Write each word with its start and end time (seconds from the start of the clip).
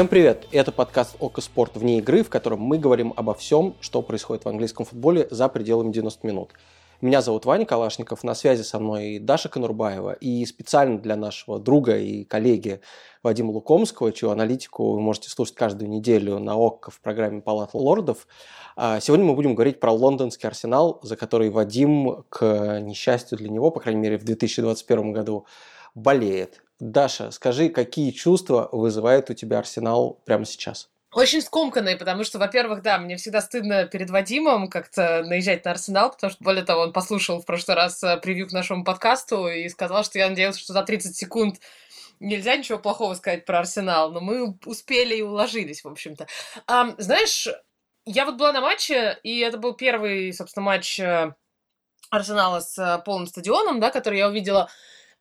Всем 0.00 0.08
привет! 0.08 0.46
Это 0.50 0.72
подкаст 0.72 1.14
«Око 1.18 1.42
Спорт 1.42 1.76
вне 1.76 1.98
игры», 1.98 2.22
в 2.22 2.30
котором 2.30 2.60
мы 2.60 2.78
говорим 2.78 3.12
обо 3.16 3.34
всем, 3.34 3.74
что 3.82 4.00
происходит 4.00 4.46
в 4.46 4.48
английском 4.48 4.86
футболе 4.86 5.28
за 5.30 5.46
пределами 5.50 5.92
90 5.92 6.26
минут. 6.26 6.52
Меня 7.02 7.20
зовут 7.20 7.44
Ваня 7.44 7.66
Калашников, 7.66 8.24
на 8.24 8.34
связи 8.34 8.62
со 8.62 8.78
мной 8.78 9.18
Даша 9.18 9.50
Конурбаева, 9.50 10.12
и 10.12 10.46
специально 10.46 10.98
для 10.98 11.16
нашего 11.16 11.58
друга 11.58 11.98
и 11.98 12.24
коллеги 12.24 12.80
Вадима 13.22 13.50
Лукомского, 13.50 14.10
чью 14.10 14.30
аналитику 14.30 14.92
вы 14.92 15.00
можете 15.02 15.28
слушать 15.28 15.54
каждую 15.54 15.90
неделю 15.90 16.38
на 16.38 16.54
ОККО 16.54 16.92
в 16.92 17.00
программе 17.02 17.42
«Палата 17.42 17.76
лордов», 17.76 18.26
а, 18.76 19.00
сегодня 19.00 19.26
мы 19.26 19.34
будем 19.34 19.54
говорить 19.54 19.80
про 19.80 19.92
лондонский 19.92 20.48
арсенал, 20.48 21.00
за 21.02 21.16
который 21.16 21.50
Вадим, 21.50 22.24
к 22.30 22.80
несчастью 22.80 23.36
для 23.36 23.50
него, 23.50 23.70
по 23.70 23.80
крайней 23.80 24.00
мере 24.00 24.16
в 24.16 24.24
2021 24.24 25.12
году, 25.12 25.44
болеет. 25.94 26.62
Даша, 26.80 27.30
скажи, 27.30 27.68
какие 27.68 28.10
чувства 28.10 28.68
вызывает 28.72 29.30
у 29.30 29.34
тебя 29.34 29.58
арсенал 29.58 30.18
прямо 30.24 30.44
сейчас? 30.44 30.88
Очень 31.12 31.42
скомканные, 31.42 31.96
потому 31.96 32.22
что, 32.22 32.38
во-первых, 32.38 32.82
да, 32.82 32.96
мне 32.98 33.16
всегда 33.16 33.40
стыдно 33.40 33.84
перед 33.84 34.10
Вадимом 34.10 34.68
как-то 34.68 35.24
наезжать 35.24 35.64
на 35.64 35.72
Арсенал, 35.72 36.12
потому 36.12 36.30
что, 36.30 36.44
более 36.44 36.64
того, 36.64 36.82
он 36.82 36.92
послушал 36.92 37.42
в 37.42 37.46
прошлый 37.46 37.76
раз 37.76 38.00
э, 38.04 38.16
превью 38.18 38.48
к 38.48 38.52
нашему 38.52 38.84
подкасту 38.84 39.48
и 39.48 39.68
сказал, 39.68 40.04
что 40.04 40.20
я 40.20 40.28
надеялся, 40.28 40.60
что 40.60 40.72
за 40.72 40.84
30 40.84 41.16
секунд 41.16 41.60
нельзя 42.20 42.54
ничего 42.54 42.78
плохого 42.78 43.14
сказать 43.14 43.44
про 43.44 43.58
Арсенал, 43.58 44.12
но 44.12 44.20
мы 44.20 44.56
успели 44.64 45.16
и 45.16 45.22
уложились, 45.22 45.82
в 45.82 45.88
общем-то. 45.88 46.28
А, 46.68 46.94
знаешь, 46.98 47.48
я 48.04 48.24
вот 48.24 48.36
была 48.36 48.52
на 48.52 48.60
матче, 48.60 49.18
и 49.24 49.40
это 49.40 49.58
был 49.58 49.74
первый, 49.74 50.32
собственно, 50.32 50.64
матч 50.64 51.00
э, 51.00 51.34
Арсенала 52.10 52.60
с 52.60 52.78
э, 52.78 53.02
полным 53.04 53.26
стадионом, 53.26 53.80
да, 53.80 53.90
который 53.90 54.18
я 54.18 54.28
увидела. 54.28 54.70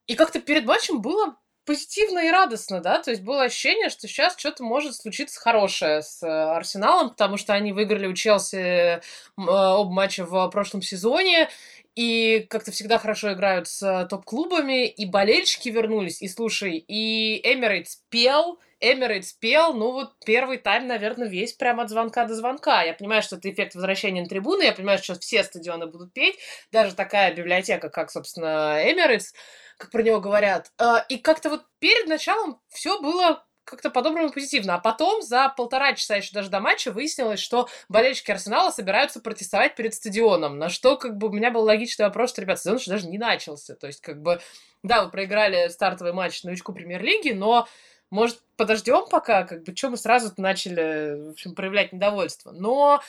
И 0.05 0.13
как-то 0.13 0.39
перед 0.39 0.65
матчем 0.65 1.01
было 1.01 1.35
позитивно 1.69 2.25
и 2.25 2.31
радостно, 2.31 2.81
да, 2.81 2.99
то 2.99 3.11
есть 3.11 3.21
было 3.21 3.43
ощущение, 3.43 3.89
что 3.89 4.07
сейчас 4.07 4.35
что-то 4.35 4.63
может 4.63 4.95
случиться 4.95 5.39
хорошее 5.39 6.01
с 6.01 6.23
э, 6.23 6.27
Арсеналом, 6.27 7.11
потому 7.11 7.37
что 7.37 7.53
они 7.53 7.73
выиграли 7.73 8.07
у 8.07 8.15
Челси 8.15 8.57
э, 8.57 9.01
оба 9.37 9.91
матча 9.91 10.25
в 10.25 10.49
прошлом 10.49 10.81
сезоне, 10.81 11.47
и 11.93 12.47
как-то 12.49 12.71
всегда 12.71 12.97
хорошо 12.97 13.33
играют 13.33 13.67
с 13.67 14.07
топ-клубами, 14.09 14.87
и 14.87 15.05
болельщики 15.05 15.69
вернулись, 15.69 16.23
и 16.23 16.27
слушай, 16.27 16.83
и 16.87 17.39
Эмирейтс 17.43 17.99
пел, 18.09 18.57
Эмирейтс 18.79 19.33
пел, 19.33 19.75
ну 19.75 19.91
вот 19.91 20.13
первый 20.25 20.57
тайм, 20.57 20.87
наверное, 20.87 21.27
весь 21.27 21.53
прямо 21.53 21.83
от 21.83 21.91
звонка 21.91 22.25
до 22.25 22.33
звонка. 22.33 22.81
Я 22.81 22.93
понимаю, 22.93 23.21
что 23.21 23.35
это 23.35 23.51
эффект 23.51 23.75
возвращения 23.75 24.23
на 24.23 24.27
трибуны, 24.27 24.63
я 24.63 24.71
понимаю, 24.71 24.97
что 24.97 25.19
все 25.19 25.43
стадионы 25.43 25.85
будут 25.85 26.13
петь, 26.13 26.39
даже 26.71 26.95
такая 26.95 27.31
библиотека, 27.31 27.89
как, 27.89 28.09
собственно, 28.09 28.79
Эмирейтс, 28.81 29.33
как 29.79 29.91
про 29.91 30.03
него 30.03 30.19
говорят. 30.19 30.71
А, 30.77 31.05
и 31.09 31.17
как-то 31.17 31.49
вот 31.49 31.65
перед 31.79 32.05
началом 32.07 32.61
все 32.67 33.01
было 33.01 33.43
как-то 33.63 33.89
по-доброму 33.89 34.31
позитивно. 34.31 34.75
А 34.75 34.79
потом 34.79 35.21
за 35.21 35.53
полтора 35.55 35.93
часа 35.93 36.17
еще 36.17 36.33
даже 36.33 36.49
до 36.49 36.59
матча 36.59 36.91
выяснилось, 36.91 37.39
что 37.39 37.69
болельщики 37.87 38.31
Арсенала 38.31 38.71
собираются 38.71 39.21
протестовать 39.21 39.75
перед 39.75 39.93
стадионом. 39.93 40.57
На 40.57 40.69
что 40.69 40.97
как 40.97 41.17
бы 41.17 41.27
у 41.27 41.31
меня 41.31 41.51
был 41.51 41.63
логичный 41.63 42.05
вопрос, 42.05 42.31
что, 42.31 42.41
ребят, 42.41 42.59
стадион 42.59 42.79
еще 42.79 42.91
даже 42.91 43.07
не 43.07 43.17
начался. 43.17 43.75
То 43.75 43.87
есть 43.87 44.01
как 44.01 44.21
бы, 44.21 44.41
да, 44.83 45.03
вы 45.03 45.11
проиграли 45.11 45.69
стартовый 45.69 46.13
матч 46.13 46.43
новичку 46.43 46.73
премьер-лиги, 46.73 47.31
но 47.31 47.67
может, 48.09 48.39
подождем 48.57 49.07
пока, 49.07 49.43
как 49.43 49.63
бы, 49.63 49.75
что 49.75 49.91
мы 49.91 49.97
сразу 49.97 50.33
начали, 50.37 51.27
в 51.27 51.31
общем, 51.31 51.53
проявлять 51.53 51.93
недовольство. 51.93 52.51
Но 52.51 53.01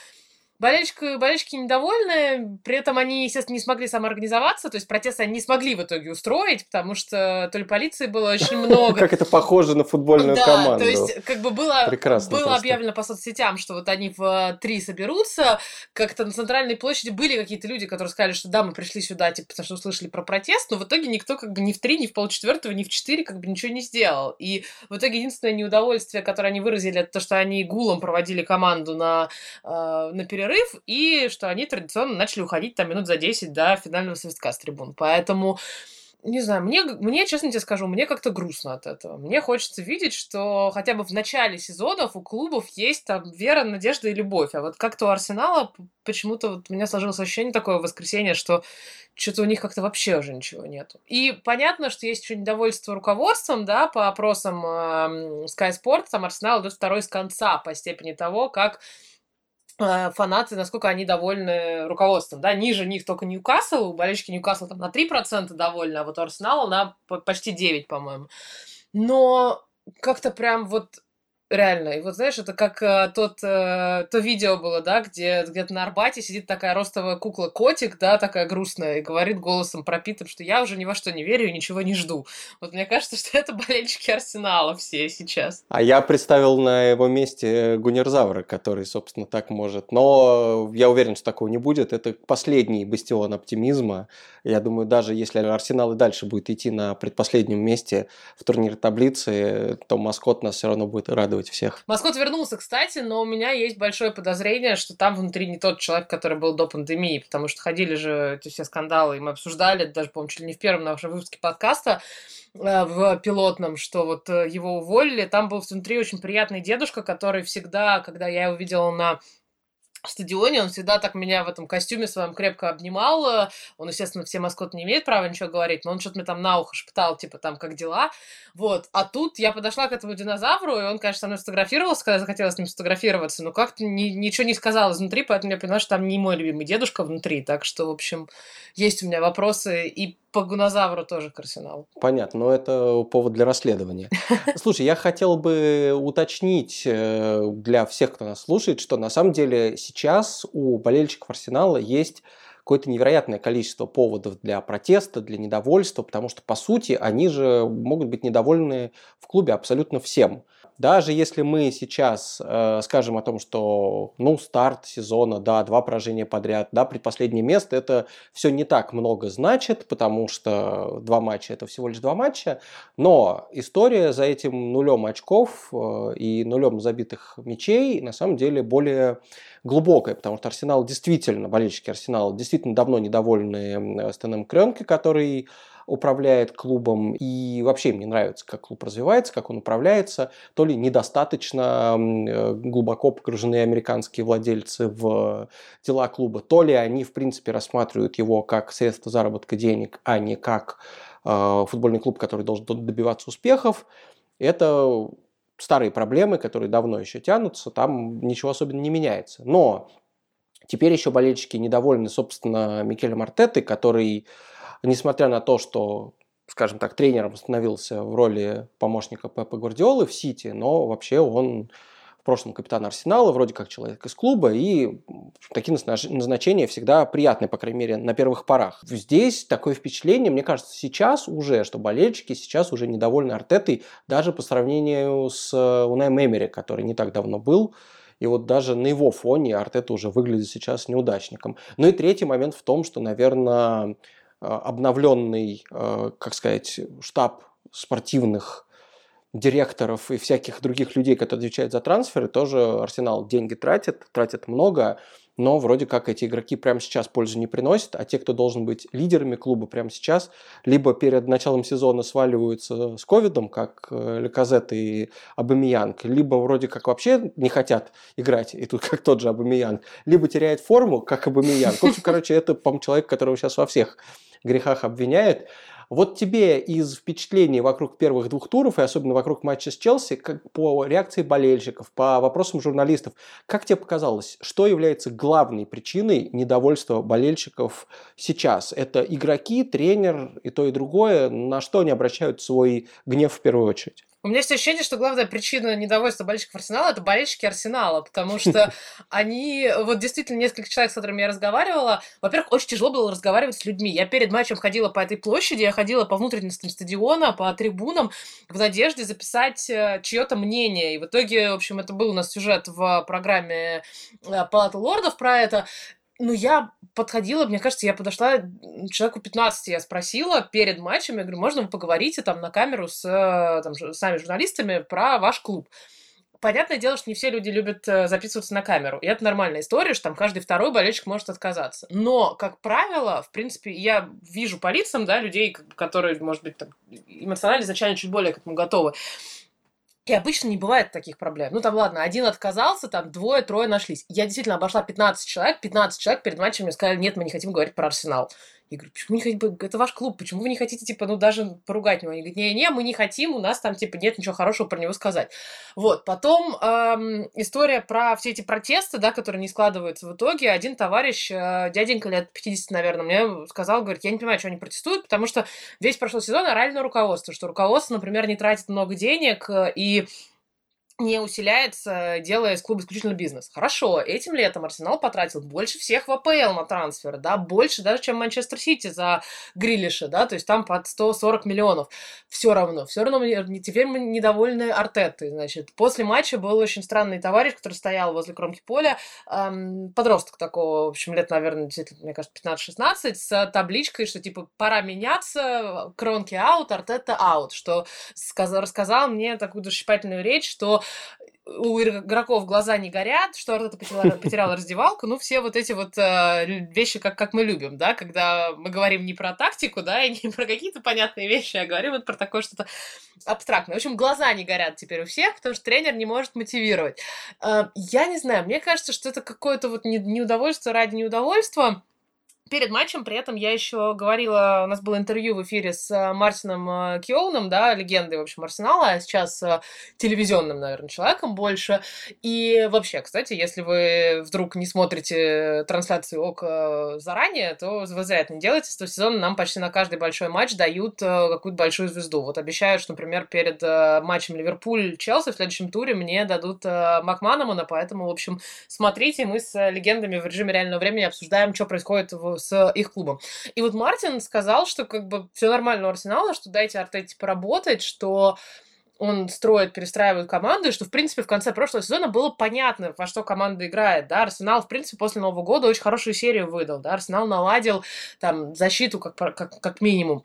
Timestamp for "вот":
13.72-13.88, 44.60-44.76, 46.56-46.66, 66.04-66.18, 70.66-71.00, 72.00-72.14, 82.60-82.72, 114.04-114.28, 128.54-128.88, 238.26-238.44, 275.90-276.16, 299.84-299.98, 355.74-356.04, 405.40-405.56, 405.72-405.96, 411.92-412.04, 419.68-419.84, 442.22-442.36, 453.62-453.74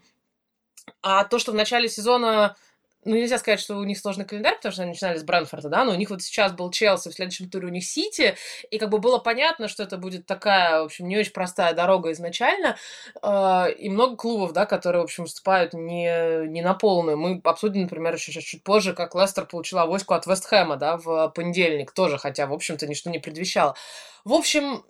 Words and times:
А 1.01 1.23
то, 1.23 1.39
что 1.39 1.53
в 1.53 1.55
начале 1.55 1.87
сезона 1.87 2.57
ну, 3.05 3.15
нельзя 3.15 3.37
сказать, 3.37 3.59
что 3.59 3.77
у 3.77 3.83
них 3.83 3.97
сложный 3.97 4.25
календарь, 4.25 4.55
потому 4.55 4.73
что 4.73 4.81
они 4.81 4.91
начинали 4.91 5.17
с 5.17 5.23
Брэнфорда, 5.23 5.69
да, 5.69 5.83
но 5.83 5.91
у 5.91 5.95
них 5.95 6.09
вот 6.09 6.21
сейчас 6.21 6.51
был 6.51 6.71
Челси, 6.71 7.09
в 7.09 7.13
следующем 7.13 7.49
туре 7.49 7.67
у 7.67 7.71
них 7.71 7.85
Сити, 7.85 8.35
и 8.69 8.77
как 8.77 8.89
бы 8.89 8.97
было 8.97 9.19
понятно, 9.19 9.67
что 9.67 9.83
это 9.83 9.97
будет 9.97 10.25
такая, 10.25 10.81
в 10.81 10.85
общем, 10.85 11.07
не 11.07 11.17
очень 11.17 11.31
простая 11.31 11.73
дорога 11.73 12.11
изначально, 12.11 12.77
э, 13.21 13.71
и 13.77 13.89
много 13.89 14.15
клубов, 14.15 14.53
да, 14.53 14.65
которые, 14.65 15.01
в 15.01 15.05
общем, 15.05 15.23
выступают 15.25 15.73
не, 15.73 16.47
не 16.47 16.61
на 16.61 16.73
полную. 16.73 17.17
Мы 17.17 17.39
обсудим, 17.43 17.83
например, 17.83 18.15
еще 18.15 18.31
чуть 18.41 18.63
позже, 18.63 18.93
как 18.93 19.15
Лестер 19.15 19.45
получила 19.45 19.83
авоську 19.83 20.13
от 20.15 20.25
Вестхэма, 20.25 20.75
да, 20.77 20.97
в 20.97 21.29
понедельник 21.29 21.91
тоже, 21.91 22.17
хотя, 22.17 22.47
в 22.47 22.53
общем-то, 22.53 22.87
ничто 22.87 23.09
не 23.09 23.19
предвещало. 23.19 23.75
В 24.25 24.33
общем, 24.33 24.83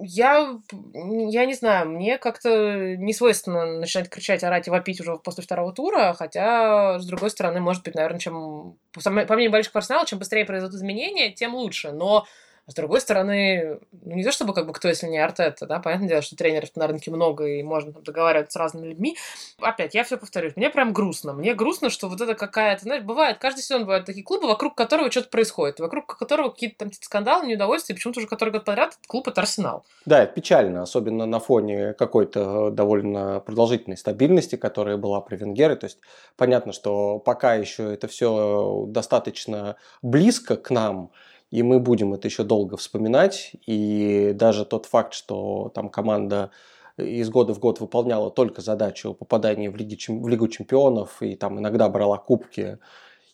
я, 0.00 0.58
я 0.72 1.44
не 1.44 1.54
знаю, 1.54 1.90
мне 1.90 2.16
как-то 2.16 2.96
не 2.96 3.12
свойственно 3.12 3.66
начинать 3.66 4.08
кричать, 4.08 4.42
орать 4.42 4.66
и 4.66 4.70
вопить 4.70 5.00
уже 5.00 5.16
после 5.18 5.44
второго 5.44 5.74
тура, 5.74 6.14
хотя, 6.18 6.98
с 6.98 7.06
другой 7.06 7.28
стороны, 7.28 7.60
может 7.60 7.84
быть, 7.84 7.94
наверное, 7.94 8.18
чем, 8.18 8.78
по 8.92 9.10
мнению 9.10 9.50
болельщиков 9.50 9.76
Арсенала, 9.76 10.06
чем 10.06 10.18
быстрее 10.18 10.46
произойдут 10.46 10.76
изменения, 10.78 11.32
тем 11.32 11.54
лучше. 11.54 11.92
Но 11.92 12.26
с 12.68 12.74
другой 12.74 13.00
стороны, 13.00 13.80
ну, 13.92 14.14
не 14.14 14.22
то 14.22 14.30
чтобы 14.30 14.52
как 14.52 14.66
бы 14.66 14.74
кто, 14.74 14.88
если 14.88 15.06
не 15.06 15.18
Артета, 15.18 15.66
да, 15.66 15.80
понятное 15.80 16.08
дело, 16.08 16.22
что 16.22 16.36
тренеров 16.36 16.70
на 16.76 16.86
рынке 16.86 17.10
много, 17.10 17.46
и 17.46 17.62
можно 17.62 17.94
там 17.94 18.02
договариваться 18.02 18.58
с 18.58 18.60
разными 18.60 18.88
людьми. 18.88 19.16
Опять, 19.58 19.94
я 19.94 20.04
все 20.04 20.18
повторюсь, 20.18 20.54
мне 20.54 20.68
прям 20.68 20.92
грустно. 20.92 21.32
Мне 21.32 21.54
грустно, 21.54 21.88
что 21.88 22.08
вот 22.08 22.20
это 22.20 22.34
какая-то, 22.34 22.82
знаешь, 22.82 23.02
бывает, 23.02 23.38
каждый 23.38 23.62
сезон 23.62 23.82
бывают 23.82 24.04
такие 24.04 24.22
клубы, 24.22 24.46
вокруг 24.46 24.74
которого 24.74 25.10
что-то 25.10 25.30
происходит, 25.30 25.80
вокруг 25.80 26.18
которого 26.18 26.50
какие-то 26.50 26.76
там 26.78 26.92
скандалы, 26.92 27.46
неудовольствия, 27.46 27.94
почему-то 27.94 28.20
уже 28.20 28.28
который 28.28 28.50
год 28.50 28.66
подряд 28.66 28.90
этот 28.90 29.06
клуб 29.06 29.28
это 29.28 29.40
Арсенал. 29.40 29.84
Да, 30.04 30.22
это 30.22 30.34
печально, 30.34 30.82
особенно 30.82 31.24
на 31.24 31.40
фоне 31.40 31.94
какой-то 31.94 32.70
довольно 32.70 33.40
продолжительной 33.40 33.96
стабильности, 33.96 34.56
которая 34.56 34.98
была 34.98 35.22
при 35.22 35.36
Венгере. 35.36 35.76
То 35.76 35.86
есть 35.86 36.00
понятно, 36.36 36.72
что 36.72 37.18
пока 37.18 37.54
еще 37.54 37.94
это 37.94 38.08
все 38.08 38.84
достаточно 38.88 39.76
близко 40.02 40.56
к 40.56 40.70
нам, 40.70 41.10
и 41.50 41.62
мы 41.62 41.80
будем 41.80 42.14
это 42.14 42.28
еще 42.28 42.44
долго 42.44 42.76
вспоминать. 42.76 43.52
И 43.66 44.32
даже 44.34 44.64
тот 44.64 44.86
факт, 44.86 45.14
что 45.14 45.70
там 45.74 45.88
команда 45.88 46.50
из 46.96 47.30
года 47.30 47.54
в 47.54 47.60
год 47.60 47.80
выполняла 47.80 48.30
только 48.30 48.60
задачу 48.60 49.14
попадания 49.14 49.70
в, 49.70 49.76
Лиги, 49.76 49.96
в 50.08 50.28
Лигу 50.28 50.48
чемпионов 50.48 51.22
и 51.22 51.36
там 51.36 51.58
иногда 51.58 51.88
брала 51.88 52.18
кубки 52.18 52.78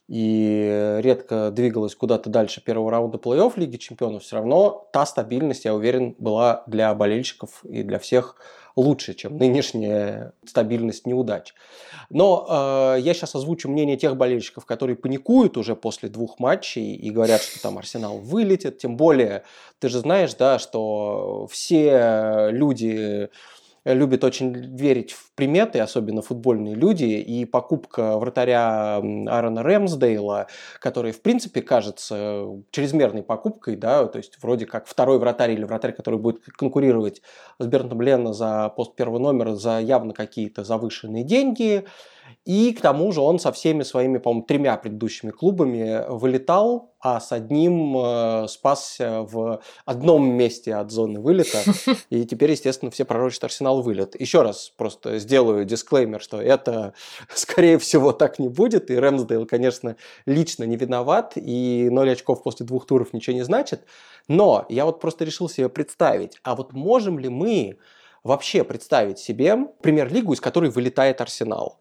и 0.06 0.99
редко 1.00 1.50
двигалась 1.50 1.94
куда-то 1.94 2.28
дальше 2.28 2.62
первого 2.62 2.90
раунда 2.90 3.16
плей-офф 3.16 3.54
Лиги 3.56 3.78
чемпионов, 3.78 4.23
все 4.23 4.37
равно 4.37 4.87
та 4.92 5.06
стабильность, 5.06 5.64
я 5.64 5.75
уверен, 5.75 6.14
была 6.18 6.62
для 6.66 6.94
болельщиков 6.94 7.64
и 7.64 7.83
для 7.83 7.99
всех 7.99 8.37
лучше, 8.76 9.14
чем 9.14 9.37
нынешняя 9.38 10.33
стабильность 10.45 11.07
неудач. 11.07 11.54
Но 12.11 12.47
э, 12.97 13.00
я 13.00 13.14
сейчас 13.14 13.35
озвучу 13.35 13.69
мнение 13.69 13.97
тех 13.97 14.16
болельщиков, 14.16 14.66
которые 14.66 14.97
паникуют 14.97 15.57
уже 15.57 15.76
после 15.76 16.09
двух 16.09 16.38
матчей 16.38 16.95
и 16.95 17.11
говорят, 17.11 17.43
что 17.43 17.62
там 17.62 17.78
Арсенал 17.78 18.19
вылетит. 18.19 18.78
Тем 18.78 18.97
более, 18.97 19.45
ты 19.78 19.88
же 19.88 20.00
знаешь, 20.00 20.35
да, 20.35 20.59
что 20.59 21.47
все 21.50 22.49
люди 22.50 23.31
любит 23.84 24.24
очень 24.24 24.76
верить 24.76 25.12
в 25.12 25.32
приметы, 25.34 25.80
особенно 25.80 26.22
футбольные 26.22 26.74
люди, 26.74 27.04
и 27.04 27.44
покупка 27.44 28.18
вратаря 28.18 28.96
Аарона 28.96 29.62
Рэмсдейла, 29.62 30.46
который, 30.80 31.12
в 31.12 31.20
принципе, 31.20 31.60
кажется 31.60 32.46
чрезмерной 32.70 33.22
покупкой, 33.22 33.76
да, 33.76 34.06
то 34.06 34.18
есть 34.18 34.38
вроде 34.42 34.66
как 34.66 34.86
второй 34.86 35.18
вратарь 35.18 35.52
или 35.52 35.64
вратарь, 35.64 35.92
который 35.92 36.18
будет 36.18 36.44
конкурировать 36.44 37.20
с 37.58 37.66
Бернтом 37.66 38.00
Лена 38.00 38.32
за 38.32 38.70
пост 38.70 38.96
первого 38.96 39.18
номера 39.18 39.54
за 39.54 39.80
явно 39.80 40.14
какие-то 40.14 40.64
завышенные 40.64 41.24
деньги, 41.24 41.84
и 42.45 42.75
к 42.75 42.83
тому 42.83 43.11
же 43.12 43.21
он 43.21 43.38
со 43.38 43.52
всеми 43.52 43.83
своими, 43.83 44.19
по-моему, 44.19 44.45
тремя 44.45 44.76
предыдущими 44.76 45.31
клубами 45.31 46.04
вылетал, 46.09 46.93
а 47.00 47.19
с 47.19 47.33
одним 47.33 47.97
э, 47.97 48.49
спасся 48.49 49.23
в 49.23 49.62
одном 49.87 50.31
месте 50.31 50.75
от 50.75 50.90
зоны 50.90 51.21
вылета. 51.21 51.62
И 52.11 52.25
теперь, 52.26 52.50
естественно, 52.50 52.90
все 52.90 53.07
пророчат 53.07 53.45
Арсенал 53.45 53.81
вылет. 53.81 54.19
Еще 54.21 54.43
раз 54.43 54.71
просто 54.76 55.19
сделаю 55.19 55.64
дисклеймер, 55.64 56.21
что 56.21 56.40
это, 56.40 56.93
скорее 57.35 57.78
всего, 57.78 58.12
так 58.12 58.38
не 58.38 58.49
будет. 58.49 58.90
И 58.90 58.99
Рэмсдейл, 58.99 59.47
конечно, 59.47 59.97
лично 60.26 60.64
не 60.64 60.76
виноват. 60.76 61.33
И 61.37 61.88
0 61.90 62.11
очков 62.11 62.43
после 62.43 62.66
двух 62.66 62.87
туров 62.87 63.14
ничего 63.14 63.37
не 63.37 63.43
значит. 63.43 63.85
Но 64.28 64.66
я 64.69 64.85
вот 64.85 65.00
просто 65.00 65.25
решил 65.25 65.49
себе 65.49 65.71
представить, 65.71 66.38
а 66.43 66.54
вот 66.54 66.73
можем 66.73 67.19
ли 67.19 67.28
мы 67.31 67.78
вообще 68.23 68.64
представить 68.64 69.19
себе 69.19 69.57
премьер-лигу, 69.83 70.33
из 70.35 70.40
которой 70.40 70.71
вылетает 70.71 71.21
Арсенал? 71.21 71.78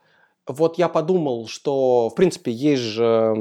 Вот 0.47 0.77
я 0.77 0.89
подумал, 0.89 1.47
что, 1.47 2.09
в 2.09 2.15
принципе, 2.15 2.51
есть 2.51 2.81
же 2.81 3.33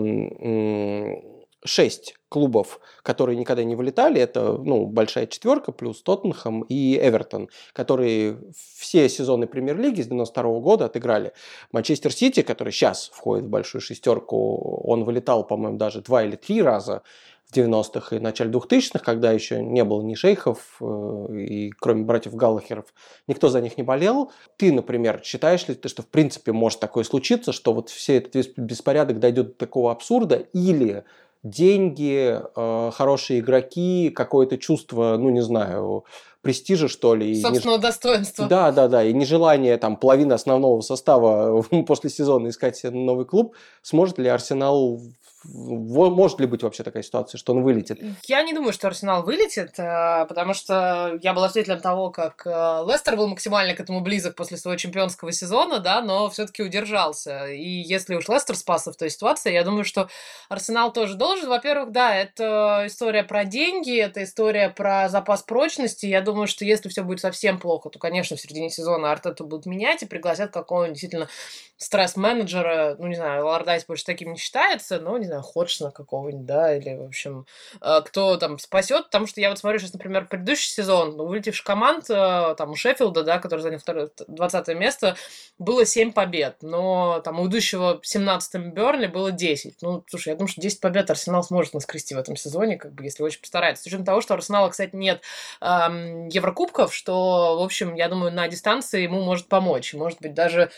шесть 1.65 2.17
клубов, 2.33 2.81
которые 3.03 3.37
никогда 3.37 3.63
не 3.63 3.77
вылетали. 3.77 4.19
Это 4.19 4.53
ну, 4.53 4.87
большая 4.87 5.27
четверка, 5.27 5.71
плюс 5.71 6.03
Тоттенхэм 6.03 6.63
и 6.63 6.97
Эвертон, 6.97 7.51
которые 7.75 8.39
все 8.79 9.07
сезоны 9.11 9.47
премьер-лиги 9.47 10.01
с 10.01 10.07
92 10.07 10.61
года 10.61 10.87
отыграли. 10.87 11.35
Манчестер 11.73 12.11
Сити, 12.11 12.41
который 12.41 12.73
сейчас 12.73 13.11
входит 13.13 13.45
в 13.45 13.49
большую 13.51 13.83
шестерку, 13.83 14.81
он 14.83 15.05
вылетал, 15.05 15.47
по-моему, 15.47 15.77
даже 15.77 16.01
два 16.01 16.25
или 16.25 16.37
три 16.37 16.63
раза 16.63 17.03
в 17.51 17.55
90-х 17.55 18.17
и 18.17 18.19
начале 18.19 18.51
2000-х, 18.51 19.01
когда 19.01 19.31
еще 19.31 19.63
не 19.63 19.85
было 19.85 20.01
ни 20.01 20.15
шейхов, 20.15 20.79
э, 20.81 21.37
и 21.37 21.71
кроме 21.71 22.05
братьев 22.05 22.35
Галлахеров, 22.35 22.87
никто 23.27 23.49
за 23.49 23.61
них 23.61 23.77
не 23.77 23.83
болел. 23.83 24.33
Ты, 24.57 24.73
например, 24.73 25.21
считаешь 25.23 25.69
ли 25.69 25.75
ты, 25.75 25.91
что 25.91 26.01
в 26.01 26.09
принципе 26.09 26.53
может 26.53 26.81
такое 26.81 27.05
случиться, 27.05 27.53
что 27.53 27.75
вот 27.75 27.91
все 27.91 28.17
этот 28.17 28.57
беспорядок 28.57 29.19
дойдет 29.19 29.49
до 29.49 29.55
такого 29.55 29.93
абсурда, 29.93 30.37
или 30.37 31.05
деньги, 31.43 32.41
э, 32.55 32.91
хорошие 32.93 33.41
игроки, 33.41 34.11
какое-то 34.11 34.59
чувство, 34.59 35.17
ну 35.19 35.31
не 35.31 35.43
знаю, 35.43 36.05
престижа, 36.43 36.89
что 36.89 37.15
ли. 37.15 37.41
Собственного 37.41 37.79
не... 37.79 37.83
достоинства. 37.83 38.47
Да, 38.47 38.73
да, 38.73 38.89
да. 38.89 39.05
И 39.05 39.13
нежелание 39.13 39.77
там 39.79 39.97
половины 39.97 40.33
основного 40.33 40.81
состава 40.81 41.63
после 41.87 42.11
сезона 42.11 42.49
искать 42.49 42.77
себе 42.77 42.93
новый 42.93 43.25
клуб. 43.25 43.55
Сможет 43.83 44.19
ли 44.19 44.29
Арсенал 44.29 45.01
может 45.45 46.41
ли 46.41 46.47
быть 46.47 46.63
вообще 46.63 46.83
такая 46.83 47.03
ситуация, 47.03 47.39
что 47.39 47.53
он 47.53 47.63
вылетит? 47.63 47.99
Я 48.25 48.43
не 48.43 48.53
думаю, 48.53 48.73
что 48.73 48.89
Арсенал 48.89 49.23
вылетит, 49.23 49.79
э, 49.79 50.27
потому 50.29 50.55
что 50.55 51.19
я 51.23 51.33
была 51.33 51.49
свидетелем 51.49 51.81
того, 51.81 52.11
как 52.11 52.43
э, 52.47 52.51
Лестер 52.87 53.17
был 53.17 53.29
максимально 53.29 53.75
к 53.75 53.81
этому 53.81 54.01
близок 54.01 54.37
после 54.37 54.57
своего 54.57 54.79
чемпионского 54.79 55.33
сезона, 55.33 55.81
да, 55.81 56.01
но 56.03 56.31
все-таки 56.31 56.63
удержался. 56.63 57.47
И 57.47 57.69
если 57.69 58.15
уж 58.15 58.29
Лестер 58.29 58.57
спасся 58.57 58.93
в 58.93 58.97
той 58.97 59.11
ситуации, 59.11 59.53
я 59.53 59.65
думаю, 59.65 59.85
что 59.85 60.09
Арсенал 60.49 60.93
тоже 60.93 61.15
должен. 61.15 61.49
Во-первых, 61.49 61.93
да, 61.93 62.15
это 62.15 62.85
история 62.87 63.25
про 63.25 63.45
деньги, 63.45 63.99
это 63.99 64.23
история 64.23 64.69
про 64.69 65.09
запас 65.09 65.43
прочности. 65.43 66.07
Я 66.07 66.21
думаю, 66.21 66.47
что 66.47 66.65
если 66.65 66.89
все 66.89 67.03
будет 67.03 67.21
совсем 67.21 67.59
плохо, 67.59 67.91
то, 67.91 67.99
конечно, 67.99 68.37
в 68.37 68.41
середине 68.41 68.71
сезона 68.71 69.11
Артету 69.11 69.45
будут 69.45 69.67
менять 69.67 70.03
и 70.03 70.07
пригласят 70.07 70.53
какого-нибудь 70.53 70.95
действительно 70.95 71.29
стресс-менеджера. 71.77 72.97
Ну, 72.99 73.07
не 73.09 73.17
знаю, 73.17 73.45
Лордайс 73.45 73.85
больше 73.87 74.05
таким 74.05 74.33
не 74.33 74.39
считается, 74.39 75.01
но, 75.01 75.19
не 75.19 75.27
знаю, 75.27 75.32
Ходжсона 75.41 75.91
какого-нибудь, 75.91 76.45
да, 76.45 76.77
или, 76.77 76.97
в 76.97 77.05
общем, 77.05 77.47
э, 77.81 78.01
кто 78.05 78.37
там 78.37 78.59
спасет, 78.59 79.07
потому 79.07 79.27
что 79.27 79.41
я 79.41 79.49
вот 79.49 79.59
смотрю 79.59 79.79
сейчас, 79.79 79.93
например, 79.93 80.27
предыдущий 80.27 80.71
сезон, 80.71 81.17
ну, 81.17 81.27
вылетевших 81.27 81.65
команд, 81.65 82.11
э, 82.11 82.55
там, 82.59 82.71
у 82.71 82.75
Шеффилда, 82.75 83.23
да, 83.23 83.39
который 83.39 83.61
занял 83.61 83.79
второе, 83.79 84.11
20 84.27 84.69
место, 84.75 85.17
было 85.59 85.87
7 85.87 86.13
побед, 86.13 86.57
но 86.63 87.21
там 87.25 87.41
у 87.41 87.47
идущего 87.47 88.01
17-м 88.05 88.73
Бернли 88.73 89.07
было 89.07 89.31
10. 89.31 89.83
Ну, 89.83 90.05
слушай, 90.09 90.31
я 90.31 90.35
думаю, 90.35 90.49
что 90.49 90.61
10 90.61 90.81
побед 90.81 91.11
Арсенал 91.11 91.43
сможет 91.43 91.75
наскрести 91.75 92.15
в 92.15 92.19
этом 92.19 92.37
сезоне, 92.37 92.77
как 92.77 92.93
бы, 92.93 93.05
если 93.05 93.23
очень 93.23 93.41
постарается. 93.41 93.85
С 93.85 93.87
учетом 93.87 94.05
того, 94.05 94.21
что 94.21 94.35
у 94.35 94.37
Арсенала, 94.37 94.69
кстати, 94.69 94.95
нет 94.95 95.23
эм, 95.61 96.29
Еврокубков, 96.29 96.95
что, 96.95 97.59
в 97.59 97.63
общем, 97.63 97.95
я 97.95 98.09
думаю, 98.09 98.33
на 98.33 98.49
дистанции 98.49 99.03
ему 99.03 99.23
может 99.23 99.49
помочь. 99.49 99.95
Может 99.95 100.21
быть, 100.21 100.35
даже 100.35 100.71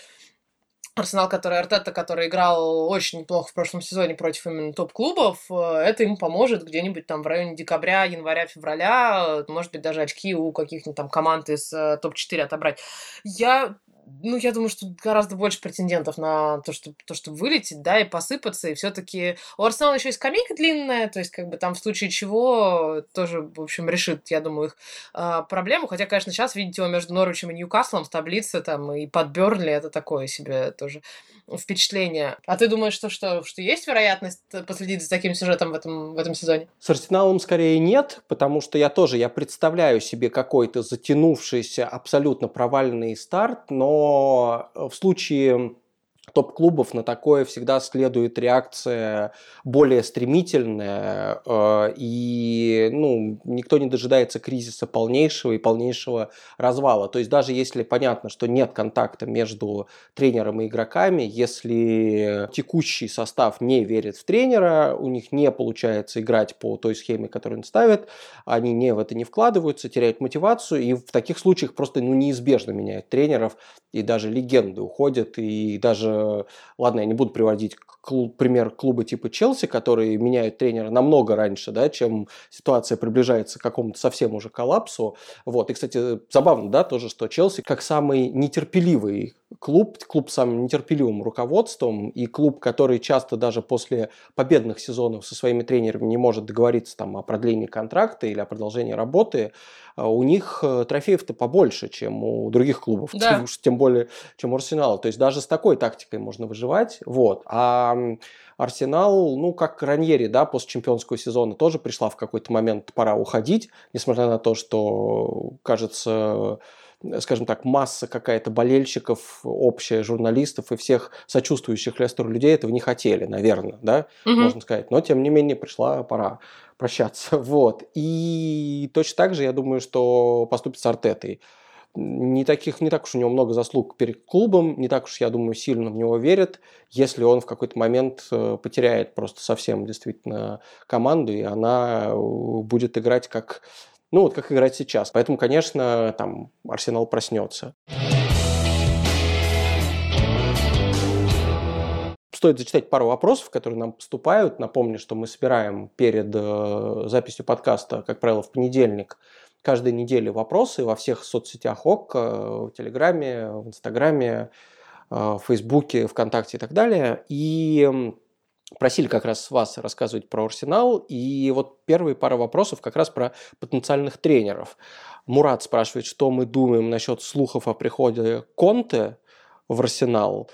Арсенал, 0.96 1.28
который 1.28 1.58
Артета, 1.58 1.90
который 1.90 2.28
играл 2.28 2.88
очень 2.88 3.20
неплохо 3.20 3.50
в 3.50 3.54
прошлом 3.54 3.82
сезоне 3.82 4.14
против 4.14 4.46
именно 4.46 4.72
топ-клубов, 4.72 5.44
э, 5.50 5.54
это 5.54 6.04
ему 6.04 6.16
поможет 6.16 6.64
где-нибудь 6.64 7.06
там 7.06 7.22
в 7.22 7.26
районе 7.26 7.56
декабря, 7.56 8.04
января, 8.04 8.46
февраля, 8.46 9.24
э, 9.40 9.44
может 9.48 9.72
быть, 9.72 9.82
даже 9.82 10.02
очки 10.02 10.34
у 10.36 10.52
каких-нибудь 10.52 10.96
там 10.96 11.08
команд 11.08 11.48
из 11.48 11.72
э, 11.72 11.98
топ-4 12.00 12.42
отобрать. 12.42 12.80
Я 13.24 13.74
ну, 14.22 14.36
я 14.36 14.52
думаю, 14.52 14.68
что 14.68 14.86
гораздо 15.02 15.36
больше 15.36 15.60
претендентов 15.60 16.18
на 16.18 16.60
то, 16.60 16.72
что, 16.72 16.92
то, 17.06 17.14
чтобы 17.14 17.36
вылететь, 17.36 17.82
да, 17.82 18.00
и 18.00 18.04
посыпаться, 18.04 18.68
и 18.68 18.74
все-таки 18.74 19.36
у 19.58 19.62
Арсенала 19.62 19.94
еще 19.94 20.10
и 20.10 20.12
скамейка 20.12 20.54
длинная, 20.54 21.08
то 21.08 21.18
есть, 21.18 21.30
как 21.30 21.48
бы 21.48 21.56
там 21.56 21.74
в 21.74 21.78
случае 21.78 22.10
чего 22.10 23.02
тоже, 23.12 23.42
в 23.42 23.60
общем, 23.60 23.88
решит, 23.88 24.30
я 24.30 24.40
думаю, 24.40 24.68
их 24.68 24.76
э, 25.14 25.42
проблему, 25.48 25.86
хотя, 25.86 26.06
конечно, 26.06 26.32
сейчас 26.32 26.54
видеть 26.54 26.78
его 26.78 26.86
между 26.86 27.14
Норвичем 27.14 27.50
и 27.50 27.54
Ньюкаслом 27.54 28.04
в 28.04 28.08
таблице, 28.08 28.60
там, 28.60 28.92
и 28.92 29.06
под 29.06 29.28
Бернли, 29.28 29.70
это 29.70 29.90
такое 29.90 30.26
себе 30.26 30.70
тоже 30.70 31.02
впечатление. 31.58 32.38
А 32.46 32.56
ты 32.56 32.68
думаешь, 32.68 32.94
что, 32.94 33.10
что, 33.10 33.42
что 33.44 33.60
есть 33.60 33.86
вероятность 33.86 34.40
последить 34.66 35.02
за 35.02 35.10
таким 35.10 35.34
сюжетом 35.34 35.72
в 35.72 35.74
этом, 35.74 36.14
в 36.14 36.18
этом 36.18 36.34
сезоне? 36.34 36.68
С 36.78 36.88
Арсеналом 36.88 37.38
скорее 37.38 37.78
нет, 37.78 38.22
потому 38.28 38.60
что 38.60 38.78
я 38.78 38.88
тоже, 38.88 39.18
я 39.18 39.28
представляю 39.28 40.00
себе 40.00 40.30
какой-то 40.30 40.82
затянувшийся, 40.82 41.86
абсолютно 41.86 42.48
провальный 42.48 43.14
старт, 43.16 43.70
но 43.70 43.93
в 44.74 44.90
случае 44.92 45.74
топ-клубов 46.34 46.92
на 46.94 47.02
такое 47.02 47.44
всегда 47.44 47.80
следует 47.80 48.38
реакция 48.38 49.32
более 49.62 50.02
стремительная, 50.02 51.40
э, 51.46 51.94
и 51.96 52.90
ну, 52.92 53.40
никто 53.44 53.78
не 53.78 53.86
дожидается 53.86 54.40
кризиса 54.40 54.86
полнейшего 54.86 55.52
и 55.52 55.58
полнейшего 55.58 56.30
развала. 56.58 57.08
То 57.08 57.18
есть 57.18 57.30
даже 57.30 57.52
если 57.52 57.82
понятно, 57.82 58.28
что 58.28 58.46
нет 58.46 58.72
контакта 58.72 59.26
между 59.26 59.88
тренером 60.14 60.60
и 60.60 60.66
игроками, 60.66 61.22
если 61.22 62.48
текущий 62.52 63.08
состав 63.08 63.60
не 63.60 63.84
верит 63.84 64.16
в 64.16 64.24
тренера, 64.24 64.96
у 64.98 65.08
них 65.08 65.32
не 65.32 65.50
получается 65.50 66.20
играть 66.20 66.56
по 66.58 66.76
той 66.76 66.94
схеме, 66.94 67.28
которую 67.28 67.60
он 67.60 67.64
ставит, 67.64 68.08
они 68.44 68.72
не 68.72 68.92
в 68.92 68.98
это 68.98 69.14
не 69.14 69.24
вкладываются, 69.24 69.88
теряют 69.88 70.20
мотивацию, 70.20 70.82
и 70.82 70.94
в 70.94 71.10
таких 71.12 71.38
случаях 71.38 71.74
просто 71.74 72.00
ну, 72.00 72.14
неизбежно 72.14 72.72
меняют 72.72 73.08
тренеров, 73.08 73.56
и 73.92 74.02
даже 74.02 74.28
легенды 74.28 74.80
уходят, 74.80 75.38
и 75.38 75.78
даже, 75.78 76.10
ладно, 76.78 77.00
я 77.00 77.06
не 77.06 77.14
буду 77.14 77.30
приводить 77.30 77.76
клуб, 77.76 78.36
пример 78.36 78.70
клуба 78.70 79.04
типа 79.04 79.30
Челси, 79.30 79.66
которые 79.66 80.16
меняют 80.18 80.58
тренера 80.58 80.90
намного 80.90 81.36
раньше, 81.36 81.72
да, 81.72 81.88
чем 81.88 82.28
ситуация 82.50 82.96
приближается 82.96 83.58
к 83.58 83.62
какому-то 83.62 83.98
совсем 83.98 84.34
уже 84.34 84.50
коллапсу. 84.50 85.16
Вот. 85.46 85.70
И, 85.70 85.74
кстати, 85.74 86.20
забавно, 86.30 86.70
да, 86.70 86.84
тоже, 86.84 87.08
что 87.08 87.28
Челси 87.28 87.62
как 87.62 87.80
самый 87.82 88.28
нетерпеливый 88.28 89.34
клуб, 89.58 89.98
клуб 90.06 90.30
с 90.30 90.34
самым 90.34 90.64
нетерпеливым 90.64 91.22
руководством 91.22 92.08
и 92.10 92.26
клуб, 92.26 92.60
который 92.60 92.98
часто 92.98 93.36
даже 93.36 93.62
после 93.62 94.10
победных 94.34 94.78
сезонов 94.78 95.26
со 95.26 95.34
своими 95.34 95.62
тренерами 95.62 96.06
не 96.06 96.16
может 96.16 96.44
договориться 96.44 96.96
там 96.96 97.16
о 97.16 97.22
продлении 97.22 97.66
контракта 97.66 98.26
или 98.26 98.40
о 98.40 98.46
продолжении 98.46 98.92
работы, 98.92 99.52
а 99.96 100.08
у 100.08 100.22
них 100.22 100.60
э, 100.62 100.84
трофеев-то 100.88 101.34
побольше, 101.34 101.88
чем 101.88 102.24
у 102.24 102.50
других 102.50 102.80
клубов, 102.80 103.10
да. 103.12 103.38
тем, 103.38 103.46
тем 103.46 103.78
более, 103.78 104.08
чем 104.36 104.52
у 104.52 104.56
Арсенала. 104.56 104.98
То 104.98 105.06
есть 105.06 105.18
даже 105.18 105.40
с 105.40 105.46
такой 105.46 105.76
тактикой 105.76 106.18
можно 106.18 106.46
выживать. 106.46 107.00
Вот. 107.06 107.42
А 107.46 107.96
Арсенал, 108.56 109.36
ну, 109.36 109.52
как 109.52 109.82
Раньери, 109.82 110.26
да, 110.26 110.44
после 110.44 110.68
чемпионского 110.68 111.18
сезона 111.18 111.54
тоже 111.54 111.78
пришла 111.78 112.08
в 112.08 112.16
какой-то 112.16 112.52
момент 112.52 112.92
пора 112.94 113.14
уходить, 113.14 113.68
несмотря 113.92 114.26
на 114.26 114.38
то, 114.38 114.54
что, 114.54 115.52
кажется, 115.62 116.58
скажем 117.20 117.46
так, 117.46 117.64
масса 117.64 118.06
какая-то 118.06 118.50
болельщиков, 118.50 119.40
общая 119.42 120.02
журналистов 120.02 120.72
и 120.72 120.76
всех 120.76 121.10
сочувствующих 121.26 121.98
Лестеру 122.00 122.30
людей 122.30 122.54
этого 122.54 122.70
не 122.70 122.80
хотели, 122.80 123.24
наверное, 123.24 123.78
да, 123.82 124.06
угу. 124.24 124.36
можно 124.36 124.60
сказать. 124.60 124.90
Но, 124.90 125.00
тем 125.00 125.22
не 125.22 125.30
менее, 125.30 125.56
пришла 125.56 126.02
пора 126.02 126.38
прощаться. 126.76 127.38
Вот. 127.54 127.84
И 127.94 128.90
точно 128.94 129.16
так 129.16 129.34
же, 129.34 129.44
я 129.44 129.52
думаю, 129.52 129.80
что 129.80 130.46
поступит 130.50 130.80
с 130.80 130.86
Артетой. 130.86 131.40
Не, 131.94 132.44
таких, 132.44 132.80
не 132.80 132.90
так 132.90 133.04
уж 133.04 133.14
у 133.14 133.18
него 133.18 133.30
много 133.30 133.52
заслуг 133.52 133.96
перед 133.96 134.24
клубом, 134.24 134.80
не 134.80 134.88
так 134.88 135.04
уж, 135.04 135.20
я 135.20 135.30
думаю, 135.30 135.54
сильно 135.54 135.90
в 135.90 135.94
него 135.94 136.16
верят, 136.16 136.58
если 136.90 137.22
он 137.22 137.40
в 137.40 137.46
какой-то 137.46 137.78
момент 137.78 138.26
э, 138.32 138.58
потеряет 138.60 139.14
просто 139.14 139.40
совсем 139.40 139.86
действительно 139.86 140.60
команду, 140.88 141.32
и 141.32 141.42
она 141.42 142.06
э, 142.08 142.16
будет 142.16 142.98
играть 142.98 143.28
как 143.28 143.62
ну, 144.12 144.22
вот 144.22 144.34
как 144.34 144.52
играть 144.52 144.74
сейчас. 144.74 145.10
Поэтому, 145.10 145.38
конечно, 145.38 146.14
там 146.16 146.50
Арсенал 146.68 147.06
проснется. 147.06 147.74
Стоит 152.32 152.58
зачитать 152.58 152.90
пару 152.90 153.06
вопросов, 153.06 153.50
которые 153.50 153.78
нам 153.78 153.92
поступают. 153.92 154.58
Напомню, 154.58 154.98
что 154.98 155.14
мы 155.14 155.26
собираем 155.26 155.88
перед 155.96 156.30
э, 156.34 157.04
записью 157.06 157.44
подкаста, 157.44 158.02
как 158.02 158.20
правило, 158.20 158.42
в 158.42 158.52
понедельник, 158.52 159.18
каждой 159.62 159.92
неделе 159.92 160.30
вопросы 160.30 160.84
во 160.84 160.94
всех 160.94 161.24
соцсетях 161.24 161.86
ОК, 161.86 162.14
в 162.14 162.70
Телеграме, 162.76 163.48
в 163.48 163.68
Инстаграме, 163.68 164.50
э, 165.10 165.14
в 165.14 165.42
Фейсбуке, 165.46 166.06
ВКонтакте 166.06 166.58
и 166.58 166.60
так 166.60 166.72
далее. 166.72 167.24
И 167.28 167.90
просили 168.78 169.06
как 169.06 169.24
раз 169.24 169.50
вас 169.50 169.78
рассказывать 169.78 170.28
про 170.28 170.44
Арсенал. 170.44 170.98
И 170.98 171.50
вот 171.50 171.84
первые 171.84 172.14
пара 172.14 172.36
вопросов 172.36 172.80
как 172.80 172.96
раз 172.96 173.10
про 173.10 173.32
потенциальных 173.58 174.18
тренеров. 174.18 174.76
Мурат 175.26 175.62
спрашивает, 175.62 176.06
что 176.06 176.30
мы 176.30 176.46
думаем 176.46 176.90
насчет 176.90 177.22
слухов 177.22 177.68
о 177.68 177.74
приходе 177.74 178.44
Конте 178.54 179.18
в 179.68 179.80
Арсенал. 179.80 180.50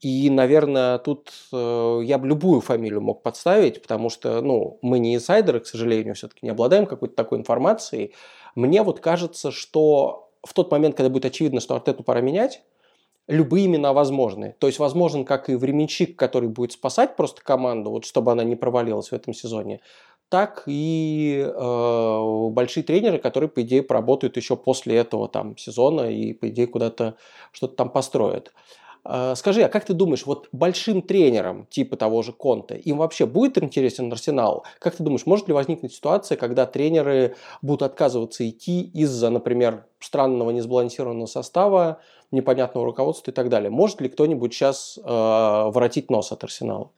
И, 0.00 0.28
наверное, 0.28 0.98
тут 0.98 1.32
э, 1.50 2.00
я 2.04 2.18
бы 2.18 2.28
любую 2.28 2.60
фамилию 2.60 3.00
мог 3.00 3.22
подставить, 3.22 3.80
потому 3.80 4.10
что, 4.10 4.42
ну, 4.42 4.78
мы 4.82 4.98
не 4.98 5.14
инсайдеры, 5.14 5.60
к 5.60 5.66
сожалению, 5.66 6.14
все-таки 6.14 6.40
не 6.42 6.50
обладаем 6.50 6.84
какой-то 6.84 7.14
такой 7.14 7.38
информацией. 7.38 8.14
Мне 8.54 8.82
вот 8.82 9.00
кажется, 9.00 9.50
что 9.50 10.30
в 10.46 10.52
тот 10.52 10.70
момент, 10.70 10.96
когда 10.96 11.08
будет 11.08 11.24
очевидно, 11.24 11.60
что 11.60 11.74
Артету 11.74 12.02
пора 12.02 12.20
менять, 12.20 12.62
любые 13.28 13.66
имена 13.66 13.92
возможны. 13.92 14.54
То 14.58 14.66
есть 14.66 14.78
возможен 14.78 15.24
как 15.24 15.48
и 15.48 15.54
временщик, 15.54 16.16
который 16.18 16.48
будет 16.48 16.72
спасать 16.72 17.16
просто 17.16 17.42
команду, 17.42 17.90
вот 17.90 18.04
чтобы 18.04 18.32
она 18.32 18.44
не 18.44 18.56
провалилась 18.56 19.08
в 19.08 19.12
этом 19.12 19.32
сезоне, 19.32 19.80
так 20.28 20.64
и 20.66 21.44
э, 21.46 22.48
большие 22.50 22.82
тренеры, 22.82 23.18
которые, 23.18 23.48
по 23.48 23.62
идее, 23.62 23.82
поработают 23.82 24.36
еще 24.36 24.56
после 24.56 24.96
этого 24.96 25.28
там, 25.28 25.56
сезона 25.56 26.10
и, 26.10 26.32
по 26.32 26.48
идее, 26.48 26.66
куда-то 26.66 27.16
что-то 27.52 27.76
там 27.76 27.90
построят. 27.90 28.52
Э, 29.04 29.34
скажи, 29.36 29.62
а 29.62 29.68
как 29.68 29.84
ты 29.84 29.92
думаешь, 29.92 30.26
вот 30.26 30.48
большим 30.52 31.02
тренерам, 31.02 31.66
типа 31.66 31.96
того 31.96 32.22
же 32.22 32.32
Конте, 32.32 32.76
им 32.76 32.98
вообще 32.98 33.26
будет 33.26 33.62
интересен 33.62 34.10
Арсенал? 34.10 34.64
Как 34.78 34.96
ты 34.96 35.02
думаешь, 35.02 35.26
может 35.26 35.46
ли 35.48 35.54
возникнуть 35.54 35.94
ситуация, 35.94 36.36
когда 36.36 36.66
тренеры 36.66 37.36
будут 37.62 37.82
отказываться 37.82 38.48
идти 38.48 38.82
из-за, 38.82 39.30
например, 39.30 39.86
странного 40.00 40.50
несбалансированного 40.50 41.26
состава, 41.26 42.00
непонятного 42.30 42.86
руководства 42.86 43.30
и 43.30 43.34
так 43.34 43.48
далее? 43.48 43.70
Может 43.70 44.00
ли 44.00 44.08
кто-нибудь 44.08 44.52
сейчас 44.52 44.98
э, 44.98 45.02
воротить 45.02 46.10
нос 46.10 46.32
от 46.32 46.44
Арсенала? 46.44 46.90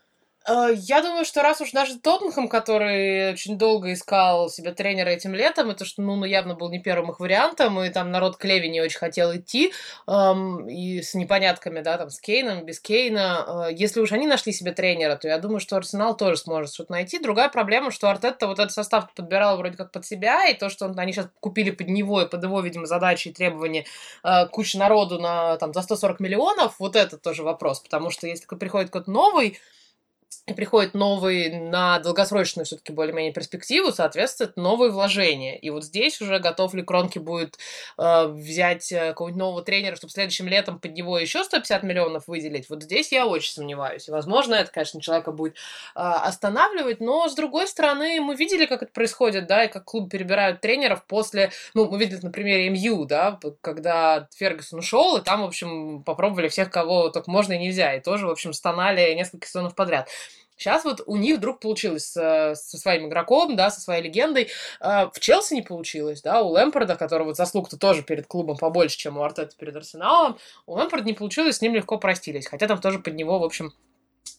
Э, 0.49 0.69
я 0.75 1.03
думаю, 1.03 1.25
что 1.25 1.43
раз 1.43 1.61
уж 1.61 1.73
даже 1.73 1.99
Тоттенхэм, 1.99 2.49
который 2.49 3.33
очень 3.33 3.59
долго 3.59 3.93
искал 3.93 4.49
себе 4.49 4.73
тренера 4.73 5.09
этим 5.09 5.35
летом, 5.35 5.71
это 5.71 5.85
что, 5.85 6.03
ну, 6.03 6.15
ну, 6.17 6.25
явно 6.25 6.55
был 6.55 6.71
не 6.71 6.79
первым 6.79 7.11
их 7.11 7.21
вариантом, 7.21 7.81
и 7.83 7.89
там 7.91 8.11
народ 8.13 8.37
Клеви 8.37 8.69
не 8.69 8.81
очень 8.81 8.99
хотел 8.99 9.35
идти, 9.35 9.73
эм, 10.07 10.69
и 10.69 11.03
с 11.03 11.15
непонятками, 11.15 11.81
да, 11.81 11.99
там, 11.99 12.11
с 12.11 12.21
Кейном, 12.21 12.65
без 12.65 12.79
Кейна. 12.81 13.67
Э, 13.69 13.75
если 13.75 14.01
уж 14.01 14.13
они 14.13 14.27
нашли 14.27 14.53
себе 14.53 14.73
тренера, 14.73 15.17
то 15.17 15.27
я 15.29 15.39
думаю, 15.39 15.59
что 15.61 15.77
Арсенал 15.77 16.17
тоже 16.17 16.37
сможет 16.37 16.73
что-то 16.73 16.93
найти. 16.93 17.19
Другая 17.19 17.49
проблема, 17.49 17.91
что 17.91 18.09
Артетта 18.09 18.47
вот 18.47 18.59
этот 18.61 18.73
состав 18.73 19.13
подбирал 19.15 19.57
вроде 19.57 19.77
как 19.77 19.91
под 19.91 20.07
себя, 20.07 20.47
и 20.47 20.55
то, 20.55 20.69
что 20.69 20.87
он, 20.87 20.99
они 20.99 21.13
сейчас 21.13 21.29
купили 21.41 21.71
под 21.71 21.89
него 21.89 22.23
и 22.23 22.29
под 22.29 22.43
его, 22.45 22.61
видимо, 22.61 22.87
задачи 22.87 23.29
и 23.29 23.33
требования 23.33 23.85
э, 24.23 24.47
кучу 24.47 24.79
народу 24.79 25.19
на, 25.19 25.57
там, 25.57 25.73
за 25.73 25.83
140 25.83 26.21
миллионов, 26.21 26.77
вот 26.79 26.95
это 26.95 27.19
тоже 27.19 27.43
вопрос, 27.43 27.81
потому 27.81 28.11
что 28.11 28.29
если 28.29 28.47
приходит 28.47 28.91
какой-то 28.91 29.11
новый, 29.11 29.59
и 30.47 30.53
приходит 30.53 30.95
новый 30.95 31.51
на 31.59 31.99
долгосрочную 31.99 32.67
все-таки 32.67 32.93
более-менее 32.93 33.33
перспективу, 33.33 33.91
соответственно, 33.91 34.49
это 34.49 34.61
новые 34.61 34.93
вложения. 34.93 35.59
И 35.59 35.71
вот 35.71 35.83
здесь 35.85 36.21
уже 36.21 36.39
готов 36.39 36.73
ли 36.75 36.83
Кронки 36.83 37.19
будет 37.19 37.59
э, 37.99 38.27
взять 38.29 38.93
э, 38.93 39.09
какого-нибудь 39.09 39.39
нового 39.41 39.63
тренера, 39.63 39.97
чтобы 39.97 40.13
следующим 40.13 40.47
летом 40.47 40.79
под 40.79 40.93
него 40.93 41.19
еще 41.19 41.43
150 41.43 41.83
миллионов 41.83 42.29
выделить. 42.29 42.71
Вот 42.71 42.85
здесь 42.85 43.11
я 43.11 43.27
очень 43.27 43.53
сомневаюсь. 43.53 44.07
И, 44.07 44.13
возможно, 44.13 44.55
это, 44.55 44.71
конечно, 44.71 45.01
человека 45.01 45.33
будет 45.33 45.55
э, 45.55 45.99
останавливать, 45.99 47.01
но, 47.01 47.29
с 47.29 47.35
другой 47.35 47.67
стороны, 47.67 48.21
мы 48.21 48.37
видели, 48.37 48.67
как 48.67 48.85
это 48.85 48.93
происходит, 48.93 49.49
да, 49.49 49.65
и 49.65 49.69
как 49.69 49.85
клуб 49.85 50.11
перебирают 50.13 50.61
тренеров 50.61 51.05
после, 51.07 51.51
ну, 51.75 51.91
мы 51.91 51.99
видели 51.99 52.21
на 52.23 52.31
примере 52.31 52.71
МЮ, 52.71 53.05
да, 53.07 53.41
когда 53.63 54.29
Фергюсон 54.37 54.79
ушел, 54.79 55.17
и 55.17 55.23
там, 55.23 55.43
в 55.43 55.47
общем, 55.47 56.05
попробовали 56.05 56.47
всех, 56.47 56.71
кого 56.71 57.09
только 57.09 57.33
можно 57.33 57.55
и 57.55 57.59
нельзя, 57.59 57.95
и 57.95 58.01
тоже, 58.01 58.29
в 58.29 58.31
общем, 58.31 58.53
стонали 58.53 59.13
несколько 59.15 59.49
сезонов 59.49 59.75
подряд. 59.75 60.09
Сейчас 60.57 60.85
вот 60.85 61.03
у 61.07 61.17
них 61.17 61.39
вдруг 61.39 61.61
получилось 61.61 62.07
со, 62.07 62.55
со 62.55 62.79
своим 62.79 63.09
игроком, 63.09 63.57
да, 63.57 63.71
со 63.71 63.81
своей 63.81 64.03
легендой. 64.03 64.49
А, 64.81 65.11
в 65.11 65.21
Челси 65.21 65.55
не 65.55 65.63
получилось, 65.63 66.23
да, 66.23 66.43
у 66.43 66.49
Лэмпорда, 66.49 66.97
которого 66.97 67.35
заслуг-то 67.35 67.79
тоже 67.79 68.03
перед 68.03 68.27
клубом 68.27 68.57
побольше, 68.57 68.97
чем 68.97 69.19
у 69.19 69.23
Артета 69.23 69.55
перед 69.57 69.77
Арсеналом, 69.77 70.39
у 70.67 70.75
Лэмпорда 70.75 71.07
не 71.07 71.13
получилось, 71.13 71.57
с 71.57 71.61
ним 71.61 71.75
легко 71.75 71.99
простились. 71.99 72.47
Хотя 72.47 72.67
там 72.69 72.81
тоже 72.81 72.99
под 72.99 73.15
него, 73.15 73.39
в 73.39 73.45
общем, 73.45 73.73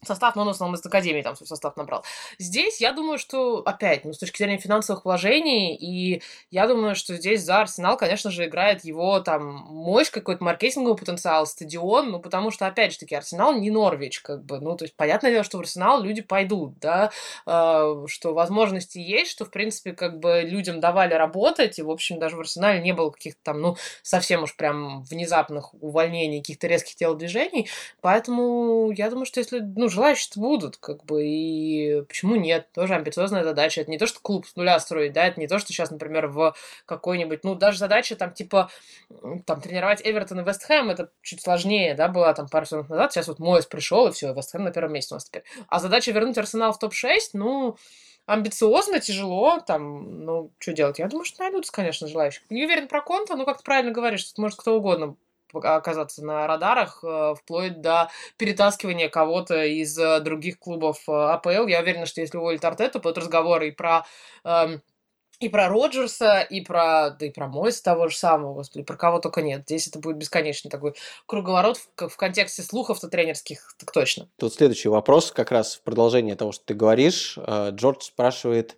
состав, 0.08 0.36
но 0.36 0.42
он 0.42 0.48
в 0.48 0.52
основном 0.52 0.76
из 0.76 0.86
Академии 0.86 1.22
там 1.22 1.36
свой 1.36 1.48
состав 1.48 1.76
набрал. 1.78 2.04
Здесь 2.40 2.82
я 2.82 2.92
думаю, 2.92 3.18
что 3.18 3.62
опять, 3.66 4.06
ну, 4.06 4.14
с 4.14 4.18
точки 4.18 4.38
зрения 4.38 4.58
финансовых 4.58 5.06
вложений, 5.06 5.76
и 5.76 6.22
я 6.52 6.68
думаю, 6.68 6.96
что 6.96 7.16
здесь 7.16 7.44
за 7.44 7.62
Арсенал, 7.62 7.98
конечно 7.98 8.32
же, 8.32 8.46
играет 8.46 8.84
его 8.84 9.20
там 9.20 9.46
мощь, 9.46 10.10
какой-то 10.10 10.44
маркетинговый 10.44 10.98
потенциал, 10.98 11.46
стадион, 11.46 12.12
ну, 12.12 12.20
потому 12.20 12.52
что, 12.52 12.68
опять 12.68 12.94
же 12.94 13.00
таки, 13.00 13.16
Арсенал 13.16 13.54
не 13.54 13.70
Норвич, 13.70 14.22
как 14.22 14.44
бы, 14.44 14.60
ну, 14.60 14.76
то 14.76 14.86
есть, 14.86 14.96
понятное 14.96 15.32
дело, 15.32 15.44
что 15.44 15.58
в 15.58 15.62
Арсенал 15.62 16.02
люди 16.02 16.22
пойдут, 16.22 16.80
да, 16.80 17.12
э, 17.46 18.06
что 18.08 18.34
возможности 18.34 18.98
есть, 18.98 19.32
что, 19.32 19.46
в 19.46 19.52
принципе, 19.52 19.94
как 19.94 20.20
бы 20.20 20.42
людям 20.42 20.80
давали 20.80 21.14
работать, 21.14 21.80
и, 21.80 21.84
в 21.84 21.92
общем, 21.92 22.20
даже 22.20 22.36
в 22.36 22.40
Арсенале 22.40 22.82
не 22.82 22.94
было 22.94 23.10
каких-то 23.10 23.40
там, 23.44 23.62
ну, 23.62 23.78
совсем 24.02 24.44
уж 24.44 24.56
прям 24.56 25.04
внезапных 25.04 25.74
увольнений, 25.82 26.40
каких-то 26.40 26.68
резких 26.68 26.96
телодвижений, 26.96 27.70
поэтому 28.02 28.92
я 28.92 29.10
думаю, 29.10 29.26
что 29.26 29.40
если 29.40 29.60
ну, 29.60 29.90
желающие 29.98 30.32
будут, 30.36 30.78
как 30.78 31.04
бы, 31.06 31.26
и 31.26 32.04
почему 32.08 32.36
нет? 32.36 32.72
Тоже 32.72 32.94
амбициозная 32.94 33.44
задача. 33.44 33.82
Это 33.82 33.90
не 33.90 33.98
то, 33.98 34.06
что 34.06 34.20
клуб 34.20 34.46
с 34.46 34.56
нуля 34.56 34.80
строить, 34.80 35.14
да, 35.14 35.26
это 35.26 35.40
не 35.40 35.48
то, 35.48 35.58
что 35.60 35.70
сейчас, 35.70 35.92
например, 35.92 36.28
в 36.28 36.56
какой-нибудь, 36.86 37.44
ну, 37.44 37.56
даже 37.56 37.80
задача 37.80 38.16
там, 38.16 38.34
типа, 38.34 38.70
там, 39.46 39.62
тренировать 39.62 40.02
Эвертон 40.04 40.42
и 40.42 40.44
Вестхэм, 40.44 40.90
это 40.90 41.12
чуть 41.22 41.42
сложнее, 41.42 41.96
да, 41.96 42.08
была 42.08 42.34
там 42.34 42.48
пару 42.48 42.66
сезонов 42.66 42.90
назад, 42.90 43.12
сейчас 43.12 43.28
вот 43.28 43.40
Моэс 43.40 43.66
пришел, 43.66 44.08
и 44.08 44.12
все, 44.12 44.34
Вестхэм 44.34 44.64
на 44.64 44.72
первом 44.72 44.94
месте 44.94 45.14
у 45.14 45.18
нас 45.18 45.26
теперь. 45.26 45.44
А 45.68 45.80
задача 45.80 46.12
вернуть 46.12 46.38
Арсенал 46.38 46.74
в 46.74 46.80
топ-6, 46.80 47.20
ну, 47.34 47.78
амбициозно, 48.28 49.00
тяжело, 49.00 49.60
там, 49.60 50.26
ну, 50.26 50.52
что 50.60 50.74
делать? 50.74 51.00
Я 51.00 51.08
думаю, 51.08 51.26
что 51.26 51.42
найдутся, 51.42 51.72
конечно, 51.72 52.08
желающие. 52.08 52.44
Не 52.50 52.66
уверен 52.66 52.88
про 52.88 53.02
конта, 53.02 53.36
но, 53.36 53.46
как 53.46 53.58
ты 53.58 53.64
правильно 53.64 53.92
говоришь, 53.92 54.26
тут 54.26 54.38
может 54.38 54.60
кто 54.60 54.78
угодно 54.78 55.16
оказаться 55.54 56.24
на 56.24 56.48
радарах, 56.48 57.04
э, 57.04 57.36
вплоть 57.38 57.82
до 57.82 58.10
перетаскивания 58.38 59.10
кого-то 59.10 59.64
из 59.64 59.98
э, 59.98 60.20
других 60.20 60.60
клубов 60.60 61.04
э, 61.08 61.12
АПЛ. 61.12 61.68
Я 61.68 61.82
уверена, 61.82 62.06
что 62.06 62.22
если 62.22 62.38
уволить 62.38 62.64
Артету, 62.64 63.00
будут 63.00 63.18
разговоры 63.18 63.70
и 63.70 63.72
про 63.72 64.06
эм, 64.44 64.82
и 65.40 65.50
про 65.50 65.70
Роджерса, 65.70 66.40
и 66.40 66.62
про, 66.62 67.12
да 67.12 67.28
и 67.28 67.30
про 67.30 67.48
Мойса 67.48 67.84
того 67.84 68.08
же 68.08 68.18
самого, 68.18 68.56
господи, 68.56 68.84
про 68.84 68.98
кого 68.98 69.20
только 69.20 69.44
нет. 69.44 69.64
Здесь 69.66 69.88
это 69.88 70.00
будет 70.00 70.18
бесконечный 70.18 70.72
такой 70.72 70.96
круговорот 71.28 71.78
в, 71.78 72.08
в 72.10 72.18
контексте 72.18 72.64
слухов-то 72.64 73.08
тренерских, 73.08 73.76
так 73.78 73.92
точно. 73.92 74.28
Тут 74.38 74.56
следующий 74.56 74.90
вопрос, 74.90 75.32
как 75.32 75.52
раз 75.52 75.76
в 75.76 75.82
продолжение 75.84 76.36
того, 76.36 76.52
что 76.52 76.66
ты 76.66 76.74
говоришь. 76.74 77.38
Джордж 77.38 78.02
спрашивает, 78.02 78.78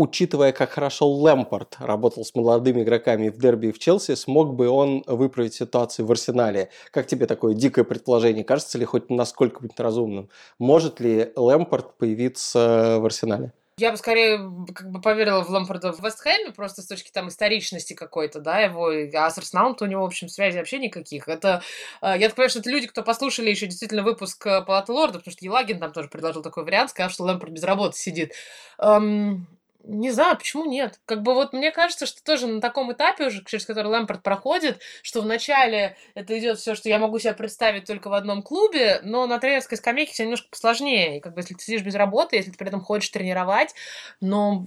учитывая, 0.00 0.52
как 0.52 0.70
хорошо 0.70 1.10
Лэмпорт 1.10 1.76
работал 1.78 2.24
с 2.24 2.34
молодыми 2.34 2.82
игроками 2.82 3.28
в 3.28 3.38
дерби 3.38 3.66
и 3.66 3.72
в 3.72 3.78
Челси, 3.78 4.14
смог 4.14 4.54
бы 4.54 4.68
он 4.68 5.04
выправить 5.06 5.52
ситуацию 5.52 6.06
в 6.06 6.10
Арсенале? 6.10 6.70
Как 6.90 7.06
тебе 7.06 7.26
такое 7.26 7.54
дикое 7.54 7.84
предположение? 7.84 8.42
Кажется 8.42 8.78
ли 8.78 8.86
хоть 8.86 9.10
насколько-нибудь 9.10 9.78
разумным? 9.78 10.30
Может 10.58 11.00
ли 11.00 11.32
Лэмпорт 11.36 11.98
появиться 11.98 12.96
в 12.98 13.04
Арсенале? 13.04 13.52
Я 13.76 13.90
бы 13.92 13.98
скорее 13.98 14.38
как 14.74 14.90
бы 14.90 15.00
поверила 15.02 15.42
в 15.42 15.50
Лампорда 15.50 15.92
в 15.92 16.02
Вестхэме, 16.02 16.52
просто 16.52 16.82
с 16.82 16.86
точки 16.86 17.10
там 17.10 17.28
историчности 17.28 17.94
какой-то, 17.94 18.40
да, 18.40 18.60
его, 18.60 18.88
а 18.88 19.30
с 19.30 19.38
Арсеналом-то 19.38 19.84
у 19.84 19.88
него, 19.88 20.02
в 20.02 20.06
общем, 20.06 20.28
связи 20.28 20.58
вообще 20.58 20.78
никаких. 20.78 21.28
Это, 21.28 21.62
э, 22.02 22.14
я 22.18 22.28
так 22.28 22.36
понимаю, 22.36 22.50
что 22.50 22.58
это 22.58 22.70
люди, 22.70 22.88
кто 22.88 23.02
послушали 23.02 23.48
еще 23.48 23.66
действительно 23.66 24.02
выпуск 24.02 24.46
э, 24.46 24.62
Палаты 24.62 24.92
Лорда, 24.92 25.18
потому 25.18 25.32
что 25.32 25.44
Елагин 25.44 25.78
там 25.78 25.92
тоже 25.92 26.08
предложил 26.08 26.42
такой 26.42 26.64
вариант, 26.64 26.90
сказал, 26.90 27.10
что 27.10 27.24
Лэмпорд 27.24 27.52
без 27.52 27.62
работы 27.62 27.96
сидит. 27.96 28.32
Эм, 28.78 29.46
не 29.84 30.10
знаю, 30.10 30.36
почему 30.36 30.66
нет. 30.66 31.00
Как 31.06 31.22
бы 31.22 31.34
вот 31.34 31.52
мне 31.52 31.70
кажется, 31.70 32.06
что 32.06 32.22
тоже 32.22 32.46
на 32.46 32.60
таком 32.60 32.92
этапе 32.92 33.26
уже, 33.26 33.44
через 33.44 33.64
который 33.64 33.88
Лэмпорт 33.88 34.22
проходит, 34.22 34.80
что 35.02 35.22
вначале 35.22 35.96
это 36.14 36.38
идет 36.38 36.58
все, 36.58 36.74
что 36.74 36.88
я 36.88 36.98
могу 36.98 37.18
себе 37.18 37.32
представить 37.34 37.86
только 37.86 38.08
в 38.08 38.14
одном 38.14 38.42
клубе, 38.42 39.00
но 39.02 39.26
на 39.26 39.38
тренерской 39.38 39.78
скамейке 39.78 40.12
все 40.12 40.24
немножко 40.24 40.48
посложнее. 40.50 41.20
Как 41.20 41.34
бы 41.34 41.40
если 41.40 41.54
ты 41.54 41.64
сидишь 41.64 41.82
без 41.82 41.94
работы, 41.94 42.36
если 42.36 42.50
ты 42.50 42.58
при 42.58 42.68
этом 42.68 42.80
хочешь 42.80 43.10
тренировать, 43.10 43.74
но 44.20 44.64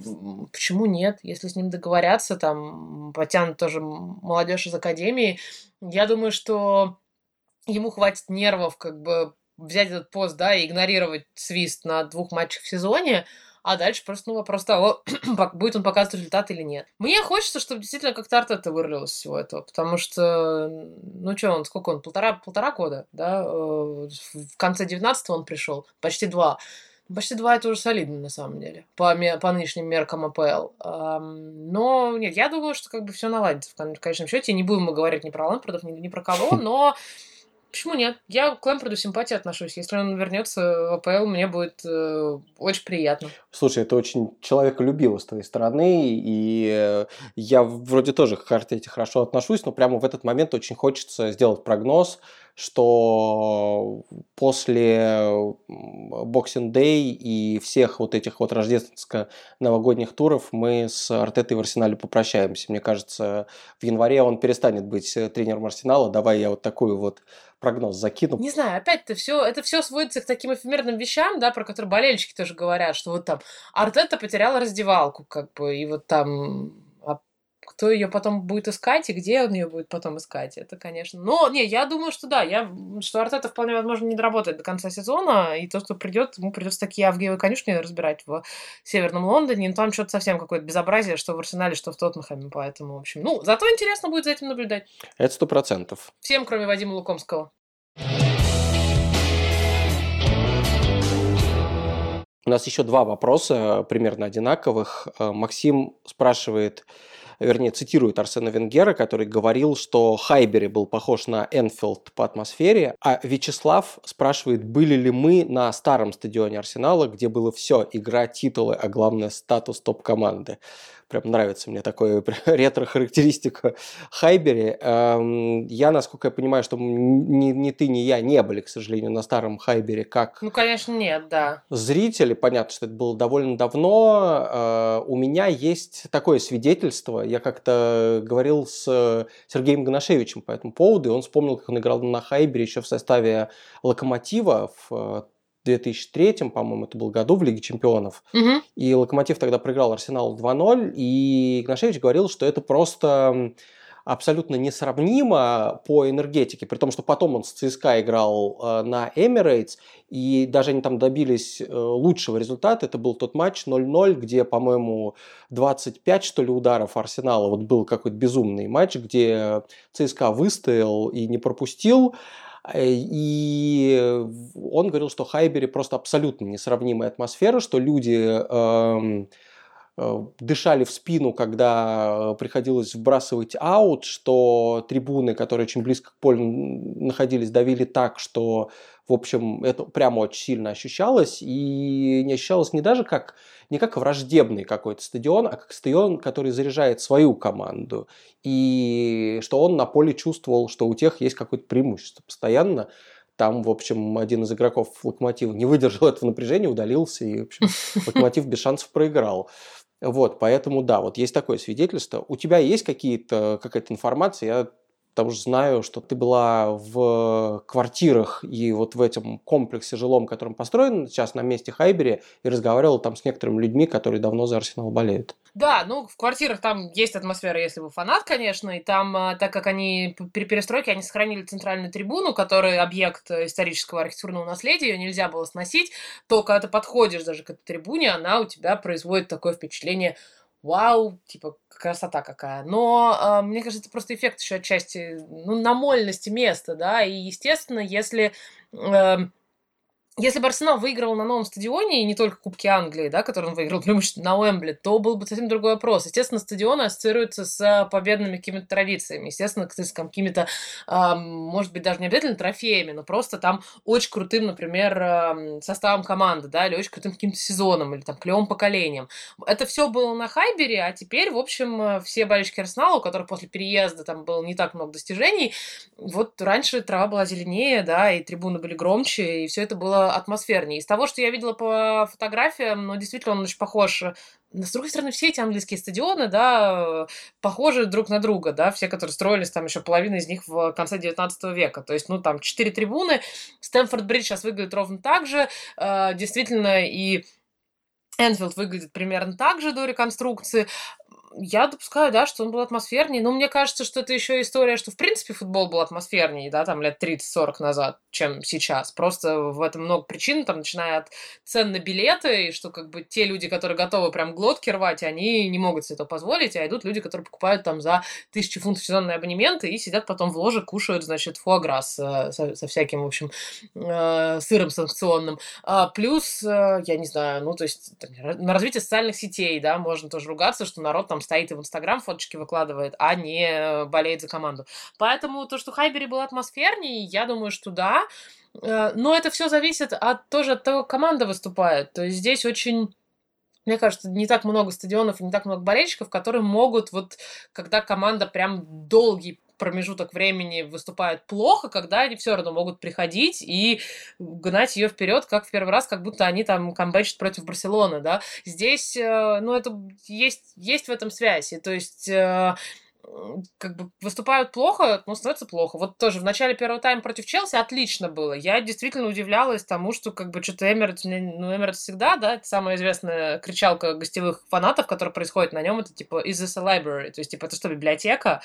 почему 0.52 0.86
нет? 0.86 1.18
Если 1.22 1.48
с 1.48 1.56
ним 1.56 1.70
договорятся, 1.70 2.36
там 2.36 3.12
потянут 3.12 3.56
тоже 3.56 3.80
молодежь 3.80 4.66
из 4.66 4.74
академии, 4.74 5.38
я 5.80 6.06
думаю, 6.06 6.32
что 6.32 6.98
ему 7.66 7.90
хватит 7.90 8.24
нервов 8.28 8.76
как 8.76 9.00
бы 9.00 9.34
взять 9.56 9.88
этот 9.88 10.10
пост, 10.10 10.36
да, 10.36 10.54
и 10.54 10.66
игнорировать 10.66 11.26
свист 11.34 11.84
на 11.84 12.04
двух 12.04 12.32
матчах 12.32 12.62
в 12.62 12.68
сезоне, 12.68 13.24
а 13.64 13.76
дальше 13.76 14.04
просто 14.04 14.30
ну, 14.30 14.36
вопрос 14.36 14.64
того, 14.64 15.02
будет 15.54 15.74
он 15.74 15.82
показывать 15.82 16.14
результат 16.14 16.50
или 16.50 16.62
нет. 16.62 16.86
Мне 16.98 17.22
хочется, 17.22 17.58
чтобы 17.58 17.80
действительно 17.80 18.12
как-то 18.12 18.38
Артета 18.38 18.70
вырвалось 18.70 19.10
всего 19.10 19.38
этого, 19.38 19.62
потому 19.62 19.96
что, 19.96 20.68
ну 20.68 21.36
что, 21.36 21.50
он 21.50 21.64
сколько 21.64 21.88
он, 21.88 22.02
полтора, 22.02 22.34
полтора 22.34 22.72
года, 22.72 23.06
да, 23.12 23.42
э, 23.42 23.46
в 23.46 24.56
конце 24.58 24.84
19 24.84 25.30
он 25.30 25.44
пришел, 25.46 25.86
почти 26.00 26.26
два. 26.26 26.58
Почти 27.14 27.34
два 27.34 27.56
это 27.56 27.68
уже 27.68 27.80
солидно, 27.80 28.18
на 28.18 28.28
самом 28.30 28.60
деле, 28.60 28.86
по, 28.96 29.14
по 29.40 29.52
нынешним 29.52 29.86
меркам 29.86 30.24
АПЛ. 30.24 30.68
Но 30.82 32.16
нет, 32.16 32.34
я 32.34 32.48
думаю, 32.48 32.74
что 32.74 32.88
как 32.88 33.04
бы 33.04 33.12
все 33.12 33.28
наладится 33.28 33.70
в 33.76 34.00
конечном 34.00 34.26
счете. 34.26 34.54
Не 34.54 34.62
будем 34.62 34.84
мы 34.84 34.94
говорить 34.94 35.22
ни 35.22 35.28
про 35.28 35.46
Лампардов, 35.48 35.82
ни, 35.82 35.92
ни 35.92 36.08
про 36.08 36.22
кого, 36.22 36.56
но 36.56 36.94
Почему 37.74 37.94
нет? 37.94 38.18
Я 38.28 38.54
к 38.54 38.64
Лэмпорду 38.64 38.94
симпатии 38.94 39.34
отношусь. 39.34 39.76
Если 39.76 39.96
он 39.96 40.16
вернется 40.16 40.60
в 40.60 40.92
АПЛ, 40.92 41.26
мне 41.26 41.48
будет 41.48 41.84
э, 41.84 42.38
очень 42.56 42.84
приятно. 42.84 43.30
Слушай, 43.50 43.82
это 43.82 43.96
очень 43.96 44.30
человеколюбиво 44.40 45.18
с 45.18 45.24
твоей 45.24 45.42
стороны, 45.42 46.16
и 46.16 46.68
э, 46.72 47.06
я 47.34 47.64
вроде 47.64 48.12
тоже 48.12 48.36
к 48.36 48.52
Артете 48.52 48.88
хорошо 48.88 49.22
отношусь, 49.22 49.64
но 49.64 49.72
прямо 49.72 49.98
в 49.98 50.04
этот 50.04 50.22
момент 50.22 50.54
очень 50.54 50.76
хочется 50.76 51.32
сделать 51.32 51.64
прогноз, 51.64 52.20
что 52.54 54.04
после 54.36 55.24
Boxing 55.68 56.70
Day 56.70 57.10
и 57.10 57.58
всех 57.58 57.98
вот 57.98 58.14
этих 58.14 58.38
вот 58.38 58.52
рождественско-новогодних 58.52 60.12
туров 60.12 60.48
мы 60.52 60.88
с 60.88 61.10
Артетой 61.10 61.56
в 61.56 61.60
Арсенале 61.60 61.96
попрощаемся. 61.96 62.66
Мне 62.68 62.80
кажется, 62.80 63.46
в 63.78 63.84
январе 63.84 64.22
он 64.22 64.38
перестанет 64.38 64.84
быть 64.84 65.16
э, 65.16 65.28
тренером 65.28 65.66
Арсенала. 65.66 66.10
Давай 66.10 66.38
я 66.38 66.50
вот 66.50 66.62
такую 66.62 66.98
вот 66.98 67.22
прогноз 67.58 67.96
закину. 67.96 68.38
Не 68.38 68.50
знаю, 68.50 68.76
опять-то 68.76 69.14
все, 69.14 69.44
это 69.44 69.62
все 69.62 69.82
сводится 69.82 70.20
к 70.20 70.26
таким 70.26 70.52
эфемерным 70.52 70.96
вещам, 70.96 71.40
да, 71.40 71.50
про 71.50 71.64
которые 71.64 71.90
болельщики 71.90 72.34
тоже 72.34 72.54
говорят, 72.54 72.94
что 72.94 73.10
вот 73.10 73.24
там 73.24 73.40
Артета 73.72 74.16
потеряла 74.16 74.60
раздевалку, 74.60 75.24
как 75.24 75.52
бы, 75.54 75.76
и 75.76 75.86
вот 75.86 76.06
там 76.06 76.83
кто 77.76 77.90
ее 77.90 78.08
потом 78.08 78.42
будет 78.42 78.68
искать 78.68 79.10
и 79.10 79.12
где 79.12 79.42
он 79.42 79.52
ее 79.52 79.68
будет 79.68 79.88
потом 79.88 80.16
искать, 80.18 80.56
это, 80.56 80.76
конечно. 80.76 81.20
Но, 81.20 81.48
не, 81.48 81.64
я 81.64 81.86
думаю, 81.86 82.12
что 82.12 82.28
да, 82.28 82.42
я, 82.42 82.70
что 83.00 83.20
Артета 83.20 83.48
вполне 83.48 83.74
возможно 83.74 84.06
не 84.06 84.14
доработает 84.14 84.58
до 84.58 84.62
конца 84.62 84.90
сезона, 84.90 85.56
и 85.56 85.66
то, 85.66 85.80
что 85.80 85.94
придет, 85.94 86.38
ему 86.38 86.52
придется 86.52 86.80
такие 86.80 87.08
Авгиевы 87.08 87.36
конюшни 87.36 87.72
разбирать 87.72 88.22
в 88.26 88.42
Северном 88.84 89.24
Лондоне, 89.24 89.68
но 89.68 89.74
там 89.74 89.92
что-то 89.92 90.10
совсем 90.10 90.38
какое-то 90.38 90.64
безобразие, 90.64 91.16
что 91.16 91.34
в 91.34 91.38
Арсенале, 91.38 91.74
что 91.74 91.92
в 91.92 91.96
Тоттенхэме, 91.96 92.48
поэтому, 92.50 92.94
в 92.94 92.98
общем, 92.98 93.22
ну, 93.22 93.42
зато 93.42 93.66
интересно 93.68 94.08
будет 94.08 94.24
за 94.24 94.30
этим 94.30 94.48
наблюдать. 94.48 94.88
Это 95.18 95.34
сто 95.34 95.46
процентов. 95.46 96.12
Всем, 96.20 96.44
кроме 96.44 96.66
Вадима 96.66 96.92
Лукомского. 96.92 97.50
У 102.46 102.50
нас 102.50 102.66
еще 102.66 102.82
два 102.82 103.04
вопроса 103.04 103.84
примерно 103.88 104.26
одинаковых. 104.26 105.08
Э, 105.18 105.32
Максим 105.32 105.96
спрашивает, 106.04 106.84
вернее, 107.40 107.70
цитирует 107.70 108.18
Арсена 108.18 108.48
Венгера, 108.48 108.94
который 108.94 109.26
говорил, 109.26 109.76
что 109.76 110.16
Хайбери 110.16 110.66
был 110.66 110.86
похож 110.86 111.26
на 111.26 111.48
Энфилд 111.50 112.12
по 112.12 112.24
атмосфере, 112.24 112.96
а 113.00 113.20
Вячеслав 113.22 113.98
спрашивает, 114.04 114.64
были 114.64 114.94
ли 114.94 115.10
мы 115.10 115.44
на 115.44 115.72
старом 115.72 116.12
стадионе 116.12 116.58
Арсенала, 116.58 117.06
где 117.06 117.28
было 117.28 117.52
все, 117.52 117.86
игра, 117.92 118.26
титулы, 118.26 118.74
а 118.74 118.88
главное 118.88 119.30
статус 119.30 119.80
топ-команды 119.80 120.58
прям 121.08 121.22
нравится 121.24 121.70
мне 121.70 121.82
такое 121.82 122.22
ретро-характеристика 122.46 123.74
Хайбери. 124.10 124.76
Эм, 124.80 125.66
я, 125.66 125.90
насколько 125.90 126.28
я 126.28 126.32
понимаю, 126.32 126.64
что 126.64 126.76
ни, 126.76 127.50
ни 127.50 127.70
ты, 127.70 127.88
ни 127.88 127.98
я 127.98 128.20
не 128.20 128.42
были, 128.42 128.60
к 128.60 128.68
сожалению, 128.68 129.10
на 129.10 129.22
старом 129.22 129.58
Хайбере 129.58 130.04
как... 130.04 130.40
Ну, 130.42 130.50
конечно, 130.50 130.92
нет, 130.92 131.28
да. 131.28 131.62
Зрители, 131.70 132.34
понятно, 132.34 132.72
что 132.72 132.86
это 132.86 132.94
было 132.94 133.16
довольно 133.16 133.56
давно. 133.56 134.48
Э, 134.50 135.00
у 135.06 135.16
меня 135.16 135.46
есть 135.46 136.04
такое 136.10 136.38
свидетельство. 136.38 137.20
Я 137.20 137.40
как-то 137.40 138.20
говорил 138.24 138.66
с 138.66 139.26
Сергеем 139.46 139.84
Гоношевичем 139.84 140.42
по 140.42 140.52
этому 140.52 140.72
поводу, 140.72 141.10
и 141.10 141.12
он 141.12 141.22
вспомнил, 141.22 141.56
как 141.56 141.68
он 141.68 141.78
играл 141.78 142.02
на 142.02 142.20
Хайбере 142.20 142.64
еще 142.64 142.80
в 142.80 142.86
составе 142.86 143.50
Локомотива 143.82 144.70
в 144.88 145.28
2003, 145.64 146.50
по-моему, 146.50 146.84
это 146.84 146.98
был 146.98 147.10
году 147.10 147.36
в 147.36 147.42
Лиге 147.42 147.60
Чемпионов. 147.60 148.22
Угу. 148.32 148.62
И 148.76 148.94
Локомотив 148.94 149.38
тогда 149.38 149.58
проиграл 149.58 149.92
Арсеналу 149.92 150.36
2-0. 150.36 150.92
И 150.94 151.60
Игнашевич 151.62 152.00
говорил, 152.00 152.28
что 152.28 152.46
это 152.46 152.60
просто 152.60 153.54
абсолютно 154.04 154.56
несравнимо 154.56 155.80
по 155.86 156.08
энергетике, 156.08 156.66
при 156.66 156.76
том, 156.76 156.90
что 156.90 157.02
потом 157.02 157.36
он 157.36 157.44
с 157.44 157.52
ЦСКА 157.52 158.02
играл 158.02 158.58
э, 158.62 158.82
на 158.82 159.10
Эмирейтс, 159.14 159.78
и 160.10 160.46
даже 160.46 160.70
они 160.70 160.82
там 160.82 160.98
добились 160.98 161.62
э, 161.62 161.74
лучшего 161.74 162.36
результата. 162.36 162.84
Это 162.84 162.98
был 162.98 163.14
тот 163.14 163.34
матч 163.34 163.66
0-0, 163.66 164.14
где, 164.14 164.44
по-моему, 164.44 165.14
25, 165.50 166.22
что 166.22 166.42
ли, 166.42 166.50
ударов 166.50 166.96
Арсенала. 166.96 167.48
Вот 167.48 167.60
был 167.60 167.86
какой-то 167.86 168.16
безумный 168.16 168.68
матч, 168.68 168.96
где 168.96 169.62
ЦСКА 169.92 170.32
выстоял 170.32 171.08
и 171.08 171.26
не 171.26 171.38
пропустил. 171.38 172.14
Э, 172.14 172.16
и 172.72 174.26
он 174.54 174.88
говорил, 174.88 175.10
что 175.10 175.24
Хайбери 175.24 175.66
просто 175.66 175.96
абсолютно 175.96 176.46
несравнимая 176.46 177.08
атмосфера, 177.08 177.60
что 177.60 177.78
люди 177.78 178.14
эм, 178.14 179.28
э, 179.98 180.26
дышали 180.40 180.84
в 180.84 180.90
спину, 180.90 181.32
когда 181.34 182.34
приходилось 182.38 182.94
вбрасывать 182.94 183.54
аут, 183.60 184.04
что 184.04 184.84
трибуны, 184.88 185.34
которые 185.34 185.64
очень 185.66 185.82
близко 185.82 186.10
к 186.10 186.20
полю 186.20 186.42
находились, 186.42 187.50
давили 187.50 187.84
так, 187.84 188.18
что 188.18 188.70
в 189.06 189.12
общем, 189.12 189.62
это 189.64 189.84
прямо 189.84 190.20
очень 190.20 190.42
сильно 190.42 190.70
ощущалось, 190.70 191.42
и 191.42 192.22
не 192.24 192.32
ощущалось 192.32 192.72
не 192.72 192.80
даже 192.80 193.04
как, 193.04 193.34
не 193.68 193.78
как 193.78 193.96
враждебный 193.96 194.64
какой-то 194.64 195.02
стадион, 195.02 195.46
а 195.46 195.50
как 195.50 195.72
стадион, 195.72 196.18
который 196.18 196.52
заряжает 196.52 197.00
свою 197.00 197.34
команду, 197.34 198.08
и 198.42 199.40
что 199.42 199.60
он 199.60 199.76
на 199.76 199.84
поле 199.84 200.14
чувствовал, 200.14 200.68
что 200.68 200.86
у 200.86 200.94
тех 200.94 201.20
есть 201.20 201.34
какое-то 201.34 201.66
преимущество 201.66 202.22
постоянно. 202.26 202.88
Там, 203.36 203.62
в 203.62 203.68
общем, 203.68 204.16
один 204.16 204.44
из 204.44 204.52
игроков 204.52 204.88
Локомотива 205.02 205.52
не 205.52 205.66
выдержал 205.66 206.08
этого 206.08 206.30
напряжения, 206.30 206.68
удалился, 206.68 207.24
и, 207.24 207.40
в 207.40 207.44
общем, 207.44 207.66
Локомотив 208.06 208.46
без 208.46 208.60
шансов 208.60 208.90
проиграл. 208.90 209.50
Вот, 210.00 210.38
поэтому, 210.38 210.82
да, 210.82 211.00
вот 211.00 211.18
есть 211.18 211.34
такое 211.34 211.58
свидетельство. 211.58 212.24
У 212.28 212.36
тебя 212.36 212.58
есть 212.58 212.84
какие-то, 212.84 213.58
какая-то 213.62 213.92
информация? 213.92 214.46
Я 214.46 214.68
потому 215.14 215.30
что 215.30 215.42
знаю, 215.42 215.82
что 215.84 216.00
ты 216.00 216.16
была 216.16 216.70
в 216.70 217.62
квартирах 217.66 218.44
и 218.44 218.72
вот 218.72 218.96
в 218.96 219.00
этом 219.00 219.38
комплексе 219.38 219.96
жилом, 219.96 220.26
которым 220.26 220.54
построен 220.54 221.06
сейчас 221.06 221.34
на 221.34 221.40
месте 221.40 221.70
Хайбери, 221.70 222.22
и 222.42 222.48
разговаривала 222.48 222.98
там 222.98 223.14
с 223.14 223.24
некоторыми 223.24 223.62
людьми, 223.62 223.86
которые 223.86 224.20
давно 224.20 224.46
за 224.46 224.56
Арсенал 224.56 224.90
болеют. 224.90 225.36
Да, 225.54 225.84
ну, 225.86 226.08
в 226.08 226.16
квартирах 226.16 226.60
там 226.60 226.90
есть 226.94 227.14
атмосфера, 227.14 227.60
если 227.60 227.78
вы 227.78 227.90
фанат, 227.90 228.24
конечно, 228.24 228.70
и 228.70 228.82
там, 228.82 229.16
а, 229.16 229.36
так 229.36 229.52
как 229.52 229.68
они 229.68 230.16
при 230.32 230.44
перестройке, 230.44 230.90
они 230.90 231.02
сохранили 231.02 231.44
центральную 231.44 231.92
трибуну, 231.92 232.34
который 232.34 232.76
объект 232.78 233.30
исторического 233.30 234.00
архитектурного 234.00 234.44
наследия, 234.44 234.88
ее 234.88 234.98
нельзя 234.98 235.28
было 235.28 235.44
сносить, 235.44 235.92
то, 236.26 236.42
когда 236.42 236.62
ты 236.62 236.68
подходишь 236.68 237.22
даже 237.22 237.44
к 237.44 237.50
этой 237.50 237.62
трибуне, 237.64 238.10
она 238.10 238.40
у 238.40 238.46
тебя 238.46 238.74
производит 238.74 239.28
такое 239.28 239.52
впечатление 239.52 240.16
вау, 240.64 241.18
типа, 241.26 241.56
красота 241.68 242.22
какая. 242.22 242.64
Но 242.64 243.16
э, 243.20 243.42
мне 243.42 243.62
кажется, 243.62 243.82
это 243.82 243.90
просто 243.90 244.14
эффект 244.14 244.40
еще 244.40 244.56
отчасти, 244.56 245.18
ну, 245.28 245.60
намольности 245.60 246.30
места, 246.30 246.74
да, 246.74 247.02
и, 247.02 247.12
естественно, 247.12 247.80
если 247.80 248.32
э, 248.72 249.16
если 250.16 250.38
бы 250.38 250.46
Арсенал 250.46 250.78
выиграл 250.78 251.16
на 251.16 251.24
новом 251.24 251.44
стадионе, 251.44 252.02
и 252.02 252.04
не 252.04 252.14
только 252.14 252.36
Кубки 252.36 252.68
Англии, 252.68 253.08
да, 253.08 253.24
который 253.24 253.46
он 253.46 253.54
выиграл 253.54 253.80
преимущественно 253.82 254.30
на 254.30 254.38
Уэмбли, 254.38 254.78
то 254.80 254.98
был 255.00 255.16
бы 255.16 255.26
совсем 255.26 255.48
другой 255.48 255.74
вопрос. 255.74 256.06
Естественно, 256.06 256.38
стадион 256.38 256.80
ассоциируется 256.82 257.44
с 257.44 257.88
победными 257.90 258.36
какими-то 258.36 258.66
традициями. 258.66 259.26
Естественно, 259.26 259.68
с 259.68 259.92
какими-то, 259.92 260.46
э, 260.86 261.14
может 261.16 261.72
быть, 261.72 261.82
даже 261.82 261.98
не 261.98 262.06
обязательно 262.06 262.36
трофеями, 262.36 262.92
но 262.92 263.02
просто 263.02 263.38
там 263.38 263.62
очень 263.84 264.10
крутым, 264.10 264.46
например, 264.46 264.96
э, 265.02 265.60
составом 265.62 266.04
команды, 266.04 266.46
да, 266.46 266.68
или 266.68 266.76
очень 266.76 266.90
крутым 266.90 267.12
каким-то 267.12 267.36
сезоном, 267.36 267.94
или 267.94 268.02
там 268.02 268.16
клевым 268.16 268.46
поколением. 268.46 269.08
Это 269.46 269.66
все 269.66 269.88
было 269.88 270.14
на 270.14 270.28
Хайбере, 270.28 270.84
а 270.84 270.92
теперь, 270.92 271.32
в 271.32 271.38
общем, 271.38 272.00
все 272.02 272.24
болельщики 272.24 272.60
Арсенала, 272.60 272.98
у 272.98 273.00
которых 273.00 273.26
после 273.26 273.48
переезда 273.48 274.04
там 274.04 274.24
было 274.24 274.44
не 274.44 274.54
так 274.54 274.74
много 274.74 274.92
достижений, 274.92 275.52
вот 275.96 276.40
раньше 276.40 276.82
трава 276.82 277.08
была 277.08 277.24
зеленее, 277.24 277.82
да, 277.82 278.12
и 278.12 278.22
трибуны 278.22 278.60
были 278.60 278.74
громче, 278.74 279.44
и 279.44 279.46
все 279.48 279.62
это 279.62 279.74
было 279.74 280.03
атмосфернее. 280.12 280.78
Из 280.78 280.86
того, 280.86 281.06
что 281.06 281.20
я 281.20 281.30
видела 281.30 281.52
по 281.52 282.08
фотографиям, 282.10 282.86
ну, 282.86 282.96
действительно, 282.96 283.34
он 283.34 283.42
очень 283.42 283.58
похож 283.58 284.02
с 284.54 284.72
другой 284.72 284.90
стороны, 284.90 285.10
все 285.10 285.28
эти 285.28 285.40
английские 285.40 285.78
стадионы, 285.78 286.28
да, 286.28 287.06
похожи 287.40 287.86
друг 287.86 288.08
на 288.08 288.20
друга, 288.20 288.52
да, 288.52 288.70
все, 288.70 288.88
которые 288.88 289.12
строились, 289.12 289.50
там 289.50 289.64
еще 289.64 289.80
половина 289.80 290.16
из 290.16 290.28
них 290.28 290.46
в 290.46 290.72
конце 290.72 290.98
19 290.98 291.42
века. 291.56 291.82
То 291.82 291.92
есть, 291.92 292.08
ну, 292.08 292.20
там 292.20 292.38
четыре 292.38 292.70
трибуны, 292.70 293.20
Стэнфорд-Бридж 293.60 294.22
сейчас 294.22 294.44
выглядит 294.44 294.72
ровно 294.72 294.98
так 294.98 295.26
же, 295.26 295.48
э, 295.76 296.14
действительно, 296.14 296.86
и 296.86 297.24
Энфилд 298.18 298.56
выглядит 298.56 298.92
примерно 298.92 299.36
так 299.36 299.60
же 299.60 299.72
до 299.72 299.86
реконструкции 299.86 300.68
я 301.36 301.66
допускаю, 301.66 302.12
да, 302.12 302.26
что 302.26 302.44
он 302.44 302.50
был 302.50 302.60
атмосфернее, 302.60 303.22
но 303.22 303.32
мне 303.32 303.48
кажется, 303.48 303.84
что 303.84 304.00
это 304.00 304.12
еще 304.12 304.40
история, 304.40 304.76
что 304.76 304.90
в 304.90 304.96
принципе 304.96 305.34
футбол 305.34 305.68
был 305.68 305.80
атмосфернее, 305.80 306.50
да, 306.50 306.64
там 306.64 306.82
лет 306.82 307.02
30-40 307.02 307.54
назад, 307.58 307.98
чем 308.10 308.42
сейчас. 308.42 308.92
Просто 308.92 309.38
в 309.38 309.60
этом 309.62 309.84
много 309.84 310.04
причин, 310.04 310.44
там, 310.44 310.58
начиная 310.58 310.98
от 310.98 311.08
цен 311.44 311.72
на 311.72 311.78
билеты, 311.78 312.48
и 312.48 312.52
что 312.52 312.70
как 312.70 312.90
бы 312.90 313.02
те 313.02 313.24
люди, 313.24 313.48
которые 313.48 313.76
готовы 313.76 314.10
прям 314.10 314.34
глотки 314.34 314.70
рвать, 314.70 315.02
они 315.02 315.48
не 315.48 315.58
могут 315.58 315.84
себе 315.84 315.94
это 315.94 316.04
позволить, 316.04 316.56
а 316.56 316.66
идут 316.66 316.84
люди, 316.84 317.00
которые 317.00 317.24
покупают 317.24 317.64
там 317.64 317.80
за 317.80 318.04
тысячу 318.30 318.60
фунтов 318.60 318.84
сезонные 318.84 319.16
абонементы 319.16 319.68
и 319.68 319.78
сидят 319.78 320.06
потом 320.06 320.30
в 320.30 320.36
ложе, 320.36 320.62
кушают, 320.62 321.04
значит, 321.04 321.36
фуагра 321.36 321.80
со, 321.82 322.30
со 322.32 322.66
всяким, 322.66 323.02
в 323.02 323.06
общем, 323.06 323.30
э, 323.74 324.40
сыром 324.40 324.70
санкционным. 324.70 325.38
А, 325.62 325.88
плюс, 325.88 326.42
э, 326.42 326.82
я 326.86 326.96
не 326.96 327.06
знаю, 327.06 327.44
ну, 327.44 327.54
то 327.54 327.64
есть 327.64 327.92
там, 327.98 328.10
на 328.38 328.52
развитие 328.52 328.80
социальных 328.80 329.16
сетей, 329.16 329.58
да, 329.60 329.78
можно 329.78 330.08
тоже 330.08 330.28
ругаться, 330.28 330.66
что 330.66 330.80
народ 330.80 331.08
там 331.08 331.20
стоит 331.24 331.50
и 331.50 331.54
в 331.54 331.58
Инстаграм 331.58 332.00
фоточки 332.00 332.36
выкладывает, 332.36 332.94
а 332.98 333.14
не 333.14 333.84
болеет 333.86 334.20
за 334.20 334.28
команду. 334.28 334.64
Поэтому 334.98 335.46
то, 335.46 335.58
что 335.58 335.72
Хайбери 335.72 336.06
был 336.06 336.20
атмосфернее, 336.20 337.04
я 337.04 337.26
думаю, 337.26 337.50
что 337.50 337.70
да. 337.70 338.02
Э, 338.62 338.92
но 338.94 339.16
это 339.16 339.30
все 339.30 339.48
зависит 339.48 339.92
от 339.92 340.28
тоже 340.28 340.52
от 340.52 340.62
того, 340.62 340.82
как 340.82 340.90
команда 340.90 341.26
выступает. 341.26 341.92
То 341.92 342.04
есть 342.04 342.18
здесь 342.18 342.44
очень 342.44 342.94
мне 343.66 343.78
кажется, 343.78 344.10
не 344.10 344.26
так 344.26 344.44
много 344.44 344.70
стадионов 344.70 345.20
и 345.20 345.24
не 345.24 345.30
так 345.30 345.46
много 345.46 345.62
болельщиков, 345.62 346.10
которые 346.10 346.42
могут, 346.42 346.92
вот 346.92 347.16
когда 347.52 347.80
команда 347.80 348.26
прям 348.26 348.62
долгий 348.88 349.40
промежуток 349.56 350.12
времени 350.12 350.62
выступают 350.62 351.26
плохо, 351.26 351.68
когда 351.68 352.02
они 352.02 352.16
все 352.16 352.34
равно 352.36 352.52
могут 352.52 352.80
приходить 352.80 353.42
и 353.42 353.80
гнать 354.18 354.76
ее 354.76 354.88
вперед, 354.88 355.26
как 355.26 355.46
в 355.46 355.50
первый 355.50 355.70
раз, 355.70 355.86
как 355.86 356.02
будто 356.02 356.26
они 356.26 356.44
там 356.44 356.72
камбэчат 356.72 357.18
против 357.18 357.44
Барселоны, 357.44 358.00
да. 358.00 358.20
Здесь, 358.44 358.96
э, 358.96 359.40
ну, 359.40 359.54
это 359.54 359.78
есть, 360.06 360.52
есть 360.56 360.88
в 360.88 360.90
этом 360.90 361.10
связь. 361.10 361.52
И, 361.52 361.58
то 361.58 361.72
есть 361.72 362.08
э, 362.08 362.54
как 363.58 363.76
бы 363.76 363.90
выступают 364.00 364.52
плохо, 364.52 365.02
но 365.06 365.14
становится 365.14 365.46
плохо. 365.46 365.78
Вот 365.78 365.98
тоже 365.98 366.20
в 366.20 366.24
начале 366.24 366.54
первого 366.54 366.80
тайма 366.80 367.02
против 367.02 367.26
Челси 367.26 367.56
отлично 367.56 368.08
было. 368.08 368.32
Я 368.32 368.60
действительно 368.60 369.06
удивлялась 369.06 369.64
тому, 369.64 369.92
что 369.92 370.12
как 370.12 370.30
бы 370.30 370.42
что-то 370.42 370.72
Эмиратс, 370.72 371.04
ну, 371.04 371.54
Эмиратс 371.54 371.78
всегда, 371.78 372.16
да, 372.16 372.34
это 372.34 372.46
самая 372.46 372.76
известная 372.76 373.38
кричалка 373.38 373.94
гостевых 373.94 374.44
фанатов, 374.48 374.86
которая 374.86 375.12
происходит 375.12 375.52
на 375.52 375.62
нем, 375.62 375.78
это 375.78 375.92
типа 375.94 376.22
is 376.26 376.42
this 376.42 376.60
a 376.60 376.62
library? 376.62 377.10
То 377.10 377.20
есть, 377.20 377.30
типа, 377.30 377.46
это 377.46 377.56
что, 377.56 377.68
библиотека? 377.68 378.42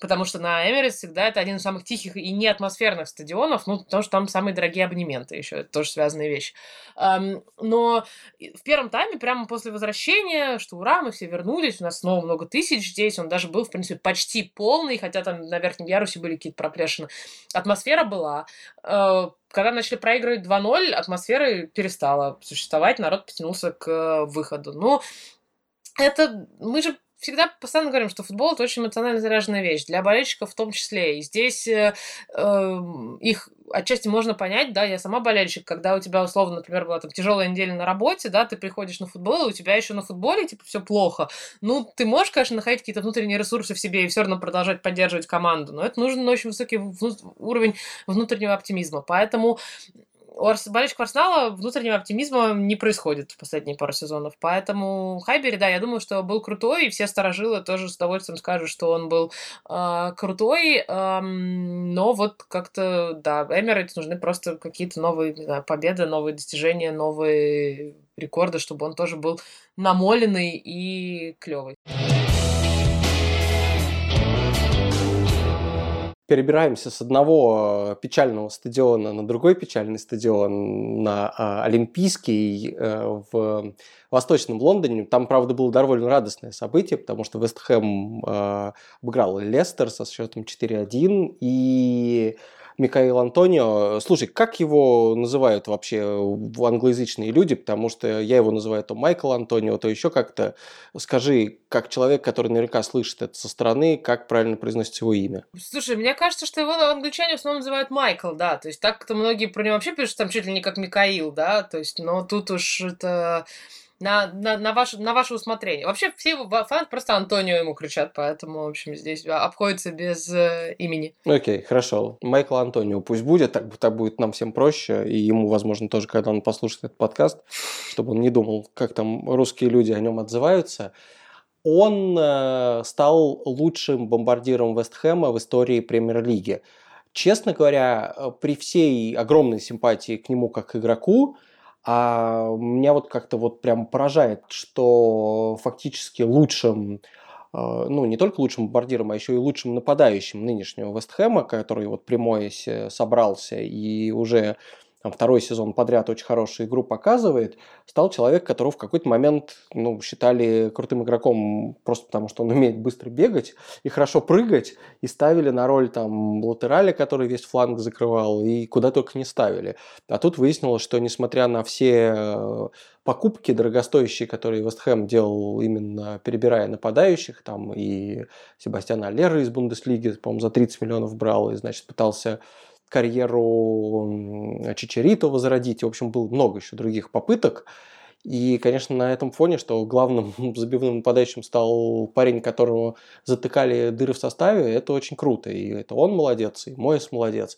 Потому 0.00 0.24
что 0.24 0.38
на 0.38 0.68
Эмирис 0.68 0.96
всегда 0.96 1.28
это 1.28 1.40
один 1.40 1.56
из 1.56 1.62
самых 1.62 1.84
тихих 1.84 2.16
и 2.16 2.32
не 2.32 2.46
атмосферных 2.46 3.08
стадионов, 3.08 3.66
ну, 3.66 3.78
потому 3.78 4.02
что 4.02 4.10
там 4.10 4.28
самые 4.28 4.54
дорогие 4.54 4.84
абонементы 4.84 5.36
еще, 5.36 5.56
это 5.56 5.70
тоже 5.70 5.90
связанная 5.90 6.28
вещь. 6.28 6.54
Но 6.96 8.04
в 8.38 8.62
первом 8.62 8.90
тайме, 8.90 9.18
прямо 9.18 9.46
после 9.46 9.72
возвращения, 9.72 10.58
что 10.58 10.76
ура, 10.76 11.02
мы 11.02 11.12
все 11.12 11.26
вернулись, 11.26 11.80
у 11.80 11.84
нас 11.84 12.00
снова 12.00 12.24
много 12.24 12.46
тысяч 12.46 12.90
здесь, 12.90 13.18
он 13.18 13.28
даже 13.28 13.48
был, 13.48 13.64
в 13.64 13.70
принципе, 13.70 13.98
почти 13.98 14.42
полный, 14.42 14.98
хотя 14.98 15.22
там 15.22 15.42
на 15.48 15.58
верхнем 15.58 15.86
ярусе 15.86 16.18
были 16.18 16.36
какие-то 16.36 16.56
проплешины. 16.56 17.08
Атмосфера 17.54 18.04
была. 18.04 18.46
Э, 18.82 19.30
когда 19.48 19.72
начали 19.72 19.96
проигрывать 19.96 20.46
2-0, 20.46 20.90
атмосфера 20.92 21.66
перестала 21.66 22.38
существовать, 22.42 22.98
народ 22.98 23.26
потянулся 23.26 23.72
к 23.72 24.26
выходу. 24.26 24.72
Ну, 24.72 25.00
это 25.98 26.46
мы 26.58 26.82
же 26.82 26.96
всегда 27.26 27.52
постоянно 27.60 27.90
говорим, 27.90 28.08
что 28.08 28.22
футбол 28.22 28.52
это 28.52 28.62
очень 28.62 28.82
эмоционально 28.82 29.20
заряженная 29.20 29.60
вещь, 29.60 29.84
для 29.86 30.00
болельщиков 30.00 30.48
в 30.48 30.54
том 30.54 30.70
числе. 30.70 31.18
И 31.18 31.22
здесь 31.22 31.66
э, 31.66 31.92
э, 32.36 32.80
их 33.20 33.48
отчасти 33.72 34.06
можно 34.06 34.34
понять, 34.34 34.72
да, 34.72 34.84
я 34.84 34.96
сама 34.96 35.18
болельщик, 35.18 35.66
когда 35.66 35.96
у 35.96 35.98
тебя, 35.98 36.22
условно, 36.22 36.54
например, 36.54 36.84
была 36.84 37.00
там 37.00 37.10
тяжелая 37.10 37.48
неделя 37.48 37.74
на 37.74 37.84
работе, 37.84 38.28
да, 38.28 38.44
ты 38.44 38.56
приходишь 38.56 39.00
на 39.00 39.08
футбол, 39.08 39.46
и 39.46 39.50
у 39.50 39.52
тебя 39.52 39.74
еще 39.74 39.92
на 39.92 40.02
футболе, 40.02 40.46
типа, 40.46 40.64
все 40.64 40.80
плохо. 40.80 41.28
Ну, 41.62 41.92
ты 41.96 42.06
можешь, 42.06 42.30
конечно, 42.30 42.54
находить 42.54 42.82
какие-то 42.82 43.00
внутренние 43.00 43.38
ресурсы 43.38 43.74
в 43.74 43.80
себе 43.80 44.04
и 44.04 44.06
все 44.06 44.20
равно 44.20 44.38
продолжать 44.38 44.82
поддерживать 44.82 45.26
команду, 45.26 45.72
но 45.72 45.82
это 45.82 45.98
нужен 45.98 46.28
очень 46.28 46.50
высокий 46.50 46.78
уровень 46.78 47.74
внутреннего 48.06 48.54
оптимизма. 48.54 49.02
Поэтому 49.02 49.58
у 50.36 50.70
болельщиков 50.70 51.00
Арсенала 51.00 51.50
внутреннего 51.50 51.96
оптимизма 51.96 52.52
не 52.52 52.76
происходит 52.76 53.32
в 53.32 53.38
последние 53.38 53.76
пару 53.76 53.92
сезонов. 53.92 54.34
Поэтому 54.38 55.18
Хайбери, 55.24 55.56
да, 55.56 55.68
я 55.68 55.80
думаю, 55.80 55.98
что 55.98 56.22
был 56.22 56.42
крутой, 56.42 56.86
и 56.86 56.90
все 56.90 57.06
сторожилы 57.06 57.62
тоже 57.62 57.88
с 57.88 57.96
удовольствием 57.96 58.36
скажут, 58.36 58.68
что 58.68 58.90
он 58.90 59.08
был 59.08 59.32
э, 59.68 60.12
крутой. 60.16 60.84
Э, 60.86 61.20
но 61.20 62.12
вот 62.12 62.42
как-то, 62.42 63.14
да, 63.14 63.44
Эмирейтс 63.44 63.96
нужны 63.96 64.18
просто 64.18 64.58
какие-то 64.58 65.00
новые 65.00 65.32
не 65.32 65.44
знаю, 65.44 65.64
победы, 65.64 66.04
новые 66.04 66.34
достижения, 66.34 66.92
новые 66.92 67.94
рекорды, 68.16 68.58
чтобы 68.58 68.84
он 68.86 68.94
тоже 68.94 69.16
был 69.16 69.40
намоленный 69.76 70.56
и 70.56 71.32
клевый. 71.38 71.76
Перебираемся 76.26 76.90
с 76.90 77.00
одного 77.00 77.92
э, 77.92 77.96
печального 78.00 78.48
стадиона 78.48 79.12
на 79.12 79.26
другой 79.26 79.54
печальный 79.54 79.98
стадион, 79.98 81.02
на 81.02 81.32
а, 81.36 81.64
Олимпийский 81.64 82.74
э, 82.76 83.22
в 83.30 83.74
Восточном 84.10 84.60
Лондоне. 84.60 85.04
Там, 85.04 85.26
правда, 85.28 85.54
было 85.54 85.70
довольно 85.70 86.08
радостное 86.08 86.50
событие, 86.50 86.98
потому 86.98 87.22
что 87.22 87.38
Вест 87.38 87.58
Хэм 87.60 88.24
э, 88.24 88.72
обыграл 89.02 89.38
Лестер 89.38 89.88
со 89.88 90.04
счетом 90.04 90.42
4-1, 90.42 91.36
и 91.40 92.36
Микаэл 92.78 93.18
Антонио. 93.18 94.00
Слушай, 94.00 94.28
как 94.28 94.60
его 94.60 95.14
называют 95.14 95.66
вообще 95.66 96.00
англоязычные 96.02 97.32
люди? 97.32 97.54
Потому 97.54 97.88
что 97.88 98.20
я 98.20 98.36
его 98.36 98.50
называю 98.50 98.84
то 98.84 98.94
Майкл 98.94 99.32
Антонио, 99.32 99.78
то 99.78 99.88
еще 99.88 100.10
как-то. 100.10 100.54
Скажи, 100.96 101.58
как 101.68 101.88
человек, 101.88 102.22
который 102.22 102.48
наверняка 102.48 102.82
слышит 102.82 103.22
это 103.22 103.34
со 103.34 103.48
стороны, 103.48 103.96
как 103.96 104.28
правильно 104.28 104.56
произносить 104.56 105.00
его 105.00 105.14
имя? 105.14 105.44
Слушай, 105.58 105.96
мне 105.96 106.14
кажется, 106.14 106.46
что 106.46 106.60
его 106.60 106.72
англичане 106.72 107.36
в 107.36 107.40
основном 107.40 107.60
называют 107.60 107.90
Майкл, 107.90 108.32
да. 108.32 108.56
То 108.56 108.68
есть 108.68 108.80
так-то 108.80 109.14
многие 109.14 109.46
про 109.46 109.62
него 109.62 109.74
вообще 109.74 109.94
пишут 109.94 110.16
там 110.16 110.28
чуть 110.28 110.44
ли 110.46 110.52
не 110.52 110.60
как 110.60 110.76
Микаил, 110.76 111.32
да. 111.32 111.62
То 111.62 111.78
есть, 111.78 111.98
но 111.98 112.24
тут 112.24 112.50
уж 112.50 112.80
это 112.80 113.46
на, 114.00 114.26
на, 114.32 114.58
на, 114.58 114.72
ваше, 114.72 114.98
на 115.00 115.14
ваше 115.14 115.34
усмотрение. 115.34 115.86
Вообще 115.86 116.12
все 116.16 116.30
его 116.30 116.48
фанаты 116.48 116.86
просто 116.90 117.16
Антонио 117.16 117.56
ему 117.56 117.74
кричат, 117.74 118.12
поэтому, 118.14 118.64
в 118.64 118.68
общем, 118.68 118.94
здесь 118.94 119.26
обходится 119.26 119.90
без 119.90 120.28
э, 120.32 120.74
имени. 120.78 121.14
Окей, 121.24 121.58
okay, 121.58 121.62
хорошо. 121.62 122.18
Майкл 122.22 122.56
Антонио 122.56 123.00
пусть 123.00 123.22
будет, 123.22 123.52
так, 123.52 123.74
так 123.78 123.96
будет 123.96 124.20
нам 124.20 124.32
всем 124.32 124.52
проще, 124.52 125.08
и 125.08 125.16
ему, 125.16 125.48
возможно, 125.48 125.88
тоже, 125.88 126.06
когда 126.06 126.30
он 126.30 126.42
послушает 126.42 126.84
этот 126.84 126.98
подкаст, 126.98 127.40
чтобы 127.90 128.12
он 128.12 128.20
не 128.20 128.30
думал, 128.30 128.68
как 128.74 128.94
там 128.94 129.28
русские 129.28 129.70
люди 129.70 129.92
о 129.92 130.00
нем 130.00 130.18
отзываются. 130.18 130.92
Он 131.64 132.16
э, 132.18 132.82
стал 132.84 133.42
лучшим 133.44 134.08
бомбардиром 134.08 134.76
Вестхэма 134.76 135.32
в 135.32 135.38
истории 135.38 135.80
премьер-лиги. 135.80 136.62
Честно 137.12 137.54
говоря, 137.54 138.14
э, 138.14 138.30
при 138.40 138.54
всей 138.54 139.16
огромной 139.16 139.58
симпатии 139.58 140.16
к 140.16 140.28
нему 140.28 140.50
как 140.50 140.76
игроку, 140.76 141.38
а 141.86 142.48
меня 142.58 142.92
вот 142.92 143.08
как-то 143.08 143.38
вот 143.38 143.60
прям 143.62 143.86
поражает, 143.86 144.42
что 144.48 145.56
фактически 145.62 146.22
лучшим, 146.22 146.96
э, 146.96 147.58
ну 147.88 148.04
не 148.06 148.16
только 148.16 148.40
лучшим 148.40 148.66
бомбардиром, 148.66 149.12
а 149.12 149.14
еще 149.14 149.34
и 149.34 149.38
лучшим 149.38 149.74
нападающим 149.74 150.44
нынешнего 150.44 150.94
Вестхэма, 150.96 151.44
который 151.44 151.86
вот 151.86 152.04
прямой 152.04 152.50
собрался 152.90 153.56
и 153.60 154.10
уже 154.10 154.56
там, 155.06 155.12
второй 155.12 155.40
сезон 155.40 155.72
подряд 155.72 156.10
очень 156.10 156.26
хорошую 156.26 156.66
игру 156.66 156.82
показывает, 156.82 157.56
стал 157.86 158.10
человек, 158.10 158.44
которого 158.44 158.72
в 158.72 158.76
какой-то 158.76 159.08
момент 159.08 159.56
ну, 159.72 160.00
считали 160.00 160.68
крутым 160.74 161.04
игроком 161.04 161.76
просто 161.84 162.06
потому, 162.06 162.26
что 162.26 162.42
он 162.42 162.50
умеет 162.50 162.80
быстро 162.80 163.08
бегать 163.08 163.54
и 163.84 163.88
хорошо 163.88 164.20
прыгать, 164.20 164.74
и 165.02 165.06
ставили 165.06 165.50
на 165.50 165.68
роль 165.68 165.90
там 165.90 166.44
латерали, 166.44 166.90
который 166.90 167.28
весь 167.28 167.44
фланг 167.44 167.78
закрывал, 167.78 168.42
и 168.42 168.66
куда 168.66 168.90
только 168.90 169.16
не 169.16 169.24
ставили. 169.24 169.76
А 170.08 170.18
тут 170.18 170.38
выяснилось, 170.38 170.82
что 170.82 170.98
несмотря 170.98 171.46
на 171.46 171.62
все 171.62 172.12
э, 172.16 172.68
покупки 173.04 173.52
дорогостоящие, 173.52 174.26
которые 174.26 174.64
Вестхэм 174.64 175.06
делал 175.06 175.60
именно 175.60 176.18
перебирая 176.24 176.66
нападающих, 176.66 177.42
там 177.42 177.72
и 177.72 178.24
Себастьяна 178.58 179.06
Аллера 179.06 179.40
из 179.40 179.50
Бундеслиги, 179.50 180.10
по-моему, 180.10 180.40
за 180.40 180.50
30 180.50 180.80
миллионов 180.80 181.14
брал, 181.14 181.52
и, 181.52 181.54
значит, 181.54 181.86
пытался 181.86 182.40
карьеру 182.88 184.62
Чичерито 184.76 185.28
возродить. 185.28 185.82
В 185.82 185.86
общем, 185.86 186.10
было 186.10 186.28
много 186.28 186.58
еще 186.58 186.76
других 186.76 187.10
попыток. 187.10 187.66
И, 188.24 188.58
конечно, 188.58 188.96
на 188.96 189.12
этом 189.12 189.30
фоне, 189.30 189.56
что 189.56 189.84
главным 189.86 190.34
забивным 190.56 190.96
нападающим 190.96 191.42
стал 191.44 192.08
парень, 192.08 192.40
которого 192.40 192.96
затыкали 193.24 193.90
дыры 193.90 194.14
в 194.14 194.18
составе, 194.18 194.72
это 194.74 194.92
очень 194.92 195.16
круто. 195.16 195.50
И 195.50 195.68
это 195.68 195.94
он 195.94 196.12
молодец, 196.12 196.66
и 196.66 196.74
Моис 196.76 197.12
молодец. 197.12 197.56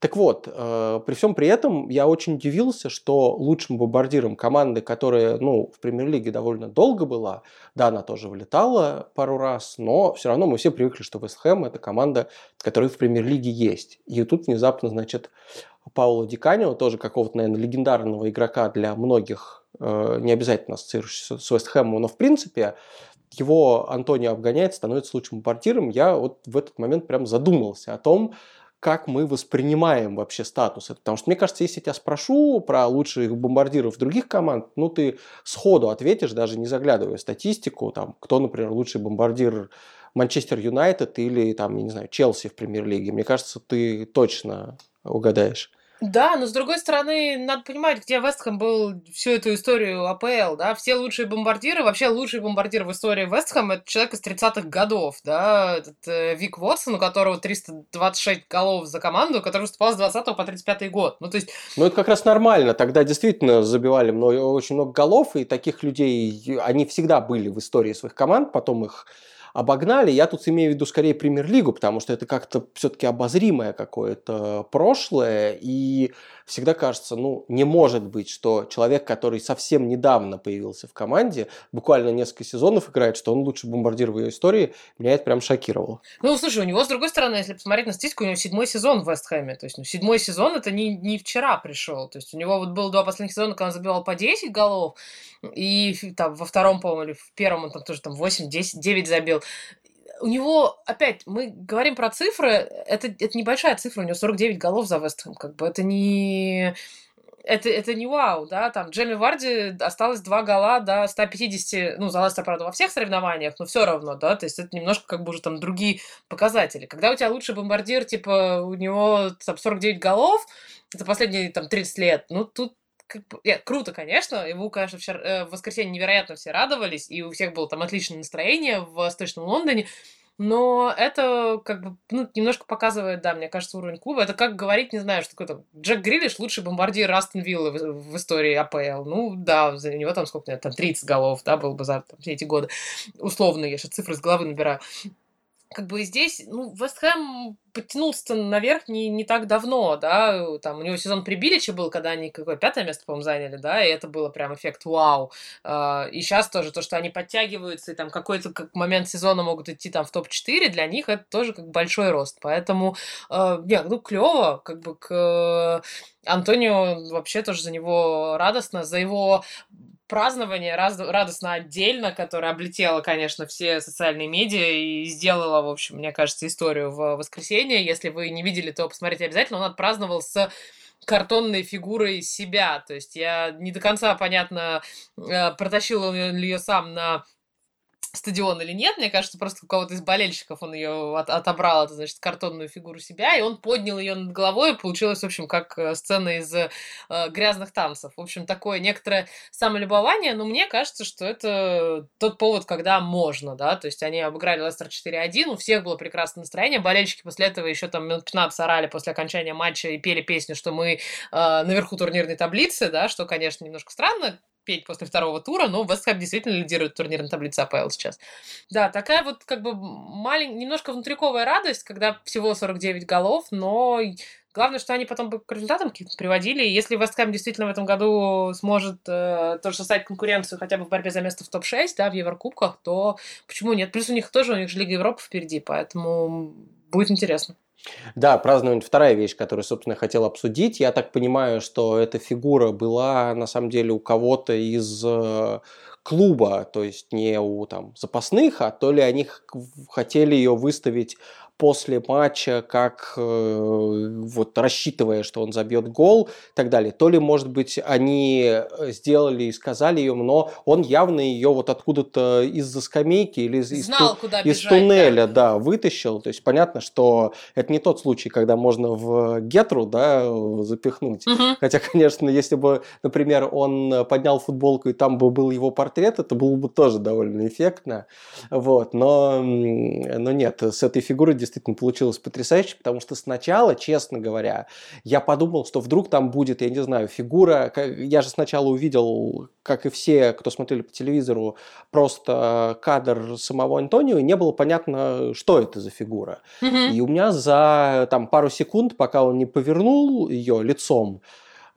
Так 0.00 0.16
вот, 0.16 0.46
э, 0.46 1.00
при 1.04 1.14
всем 1.14 1.34
при 1.34 1.48
этом 1.48 1.88
я 1.88 2.06
очень 2.06 2.34
удивился, 2.34 2.88
что 2.88 3.34
лучшим 3.34 3.78
бомбардиром 3.78 4.36
команды, 4.36 4.80
которая 4.80 5.38
ну, 5.38 5.72
в 5.74 5.80
премьер-лиге 5.80 6.30
довольно 6.30 6.68
долго 6.68 7.04
была, 7.04 7.42
да, 7.74 7.88
она 7.88 8.02
тоже 8.02 8.28
вылетала 8.28 9.10
пару 9.16 9.38
раз, 9.38 9.74
но 9.76 10.12
все 10.12 10.28
равно 10.28 10.46
мы 10.46 10.56
все 10.56 10.70
привыкли, 10.70 11.02
что 11.02 11.18
Вест 11.18 11.38
Хэм– 11.38 11.64
это 11.66 11.80
команда, 11.80 12.28
которая 12.58 12.88
в 12.88 12.96
премьер-лиге 12.96 13.50
есть. 13.50 13.98
И 14.06 14.22
тут 14.22 14.46
внезапно, 14.46 14.88
значит, 14.88 15.30
Пауло 15.94 16.28
Диканио, 16.28 16.74
тоже 16.74 16.96
какого-то, 16.96 17.36
наверное, 17.36 17.60
легендарного 17.60 18.30
игрока 18.30 18.68
для 18.68 18.94
многих, 18.94 19.64
э, 19.80 20.18
не 20.20 20.30
обязательно 20.30 20.74
ассоциирующегося 20.74 21.44
с 21.44 21.50
Вест 21.50 21.66
Хэмом, 21.66 22.02
но 22.02 22.06
в 22.06 22.16
принципе 22.16 22.76
его 23.32 23.90
Антонио 23.90 24.32
обгоняет, 24.32 24.74
становится 24.74 25.16
лучшим 25.16 25.38
бомбардиром. 25.38 25.90
Я 25.90 26.14
вот 26.16 26.40
в 26.46 26.56
этот 26.56 26.78
момент 26.78 27.06
прям 27.06 27.26
задумался 27.26 27.94
о 27.94 27.98
том, 27.98 28.34
как 28.80 29.08
мы 29.08 29.26
воспринимаем 29.26 30.16
вообще 30.16 30.44
статус. 30.44 30.88
Потому 30.88 31.16
что, 31.16 31.28
мне 31.30 31.36
кажется, 31.36 31.64
если 31.64 31.80
я 31.80 31.82
тебя 31.82 31.94
спрошу 31.94 32.60
про 32.60 32.86
лучших 32.86 33.36
бомбардиров 33.36 33.98
других 33.98 34.28
команд, 34.28 34.66
ну, 34.76 34.88
ты 34.88 35.18
сходу 35.44 35.90
ответишь, 35.90 36.32
даже 36.32 36.58
не 36.58 36.66
заглядывая 36.66 37.16
в 37.16 37.20
статистику, 37.20 37.90
там, 37.90 38.14
кто, 38.20 38.38
например, 38.38 38.70
лучший 38.70 39.00
бомбардир 39.00 39.70
Манчестер 40.14 40.58
Юнайтед 40.58 41.18
или, 41.18 41.52
там, 41.52 41.76
я 41.76 41.82
не 41.82 41.90
знаю, 41.90 42.08
Челси 42.08 42.48
в 42.48 42.54
премьер-лиге. 42.54 43.12
Мне 43.12 43.24
кажется, 43.24 43.60
ты 43.60 44.06
точно 44.06 44.78
угадаешь. 45.04 45.70
Да, 46.00 46.36
но 46.36 46.46
с 46.46 46.52
другой 46.52 46.78
стороны, 46.78 47.36
надо 47.38 47.62
понимать, 47.64 48.02
где 48.04 48.20
Вестхэм 48.20 48.56
был 48.58 49.02
всю 49.12 49.30
эту 49.30 49.54
историю 49.54 50.06
АПЛ, 50.06 50.56
да, 50.56 50.74
все 50.74 50.94
лучшие 50.94 51.26
бомбардиры, 51.26 51.82
вообще 51.82 52.06
лучший 52.06 52.40
бомбардир 52.40 52.84
в 52.84 52.92
истории 52.92 53.24
Вестхэм 53.24 53.72
это 53.72 53.82
человек 53.84 54.14
из 54.14 54.22
30-х 54.22 54.68
годов, 54.68 55.16
да, 55.24 55.76
этот 55.78 55.96
э, 56.06 56.36
Вик 56.36 56.58
Вотсон, 56.58 56.94
у 56.94 56.98
которого 56.98 57.38
326 57.38 58.42
голов 58.48 58.86
за 58.86 59.00
команду, 59.00 59.42
который 59.42 59.62
выступал 59.62 59.92
с 59.92 59.96
20 59.96 60.24
по 60.24 60.44
35 60.44 60.90
год, 60.90 61.16
ну 61.20 61.28
то 61.28 61.36
есть... 61.36 61.50
Ну 61.76 61.86
это 61.86 61.96
как 61.96 62.08
раз 62.08 62.24
нормально, 62.24 62.74
тогда 62.74 63.02
действительно 63.02 63.64
забивали 63.64 64.12
много, 64.12 64.36
очень 64.36 64.76
много 64.76 64.92
голов, 64.92 65.34
и 65.34 65.44
таких 65.44 65.82
людей, 65.82 66.58
они 66.64 66.86
всегда 66.86 67.20
были 67.20 67.48
в 67.48 67.58
истории 67.58 67.92
своих 67.92 68.14
команд, 68.14 68.52
потом 68.52 68.84
их 68.84 69.06
обогнали. 69.54 70.10
Я 70.10 70.26
тут 70.26 70.46
имею 70.48 70.72
в 70.72 70.74
виду 70.74 70.86
скорее 70.86 71.14
премьер-лигу, 71.14 71.72
потому 71.72 72.00
что 72.00 72.12
это 72.12 72.26
как-то 72.26 72.66
все-таки 72.74 73.06
обозримое 73.06 73.72
какое-то 73.72 74.66
прошлое, 74.70 75.56
и 75.60 76.12
всегда 76.48 76.74
кажется, 76.74 77.14
ну, 77.14 77.44
не 77.48 77.64
может 77.64 78.02
быть, 78.02 78.28
что 78.28 78.64
человек, 78.64 79.06
который 79.06 79.38
совсем 79.38 79.86
недавно 79.86 80.38
появился 80.38 80.88
в 80.88 80.92
команде, 80.92 81.46
буквально 81.72 82.08
несколько 82.08 82.44
сезонов 82.44 82.88
играет, 82.88 83.16
что 83.16 83.32
он 83.32 83.40
лучший 83.40 83.70
бомбардир 83.70 84.10
в 84.10 84.18
ее 84.18 84.30
истории, 84.30 84.74
меня 84.98 85.12
это 85.12 85.24
прям 85.24 85.40
шокировало. 85.40 86.00
Ну, 86.22 86.36
слушай, 86.38 86.60
у 86.60 86.66
него, 86.66 86.82
с 86.82 86.88
другой 86.88 87.10
стороны, 87.10 87.36
если 87.36 87.52
посмотреть 87.52 87.86
на 87.86 87.92
статистику, 87.92 88.24
у 88.24 88.26
него 88.26 88.36
седьмой 88.36 88.66
сезон 88.66 89.02
в 89.02 89.10
Вестхэме, 89.10 89.54
то 89.54 89.66
есть, 89.66 89.78
ну, 89.78 89.84
седьмой 89.84 90.18
сезон 90.18 90.56
это 90.56 90.70
не, 90.70 90.96
не 90.96 91.18
вчера 91.18 91.58
пришел, 91.58 92.08
то 92.08 92.18
есть, 92.18 92.32
у 92.34 92.38
него 92.38 92.58
вот 92.58 92.70
было 92.70 92.90
два 92.90 93.04
последних 93.04 93.34
сезона, 93.34 93.52
когда 93.52 93.66
он 93.66 93.72
забивал 93.72 94.02
по 94.02 94.14
10 94.14 94.50
голов, 94.50 94.96
и 95.54 95.94
там 96.16 96.34
во 96.34 96.46
втором, 96.46 96.80
по-моему, 96.80 97.04
или 97.04 97.12
в 97.12 97.32
первом 97.34 97.64
он 97.64 97.70
там 97.70 97.82
тоже 97.82 98.00
там 98.00 98.14
8, 98.14 98.48
10, 98.48 98.80
9 98.80 99.06
забил 99.06 99.42
у 100.20 100.26
него, 100.26 100.80
опять, 100.86 101.22
мы 101.26 101.48
говорим 101.48 101.94
про 101.94 102.10
цифры, 102.10 102.50
это, 102.50 103.08
это 103.08 103.36
небольшая 103.36 103.76
цифра, 103.76 104.02
у 104.02 104.04
него 104.04 104.14
49 104.14 104.58
голов 104.58 104.86
за 104.86 104.98
Вестхэм, 104.98 105.34
как 105.34 105.56
бы 105.56 105.66
это 105.66 105.82
не... 105.82 106.74
Это, 107.44 107.70
это 107.70 107.94
не 107.94 108.06
вау, 108.06 108.46
да, 108.46 108.68
там 108.68 108.90
Джейми 108.90 109.14
Варди 109.14 109.74
осталось 109.80 110.20
два 110.20 110.42
гола 110.42 110.80
до 110.80 111.06
150, 111.06 111.98
ну, 111.98 112.10
за 112.10 112.22
Лестер, 112.22 112.44
правда, 112.44 112.66
во 112.66 112.72
всех 112.72 112.90
соревнованиях, 112.90 113.54
но 113.58 113.64
все 113.64 113.86
равно, 113.86 114.16
да, 114.16 114.36
то 114.36 114.44
есть 114.44 114.58
это 114.58 114.76
немножко 114.76 115.06
как 115.06 115.24
бы 115.24 115.30
уже 115.30 115.40
там 115.40 115.58
другие 115.58 116.00
показатели. 116.28 116.84
Когда 116.84 117.10
у 117.10 117.16
тебя 117.16 117.30
лучший 117.30 117.54
бомбардир, 117.54 118.04
типа, 118.04 118.60
у 118.60 118.74
него 118.74 119.30
там 119.46 119.56
49 119.56 119.98
голов 119.98 120.44
за 120.92 121.06
последние 121.06 121.50
там 121.50 121.68
30 121.68 121.98
лет, 121.98 122.26
ну, 122.28 122.44
тут 122.44 122.74
нет, 123.44 123.62
круто, 123.64 123.92
конечно. 123.92 124.46
Ему, 124.46 124.70
конечно, 124.70 124.98
вчера, 124.98 125.20
э, 125.20 125.44
в 125.44 125.50
воскресенье 125.50 125.92
невероятно 125.92 126.36
все 126.36 126.50
радовались, 126.50 127.10
и 127.10 127.22
у 127.22 127.30
всех 127.30 127.54
было 127.54 127.68
там 127.68 127.82
отличное 127.82 128.18
настроение 128.18 128.80
в 128.80 128.92
Восточном 128.92 129.46
Лондоне. 129.46 129.86
Но 130.38 130.94
это 130.96 131.60
как 131.64 131.82
бы 131.82 131.96
ну, 132.10 132.28
немножко 132.36 132.64
показывает, 132.64 133.22
да, 133.22 133.34
мне 133.34 133.48
кажется, 133.48 133.76
уровень 133.76 133.98
клуба. 133.98 134.22
Это 134.22 134.34
как 134.34 134.54
говорить, 134.54 134.92
не 134.92 135.00
знаю, 135.00 135.24
что 135.24 135.34
такое 135.34 135.64
Джек 135.76 136.00
Грилиш 136.00 136.38
лучший 136.38 136.62
бомбардир 136.62 137.10
Астон 137.10 137.42
Виллы 137.42 137.72
в, 137.72 138.12
в 138.12 138.16
истории 138.16 138.54
АПЛ. 138.54 139.04
Ну, 139.04 139.34
да, 139.36 139.76
за 139.76 139.92
него 139.94 140.12
там 140.12 140.26
сколько, 140.26 140.56
там 140.56 140.70
30 140.70 141.04
голов, 141.04 141.42
да, 141.42 141.56
был 141.56 141.74
бы 141.74 141.84
за 141.84 142.04
там, 142.08 142.20
все 142.20 142.32
эти 142.34 142.44
годы. 142.44 142.68
Условно, 143.18 143.64
я 143.64 143.76
сейчас 143.76 143.90
цифры 143.90 144.14
с 144.14 144.20
головы 144.20 144.46
набираю 144.46 144.78
как 145.74 145.86
бы 145.86 146.02
здесь, 146.04 146.42
ну, 146.46 146.74
Вест 146.74 146.98
Хэм 146.98 147.58
подтянулся 147.72 148.34
наверх 148.34 148.88
не, 148.88 149.08
не 149.08 149.24
так 149.24 149.46
давно, 149.46 149.96
да, 149.96 150.58
там 150.58 150.78
у 150.78 150.82
него 150.82 150.96
сезон 150.96 151.24
при 151.24 151.34
Биличе 151.34 151.72
был, 151.72 151.90
когда 151.90 152.10
они 152.10 152.30
какое 152.30 152.56
пятое 152.56 152.84
место, 152.84 153.04
по-моему, 153.04 153.22
заняли, 153.22 153.56
да, 153.56 153.84
и 153.84 153.90
это 153.90 154.08
было 154.08 154.30
прям 154.30 154.54
эффект 154.54 154.84
вау. 154.86 155.30
А, 155.64 156.08
и 156.10 156.22
сейчас 156.22 156.48
тоже 156.48 156.72
то, 156.72 156.82
что 156.82 156.96
они 156.96 157.10
подтягиваются, 157.10 157.92
и 157.92 157.94
там 157.94 158.10
какой-то 158.10 158.52
как 158.52 158.74
момент 158.74 159.08
сезона 159.08 159.42
могут 159.42 159.68
идти 159.68 159.90
там 159.90 160.04
в 160.04 160.10
топ-4, 160.10 160.70
для 160.70 160.86
них 160.86 161.08
это 161.08 161.24
тоже 161.30 161.52
как 161.52 161.68
большой 161.68 162.10
рост. 162.10 162.38
Поэтому, 162.40 162.96
э, 163.30 163.58
нет, 163.64 163.86
ну, 163.88 163.98
клево, 163.98 164.60
как 164.64 164.80
бы 164.80 164.96
к 164.96 165.82
Антонио 166.24 167.10
вообще 167.10 167.42
тоже 167.42 167.62
за 167.62 167.70
него 167.70 168.36
радостно, 168.38 168.84
за 168.84 168.98
его 168.98 169.44
празднование 170.08 170.74
раз, 170.74 170.98
радостно 170.98 171.52
отдельно, 171.52 172.12
которое 172.12 172.50
облетело, 172.50 173.00
конечно, 173.00 173.46
все 173.46 173.80
социальные 173.80 174.26
медиа 174.26 174.70
и 174.70 175.04
сделало, 175.04 175.62
в 175.62 175.68
общем, 175.68 175.96
мне 175.96 176.12
кажется, 176.12 176.46
историю 176.46 176.90
в 176.90 177.16
воскресенье. 177.16 177.84
Если 177.84 178.08
вы 178.08 178.30
не 178.30 178.42
видели, 178.42 178.70
то 178.70 178.88
посмотрите 178.88 179.26
обязательно. 179.26 179.60
Он 179.60 179.64
отпраздновал 179.66 180.22
с 180.22 180.50
картонной 181.04 181.62
фигурой 181.62 182.22
себя. 182.22 182.82
То 182.86 182.94
есть 182.94 183.16
я 183.16 183.50
не 183.50 183.70
до 183.70 183.80
конца, 183.80 184.14
понятно, 184.14 184.82
э, 185.16 185.52
протащил 185.52 186.04
он 186.04 186.36
ее 186.36 186.58
сам 186.58 186.94
на 186.94 187.24
стадион 188.14 188.60
или 188.60 188.72
нет. 188.72 188.96
Мне 188.98 189.10
кажется, 189.10 189.38
просто 189.38 189.60
у 189.64 189.66
кого-то 189.66 189.94
из 189.94 190.00
болельщиков 190.00 190.62
он 190.62 190.74
ее 190.74 191.16
от, 191.16 191.30
отобрал, 191.30 191.84
это 191.84 191.94
значит, 191.94 192.18
картонную 192.20 192.68
фигуру 192.68 192.98
себя, 192.98 193.36
и 193.36 193.42
он 193.42 193.58
поднял 193.58 193.98
ее 193.98 194.14
над 194.14 194.32
головой, 194.32 194.72
и 194.72 194.76
получилось, 194.76 195.20
в 195.20 195.26
общем, 195.26 195.46
как 195.46 195.78
э, 195.78 195.94
сцена 195.94 196.38
из 196.38 196.54
э, 196.54 196.70
грязных 197.30 197.72
танцев. 197.72 198.12
В 198.16 198.20
общем, 198.20 198.46
такое 198.46 198.78
некоторое 198.78 199.28
самолюбование, 199.50 200.34
но 200.34 200.44
мне 200.44 200.66
кажется, 200.66 201.04
что 201.04 201.24
это 201.24 202.06
тот 202.18 202.38
повод, 202.38 202.64
когда 202.64 203.00
можно, 203.00 203.54
да, 203.54 203.76
то 203.76 203.86
есть 203.86 204.02
они 204.02 204.20
обыграли 204.20 204.64
Лестер 204.64 204.88
4-1, 204.88 205.46
у 205.46 205.56
всех 205.56 205.84
было 205.84 205.96
прекрасное 205.96 206.42
настроение, 206.42 206.80
болельщики 206.80 207.22
после 207.22 207.46
этого 207.46 207.66
еще 207.66 207.88
там 207.88 208.06
минут 208.06 208.24
15 208.24 208.60
орали 208.60 208.86
после 208.86 209.12
окончания 209.12 209.54
матча 209.54 209.88
и 209.88 209.98
пели 209.98 210.22
песню, 210.22 210.54
что 210.54 210.72
мы 210.72 210.94
э, 210.94 210.98
наверху 211.30 211.96
турнирной 211.96 212.36
таблицы, 212.36 212.90
да, 212.90 213.08
что, 213.08 213.26
конечно, 213.26 213.64
немножко 213.64 213.92
странно, 213.92 214.38
петь 214.68 214.84
после 214.84 215.06
второго 215.06 215.40
тура, 215.40 215.66
но 215.66 215.82
Вест 215.82 216.04
Хэм 216.04 216.18
действительно 216.18 216.52
лидирует 216.52 216.94
турнирной 216.94 217.30
таблице 217.30 217.60
АПЛ 217.60 217.88
сейчас. 217.88 218.18
Да, 218.68 218.90
такая 218.90 219.24
вот 219.24 219.42
как 219.44 219.62
бы 219.62 219.72
маленькая, 219.74 220.58
немножко 220.58 220.92
внутриковая 220.92 221.46
радость, 221.46 221.84
когда 221.84 222.20
всего 222.24 222.54
49 222.54 223.06
голов, 223.06 223.46
но 223.50 224.00
Главное, 224.54 224.80
что 224.80 224.92
они 224.92 225.04
потом 225.04 225.30
к 225.30 225.52
результатам 225.52 225.92
приводили. 226.16 226.64
Если 226.66 226.96
Вест 226.96 227.14
Хэм 227.14 227.30
действительно 227.30 227.68
в 227.68 227.70
этом 227.70 227.84
году 227.84 228.52
сможет 228.54 228.98
э, 229.06 229.58
тоже 229.62 229.76
составить 229.76 230.04
конкуренцию 230.04 230.58
хотя 230.58 230.78
бы 230.78 230.84
в 230.84 230.88
борьбе 230.88 231.10
за 231.10 231.20
место 231.20 231.44
в 231.44 231.48
топ-6, 231.48 231.90
да, 231.96 232.10
в 232.10 232.14
Еврокубках, 232.14 232.80
то 232.82 233.18
почему 233.46 233.74
нет? 233.74 233.92
Плюс 233.92 234.08
у 234.08 234.14
них 234.14 234.30
тоже, 234.30 234.54
у 234.54 234.56
них 234.56 234.68
же 234.68 234.78
Лига 234.80 234.92
Европы 234.92 235.22
впереди, 235.22 235.60
поэтому 235.60 236.54
будет 236.90 237.10
интересно. 237.10 237.54
Да, 238.14 238.38
празднование 238.38 238.82
вторая 238.82 239.14
вещь, 239.14 239.36
которую, 239.36 239.64
собственно, 239.64 239.92
я 239.92 239.98
хотел 239.98 240.24
обсудить. 240.24 240.80
Я 240.80 240.92
так 240.92 241.12
понимаю, 241.12 241.60
что 241.60 241.98
эта 241.98 242.18
фигура 242.18 242.72
была 242.72 243.34
на 243.34 243.46
самом 243.46 243.70
деле 243.70 243.92
у 243.92 243.98
кого-то 243.98 244.52
из 244.52 245.02
э, 245.04 245.60
клуба, 246.02 246.64
то 246.64 246.84
есть 246.84 247.12
не 247.12 247.38
у 247.38 247.66
там 247.66 247.94
запасных, 247.96 248.60
а 248.62 248.70
то 248.70 248.92
ли 248.92 249.02
они 249.02 249.26
хотели 249.90 250.34
ее 250.34 250.56
выставить 250.56 251.16
после 251.58 252.00
матча, 252.06 252.64
как 252.66 253.14
э, 253.16 254.20
вот 254.22 254.56
рассчитывая, 254.56 255.24
что 255.24 255.42
он 255.42 255.52
забьет 255.52 255.88
гол 255.88 256.28
и 256.28 256.54
так 256.54 256.70
далее. 256.70 256.92
То 256.92 257.08
ли, 257.08 257.18
может 257.18 257.50
быть, 257.50 257.80
они 257.84 258.44
э, 258.46 258.92
сделали 258.92 259.44
и 259.44 259.52
сказали 259.52 259.98
ее, 259.98 260.14
но 260.14 260.52
он 260.64 260.82
явно 260.82 261.20
ее 261.20 261.52
вот 261.52 261.68
откуда-то 261.68 262.42
из-за 262.42 262.80
скамейки 262.80 263.40
или 263.40 263.58
из, 263.58 263.86
Знал, 263.86 264.14
из, 264.14 264.18
куда 264.20 264.40
из 264.40 264.60
туннеля 264.60 265.26
да. 265.26 265.32
Да, 265.32 265.58
вытащил. 265.58 266.20
То 266.20 266.28
есть 266.28 266.44
понятно, 266.44 266.80
что 266.80 267.32
это 267.56 267.72
не 267.72 267.80
тот 267.80 268.00
случай, 268.00 268.28
когда 268.28 268.56
можно 268.56 268.90
в 268.90 269.40
гетру 269.40 269.84
да, 269.84 270.24
запихнуть. 270.62 271.26
Угу. 271.26 271.56
Хотя, 271.60 271.80
конечно, 271.80 272.28
если 272.28 272.54
бы, 272.54 272.82
например, 273.02 273.48
он 273.50 274.06
поднял 274.08 274.38
футболку 274.38 274.90
и 274.90 274.92
там 274.92 275.18
бы 275.18 275.30
был 275.30 275.50
его 275.50 275.72
портрет, 275.72 276.20
это 276.20 276.36
было 276.36 276.54
бы 276.54 276.68
тоже 276.68 277.00
довольно 277.00 277.48
эффектно. 277.48 278.06
Вот. 278.50 278.94
Но, 278.94 279.42
но 279.42 280.30
нет, 280.30 280.62
с 280.62 280.84
этой 280.84 281.02
фигурой 281.02 281.34
действительно 281.48 281.74
получилось 281.74 282.18
потрясающе, 282.18 282.76
потому 282.76 283.00
что 283.00 283.14
сначала, 283.14 283.74
честно 283.74 284.18
говоря, 284.18 284.66
я 285.04 285.20
подумал, 285.20 285.64
что 285.64 285.80
вдруг 285.80 286.08
там 286.10 286.30
будет, 286.30 286.62
я 286.62 286.68
не 286.68 286.82
знаю, 286.82 287.08
фигура. 287.08 287.72
Я 287.76 288.22
же 288.22 288.28
сначала 288.28 288.68
увидел, 288.68 289.48
как 289.62 289.86
и 289.86 289.90
все, 289.90 290.32
кто 290.32 290.50
смотрели 290.50 290.82
по 290.82 290.92
телевизору, 290.92 291.56
просто 291.90 292.78
кадр 292.82 293.38
самого 293.38 293.78
Антонио, 293.78 294.18
и 294.18 294.22
не 294.22 294.36
было 294.36 294.52
понятно, 294.52 295.34
что 295.34 295.58
это 295.58 295.80
за 295.80 295.90
фигура. 295.90 296.40
Mm-hmm. 296.62 296.92
И 296.92 297.00
у 297.00 297.06
меня 297.06 297.32
за 297.32 298.06
там, 298.10 298.28
пару 298.28 298.50
секунд, 298.50 298.96
пока 298.96 299.24
он 299.24 299.38
не 299.38 299.46
повернул 299.46 300.28
ее 300.28 300.62
лицом, 300.62 301.22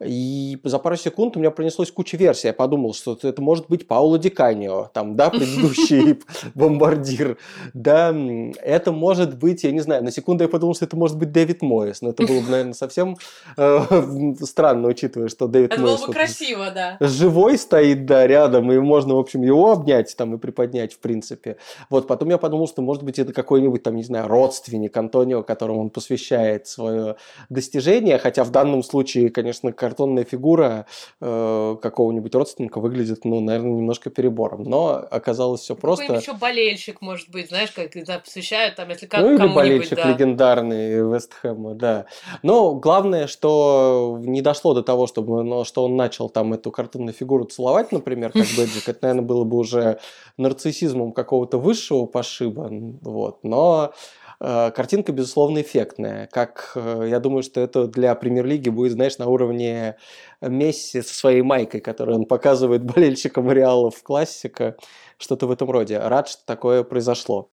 и 0.04 0.58
за 0.64 0.78
пару 0.78 0.96
секунд 0.96 1.36
у 1.36 1.40
меня 1.40 1.50
пронеслась 1.50 1.90
куча 1.90 2.16
версий. 2.16 2.48
Я 2.48 2.52
подумал, 2.52 2.94
что 2.94 3.18
это 3.22 3.42
может 3.42 3.68
быть 3.68 3.86
Пауло 3.86 4.18
Диканио, 4.18 4.90
там, 4.92 5.16
да, 5.16 5.30
предыдущий 5.30 6.20
бомбардир. 6.54 7.38
Да, 7.74 8.14
это 8.62 8.92
может 8.92 9.38
быть, 9.38 9.64
я 9.64 9.72
не 9.72 9.80
знаю, 9.80 10.04
на 10.04 10.10
секунду 10.10 10.44
я 10.44 10.48
подумал, 10.48 10.74
что 10.74 10.84
это 10.84 10.96
может 10.96 11.18
быть 11.18 11.32
Дэвид 11.32 11.62
Мойс. 11.62 12.02
Но 12.02 12.10
это 12.10 12.26
было 12.26 12.40
бы, 12.40 12.50
наверное, 12.50 12.74
совсем 12.74 13.16
э, 13.56 14.34
странно, 14.42 14.88
учитывая, 14.88 15.28
что 15.28 15.46
Дэвид 15.46 15.70
Мойс... 15.78 15.80
Это 15.80 15.98
было 15.98 16.06
бы 16.06 16.12
красиво, 16.12 16.70
да. 16.70 16.96
Живой 17.00 17.58
стоит, 17.58 18.06
да, 18.06 18.26
рядом, 18.26 18.70
и 18.72 18.78
можно, 18.78 19.14
в 19.14 19.18
общем, 19.18 19.42
его 19.42 19.72
обнять 19.72 20.14
там 20.16 20.34
и 20.34 20.38
приподнять, 20.38 20.94
в 20.94 20.98
принципе. 20.98 21.56
Вот, 21.90 22.06
потом 22.06 22.30
я 22.30 22.38
подумал, 22.38 22.66
что, 22.68 22.82
может 22.82 23.02
быть, 23.02 23.18
это 23.18 23.32
какой-нибудь, 23.32 23.82
там, 23.82 23.96
не 23.96 24.04
знаю, 24.04 24.28
родственник 24.28 24.96
Антонио, 24.96 25.42
которому 25.42 25.82
он 25.82 25.90
посвящает 25.90 26.66
свое 26.66 27.16
достижение, 27.48 28.18
хотя 28.18 28.44
в 28.44 28.50
данном 28.50 28.82
случае, 28.82 29.30
конечно, 29.30 29.72
картонная 29.92 30.24
фигура 30.24 30.86
э, 31.20 31.76
какого-нибудь 31.82 32.34
родственника 32.34 32.80
выглядит, 32.80 33.24
ну, 33.24 33.40
наверное, 33.40 33.72
немножко 33.72 34.08
перебором. 34.08 34.62
Но 34.62 35.04
оказалось 35.10 35.60
все 35.60 35.76
просто. 35.76 36.06
Какой 36.06 36.20
еще 36.20 36.32
болельщик, 36.32 37.02
может 37.02 37.28
быть, 37.28 37.48
знаешь, 37.48 37.70
как 37.72 37.90
да, 38.06 38.18
посвящают, 38.18 38.76
там, 38.76 38.88
если 38.88 39.06
как 39.06 39.20
Ну, 39.20 39.34
или 39.34 39.54
болельщик 39.54 39.96
да. 39.96 40.10
легендарный 40.10 41.12
Вестхэма, 41.12 41.74
да. 41.74 42.06
Но 42.42 42.74
главное, 42.74 43.26
что 43.26 44.18
не 44.22 44.40
дошло 44.40 44.72
до 44.72 44.82
того, 44.82 45.06
чтобы, 45.06 45.44
но, 45.44 45.64
что 45.64 45.84
он 45.84 45.96
начал 45.96 46.30
там 46.30 46.54
эту 46.54 46.70
картонную 46.70 47.12
фигуру 47.12 47.44
целовать, 47.44 47.92
например, 47.92 48.32
как 48.32 48.46
Бэджик. 48.56 48.88
Это, 48.88 48.98
наверное, 49.02 49.26
было 49.26 49.44
бы 49.44 49.58
уже 49.58 49.98
нарциссизмом 50.38 51.12
какого-то 51.12 51.58
высшего 51.58 52.06
пошиба. 52.06 52.70
Вот. 53.02 53.44
Но 53.44 53.92
картинка, 54.42 55.12
безусловно, 55.12 55.60
эффектная. 55.60 56.26
Как 56.32 56.72
э, 56.74 57.06
я 57.08 57.20
думаю, 57.20 57.42
что 57.42 57.60
это 57.60 57.86
для 57.86 58.14
премьер-лиги 58.14 58.70
будет, 58.70 58.92
знаешь, 58.92 59.18
на 59.18 59.28
уровне 59.28 59.96
Месси 60.40 61.00
со 61.02 61.14
своей 61.14 61.42
майкой, 61.42 61.80
которую 61.80 62.18
он 62.18 62.24
показывает 62.26 62.82
болельщикам 62.94 63.50
Реала 63.52 63.90
в 63.90 64.02
классика, 64.02 64.76
что-то 65.18 65.46
в 65.46 65.52
этом 65.52 65.70
роде. 65.70 65.98
Рад, 65.98 66.28
что 66.28 66.44
такое 66.44 66.82
произошло. 66.82 67.50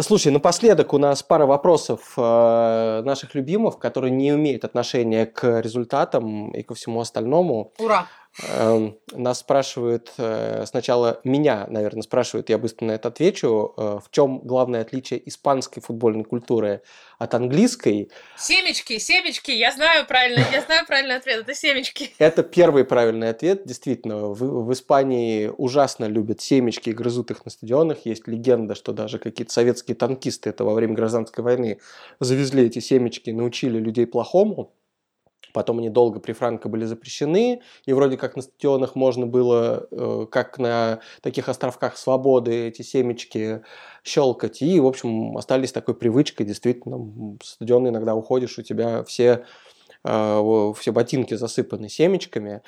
Слушай, 0.00 0.32
напоследок 0.32 0.92
у 0.92 0.98
нас 0.98 1.22
пара 1.22 1.46
вопросов 1.46 2.14
э, 2.16 3.02
наших 3.04 3.34
любимых, 3.34 3.78
которые 3.78 4.10
не 4.10 4.30
имеют 4.30 4.64
отношения 4.64 5.24
к 5.26 5.60
результатам 5.60 6.50
и 6.50 6.62
ко 6.62 6.74
всему 6.74 7.00
остальному. 7.00 7.72
Ура! 7.78 8.06
Эм, 8.42 8.98
нас 9.12 9.38
спрашивают, 9.38 10.12
э, 10.18 10.64
сначала 10.66 11.20
меня, 11.22 11.66
наверное, 11.68 12.02
спрашивают, 12.02 12.50
я 12.50 12.58
быстро 12.58 12.86
на 12.86 12.92
это 12.92 13.06
отвечу, 13.08 13.74
э, 13.76 13.98
в 14.04 14.10
чем 14.10 14.40
главное 14.40 14.80
отличие 14.80 15.28
испанской 15.28 15.80
футбольной 15.80 16.24
культуры 16.24 16.82
от 17.18 17.32
английской? 17.34 18.10
Семечки, 18.36 18.98
семечки, 18.98 19.52
я 19.52 19.70
знаю 19.70 20.04
правильно, 20.06 20.44
я 20.52 20.62
знаю 20.62 20.84
правильный 20.84 21.14
ответ, 21.16 21.42
это 21.42 21.54
семечки. 21.54 22.10
Это 22.18 22.42
первый 22.42 22.84
правильный 22.84 23.28
ответ, 23.28 23.66
действительно. 23.66 24.28
В, 24.28 24.64
в 24.64 24.72
Испании 24.72 25.52
ужасно 25.56 26.06
любят 26.06 26.40
семечки 26.40 26.90
и 26.90 26.92
грызут 26.92 27.30
их 27.30 27.44
на 27.44 27.52
стадионах. 27.52 27.98
Есть 28.04 28.26
легенда, 28.26 28.74
что 28.74 28.92
даже 28.92 29.20
какие-то 29.20 29.52
советские 29.52 29.94
танкисты 29.94 30.50
это 30.50 30.64
во 30.64 30.74
время 30.74 30.94
гражданской 30.94 31.44
войны 31.44 31.78
завезли 32.18 32.66
эти 32.66 32.80
семечки, 32.80 33.30
научили 33.30 33.78
людей 33.78 34.08
плохому. 34.08 34.72
Потом 35.52 35.78
они 35.78 35.90
долго 35.90 36.20
при 36.20 36.32
Франко 36.32 36.68
были 36.68 36.84
запрещены, 36.84 37.62
и 37.86 37.92
вроде 37.92 38.16
как 38.16 38.36
на 38.36 38.42
стадионах 38.42 38.94
можно 38.94 39.26
было, 39.26 39.86
э, 39.90 40.26
как 40.30 40.58
на 40.58 41.00
таких 41.20 41.48
островках 41.48 41.96
свободы, 41.96 42.68
эти 42.68 42.82
семечки 42.82 43.62
щелкать. 44.02 44.62
И, 44.62 44.80
в 44.80 44.86
общем, 44.86 45.36
остались 45.36 45.72
такой 45.72 45.94
привычкой, 45.94 46.46
действительно, 46.46 47.36
стадион 47.42 47.88
иногда 47.88 48.14
уходишь, 48.14 48.58
у 48.58 48.62
тебя 48.62 49.04
все, 49.04 49.44
э, 50.04 50.72
все 50.76 50.92
ботинки 50.92 51.34
засыпаны 51.34 51.88
семечками. 51.88 52.62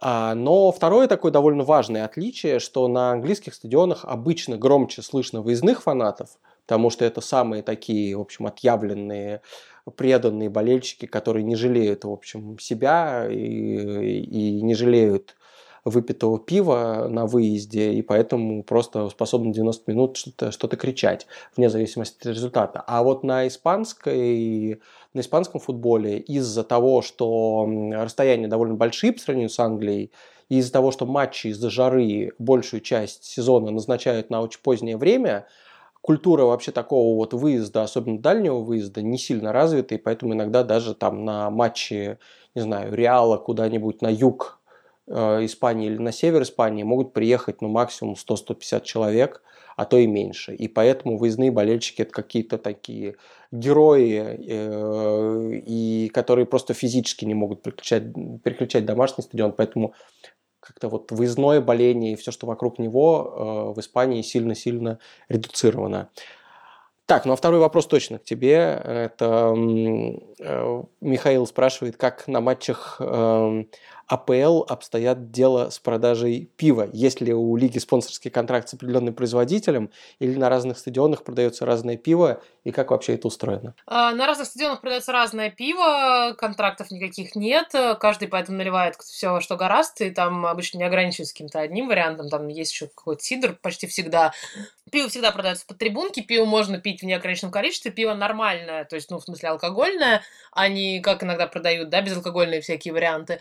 А, 0.00 0.34
но 0.34 0.72
второе 0.72 1.06
такое 1.06 1.30
довольно 1.30 1.64
важное 1.64 2.04
отличие, 2.04 2.58
что 2.58 2.88
на 2.88 3.12
английских 3.12 3.54
стадионах 3.54 4.04
обычно 4.04 4.56
громче 4.56 5.02
слышно 5.02 5.40
выездных 5.40 5.82
фанатов, 5.82 6.30
потому 6.66 6.90
что 6.90 7.04
это 7.04 7.20
самые 7.20 7.62
такие, 7.62 8.16
в 8.16 8.20
общем, 8.20 8.46
отъявленные 8.46 9.42
преданные 9.96 10.48
болельщики, 10.48 11.06
которые 11.06 11.44
не 11.44 11.56
жалеют, 11.56 12.04
в 12.04 12.10
общем, 12.10 12.58
себя 12.58 13.28
и, 13.30 13.36
и 13.36 14.62
не 14.62 14.74
жалеют 14.74 15.36
выпитого 15.84 16.38
пива 16.38 17.08
на 17.10 17.26
выезде, 17.26 17.92
и 17.92 18.00
поэтому 18.00 18.62
просто 18.62 19.08
способны 19.10 19.52
90 19.52 19.90
минут 19.90 20.16
что-то 20.16 20.50
что 20.50 20.66
кричать, 20.68 21.26
вне 21.56 21.68
зависимости 21.68 22.16
от 22.20 22.26
результата. 22.26 22.82
А 22.86 23.02
вот 23.02 23.22
на 23.22 23.46
испанской 23.46 24.80
на 25.12 25.20
испанском 25.20 25.60
футболе 25.60 26.18
из-за 26.18 26.64
того, 26.64 27.02
что 27.02 27.68
расстояния 27.92 28.48
довольно 28.48 28.74
большие 28.74 29.12
по 29.12 29.20
сравнению 29.20 29.50
с 29.50 29.58
Англией, 29.60 30.10
и 30.48 30.58
из-за 30.58 30.72
того, 30.72 30.90
что 30.90 31.06
матчи 31.06 31.48
из-за 31.48 31.70
жары 31.70 32.32
большую 32.38 32.80
часть 32.80 33.24
сезона 33.24 33.70
назначают 33.70 34.30
на 34.30 34.40
очень 34.40 34.60
позднее 34.62 34.96
время, 34.96 35.46
культура 36.04 36.42
вообще 36.42 36.70
такого 36.70 37.16
вот 37.16 37.32
выезда, 37.32 37.82
особенно 37.82 38.18
дальнего 38.18 38.58
выезда, 38.58 39.00
не 39.00 39.16
сильно 39.16 39.54
развита, 39.54 39.94
и 39.94 39.98
поэтому 39.98 40.34
иногда 40.34 40.62
даже 40.62 40.94
там 40.94 41.24
на 41.24 41.48
матче, 41.48 42.18
не 42.54 42.60
знаю, 42.60 42.94
Реала 42.94 43.38
куда-нибудь 43.38 44.02
на 44.02 44.08
юг 44.08 44.60
э, 45.06 45.46
Испании 45.46 45.86
или 45.86 45.96
на 45.96 46.12
север 46.12 46.42
Испании 46.42 46.82
могут 46.82 47.14
приехать 47.14 47.62
ну, 47.62 47.68
максимум 47.68 48.16
100-150 48.16 48.82
человек, 48.82 49.42
а 49.76 49.86
то 49.86 49.96
и 49.96 50.06
меньше. 50.06 50.54
И 50.54 50.68
поэтому 50.68 51.16
выездные 51.16 51.50
болельщики 51.50 52.02
это 52.02 52.12
какие-то 52.12 52.58
такие 52.58 53.16
герои, 53.50 54.40
э, 54.46 55.62
и 55.66 56.10
которые 56.12 56.44
просто 56.44 56.74
физически 56.74 57.24
не 57.24 57.32
могут 57.32 57.62
переключать, 57.62 58.12
переключать 58.42 58.84
домашний 58.84 59.24
стадион. 59.24 59.52
Поэтому 59.52 59.94
как-то 60.64 60.88
вот 60.88 61.12
выездное 61.12 61.60
боление 61.60 62.12
и 62.12 62.16
все, 62.16 62.32
что 62.32 62.46
вокруг 62.46 62.78
него 62.78 63.72
э, 63.74 63.76
в 63.76 63.80
Испании 63.80 64.22
сильно-сильно 64.22 64.98
редуцировано. 65.28 66.08
Так, 67.06 67.26
ну 67.26 67.34
а 67.34 67.36
второй 67.36 67.60
вопрос 67.60 67.86
точно 67.86 68.18
к 68.18 68.24
тебе. 68.24 68.80
Это 68.82 69.54
э, 69.54 70.82
Михаил 71.02 71.46
спрашивает, 71.46 71.98
как 71.98 72.26
на 72.28 72.40
матчах 72.40 72.96
э, 72.98 73.64
АПЛ 74.06 74.62
обстоят 74.68 75.30
дело 75.30 75.70
с 75.70 75.78
продажей 75.78 76.50
пива? 76.56 76.88
Есть 76.92 77.20
ли 77.20 77.32
у 77.32 77.56
лиги 77.56 77.78
спонсорский 77.78 78.30
контракт 78.30 78.68
с 78.68 78.74
определенным 78.74 79.14
производителем 79.14 79.90
или 80.18 80.36
на 80.36 80.48
разных 80.48 80.78
стадионах 80.78 81.24
продается 81.24 81.66
разное 81.66 81.96
пиво? 81.96 82.40
И 82.64 82.70
как 82.70 82.90
вообще 82.90 83.14
это 83.14 83.28
устроено? 83.28 83.74
А, 83.86 84.12
на 84.12 84.26
разных 84.26 84.46
стадионах 84.48 84.80
продается 84.80 85.12
разное 85.12 85.50
пиво, 85.50 86.34
контрактов 86.38 86.90
никаких 86.90 87.36
нет. 87.36 87.72
Каждый 88.00 88.28
поэтому 88.28 88.58
наливает 88.58 88.96
все, 88.96 89.40
что 89.40 89.56
гораст, 89.56 90.00
и 90.00 90.10
там 90.10 90.46
обычно 90.46 90.78
не 90.78 90.84
ограничивается 90.84 91.34
каким-то 91.34 91.60
одним 91.60 91.88
вариантом. 91.88 92.28
Там 92.28 92.48
есть 92.48 92.72
еще 92.72 92.86
какой-то 92.86 93.22
сидр 93.22 93.58
почти 93.60 93.86
всегда. 93.86 94.32
Пиво 94.90 95.08
всегда 95.08 95.32
продается 95.32 95.66
под 95.66 95.78
трибунки, 95.78 96.20
пиво 96.20 96.44
можно 96.44 96.78
пить 96.78 97.02
в 97.02 97.06
неограниченном 97.06 97.50
количестве, 97.50 97.90
пиво 97.90 98.14
нормальное, 98.14 98.84
то 98.84 98.96
есть, 98.96 99.10
ну, 99.10 99.18
в 99.18 99.24
смысле, 99.24 99.48
алкогольное, 99.48 100.22
а 100.52 100.68
не, 100.68 101.00
как 101.00 101.24
иногда 101.24 101.46
продают, 101.46 101.88
да, 101.88 102.00
безалкогольные 102.00 102.60
всякие 102.60 102.92
варианты. 102.94 103.40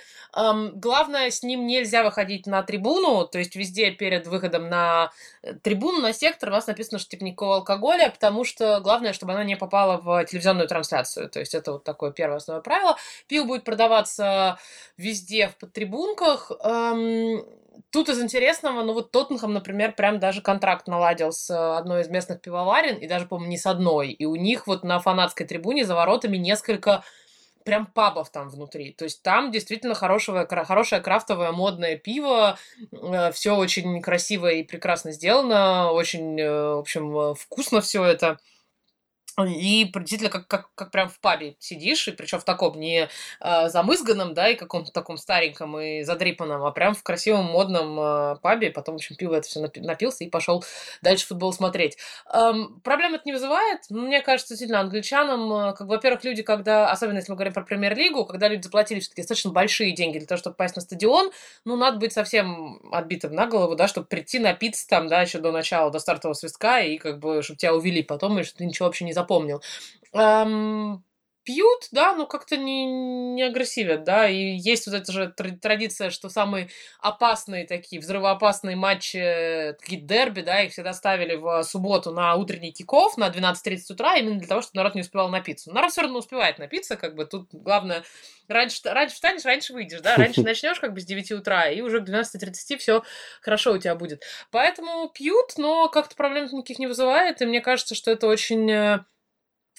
Главное, 0.73 1.29
с 1.29 1.43
ним 1.43 1.67
нельзя 1.67 2.03
выходить 2.03 2.47
на 2.47 2.63
трибуну, 2.63 3.25
то 3.27 3.39
есть 3.39 3.55
везде 3.55 3.91
перед 3.91 4.27
выходом 4.27 4.69
на 4.69 5.11
э, 5.41 5.53
трибуну, 5.53 5.99
на 5.99 6.13
сектор 6.13 6.49
у 6.49 6.51
вас 6.53 6.67
написано, 6.67 6.99
что 6.99 7.09
типа 7.09 7.23
никакого 7.23 7.55
алкоголя, 7.55 8.09
потому 8.09 8.43
что 8.43 8.79
главное, 8.81 9.13
чтобы 9.13 9.33
она 9.33 9.43
не 9.43 9.55
попала 9.55 9.97
в 9.97 10.25
телевизионную 10.25 10.67
трансляцию. 10.67 11.29
То 11.29 11.39
есть 11.39 11.53
это 11.53 11.73
вот 11.73 11.83
такое 11.83 12.11
первое 12.11 12.37
основное 12.37 12.61
правило. 12.63 12.97
Пиво 13.27 13.45
будет 13.45 13.63
продаваться 13.63 14.57
везде 14.97 15.47
в 15.47 15.57
подтрибунках. 15.57 16.51
Тут 17.89 18.09
из 18.09 18.21
интересного, 18.21 18.83
ну 18.83 18.93
вот 18.93 19.11
Тоттенхэм, 19.11 19.53
например, 19.53 19.93
прям 19.93 20.19
даже 20.19 20.41
контракт 20.41 20.87
наладил 20.87 21.31
с 21.31 21.77
одной 21.77 22.01
из 22.01 22.07
местных 22.07 22.41
пивоварен, 22.41 22.97
и 22.97 23.07
даже, 23.07 23.25
по-моему, 23.25 23.51
не 23.51 23.57
с 23.57 23.65
одной. 23.65 24.11
И 24.11 24.25
у 24.25 24.35
них 24.35 24.67
вот 24.67 24.83
на 24.83 24.99
фанатской 24.99 25.45
трибуне 25.45 25.85
за 25.85 25.95
воротами 25.95 26.37
несколько 26.37 27.03
прям 27.63 27.85
пабов 27.85 28.29
там 28.29 28.49
внутри. 28.49 28.93
То 28.93 29.05
есть 29.05 29.21
там 29.23 29.51
действительно 29.51 29.95
хорошее, 29.95 30.47
хорошее 30.47 31.01
крафтовое 31.01 31.51
модное 31.51 31.97
пиво, 31.97 32.57
э, 32.91 33.31
все 33.31 33.55
очень 33.55 34.01
красиво 34.01 34.47
и 34.47 34.63
прекрасно 34.63 35.11
сделано, 35.11 35.91
очень, 35.91 36.39
э, 36.39 36.75
в 36.75 36.79
общем, 36.79 37.17
э, 37.17 37.33
вкусно 37.35 37.81
все 37.81 38.03
это. 38.03 38.39
И 39.41 39.85
действительно, 39.85 40.29
как, 40.29 40.47
как, 40.47 40.69
как 40.75 40.91
прям 40.91 41.09
в 41.09 41.19
пабе 41.19 41.55
сидишь, 41.59 42.07
и 42.07 42.11
причем 42.11 42.39
в 42.39 42.43
таком 42.43 42.79
не 42.79 43.09
э, 43.39 43.69
замызганном, 43.69 44.33
да, 44.33 44.49
и 44.49 44.55
каком-то 44.55 44.91
таком 44.91 45.17
стареньком 45.17 45.79
и 45.79 46.03
задрипанном, 46.03 46.63
а 46.63 46.71
прям 46.71 46.93
в 46.93 47.01
красивом 47.01 47.45
модном 47.45 47.99
э, 47.99 48.35
пабе. 48.41 48.69
Потом, 48.69 48.95
в 48.95 48.97
общем, 48.97 49.15
пиво 49.15 49.33
это 49.35 49.47
все 49.47 49.59
напился 49.77 50.23
и 50.23 50.29
пошел 50.29 50.63
дальше 51.01 51.25
футбол 51.25 51.51
смотреть. 51.51 51.97
Эм, 52.31 52.79
проблем 52.81 53.15
это 53.15 53.23
не 53.25 53.33
вызывает. 53.33 53.81
Мне 53.89 54.21
кажется, 54.21 54.53
действительно, 54.53 54.81
англичанам, 54.81 55.51
э, 55.51 55.73
как, 55.73 55.87
во-первых, 55.87 56.23
люди, 56.23 56.43
когда, 56.43 56.91
особенно 56.91 57.17
если 57.17 57.31
мы 57.31 57.35
говорим 57.35 57.53
про 57.53 57.63
премьер-лигу, 57.63 58.25
когда 58.25 58.47
люди 58.47 58.61
заплатили 58.63 58.99
все-таки 58.99 59.23
достаточно 59.23 59.51
большие 59.51 59.93
деньги 59.93 60.19
для 60.19 60.27
того, 60.27 60.37
чтобы 60.37 60.55
попасть 60.55 60.75
на 60.75 60.83
стадион, 60.83 61.31
ну, 61.65 61.75
надо 61.75 61.97
быть 61.97 62.13
совсем 62.13 62.79
отбитым 62.91 63.33
на 63.33 63.47
голову, 63.47 63.75
да, 63.75 63.87
чтобы 63.87 64.05
прийти 64.05 64.37
напиться 64.37 64.87
там, 64.87 65.07
да, 65.07 65.21
еще 65.21 65.39
до 65.39 65.51
начала, 65.51 65.89
до 65.89 65.97
стартового 65.97 66.35
свистка, 66.35 66.81
и 66.81 66.97
как 66.97 67.19
бы, 67.19 67.41
чтобы 67.41 67.57
тебя 67.57 67.73
увели 67.73 68.03
потом, 68.03 68.39
и 68.39 68.43
что 68.43 68.57
ты 68.57 68.65
ничего 68.65 68.87
вообще 68.87 69.05
не 69.05 69.13
запомнил. 69.23 69.61
Эм, 70.13 71.03
пьют, 71.43 71.89
да, 71.91 72.15
но 72.15 72.25
как-то 72.25 72.55
не, 72.55 72.85
не 72.85 73.43
агрессивят, 73.43 74.03
да, 74.03 74.29
и 74.29 74.55
есть 74.55 74.87
вот 74.87 74.95
эта 74.95 75.11
же 75.11 75.33
традиция, 75.61 76.09
что 76.09 76.29
самые 76.29 76.69
опасные 76.99 77.67
такие, 77.67 78.01
взрывоопасные 78.01 78.75
матчи, 78.75 79.75
такие 79.79 80.01
дерби, 80.01 80.41
да, 80.41 80.61
их 80.61 80.71
всегда 80.71 80.93
ставили 80.93 81.35
в 81.35 81.63
субботу 81.63 82.11
на 82.11 82.35
утренний 82.35 82.71
киков 82.71 83.17
на 83.17 83.29
12.30 83.29 83.79
утра, 83.89 84.15
именно 84.15 84.39
для 84.39 84.47
того, 84.47 84.61
чтобы 84.61 84.77
народ 84.77 84.95
не 84.95 85.01
успевал 85.01 85.29
напиться. 85.29 85.73
народ 85.73 85.91
все 85.91 86.01
равно 86.01 86.19
успевает 86.19 86.59
напиться, 86.59 86.95
как 86.95 87.15
бы 87.15 87.25
тут 87.25 87.49
главное, 87.51 88.03
раньше, 88.47 88.79
раньше 88.85 89.15
встанешь, 89.15 89.43
раньше 89.43 89.73
выйдешь, 89.73 90.01
да, 90.01 90.15
раньше 90.15 90.41
начнешь 90.43 90.79
как 90.79 90.93
бы 90.93 91.01
с 91.01 91.05
9 91.05 91.31
утра, 91.33 91.67
и 91.67 91.81
уже 91.81 91.99
к 91.99 92.07
12.30 92.07 92.77
все 92.77 93.03
хорошо 93.41 93.73
у 93.73 93.77
тебя 93.77 93.95
будет. 93.95 94.23
Поэтому 94.51 95.09
пьют, 95.09 95.57
но 95.57 95.89
как-то 95.89 96.15
проблем 96.15 96.45
никаких 96.45 96.79
не 96.79 96.87
вызывает, 96.87 97.41
и 97.41 97.45
мне 97.45 97.59
кажется, 97.59 97.95
что 97.95 98.11
это 98.11 98.27
очень 98.27 98.71
э, 98.71 98.99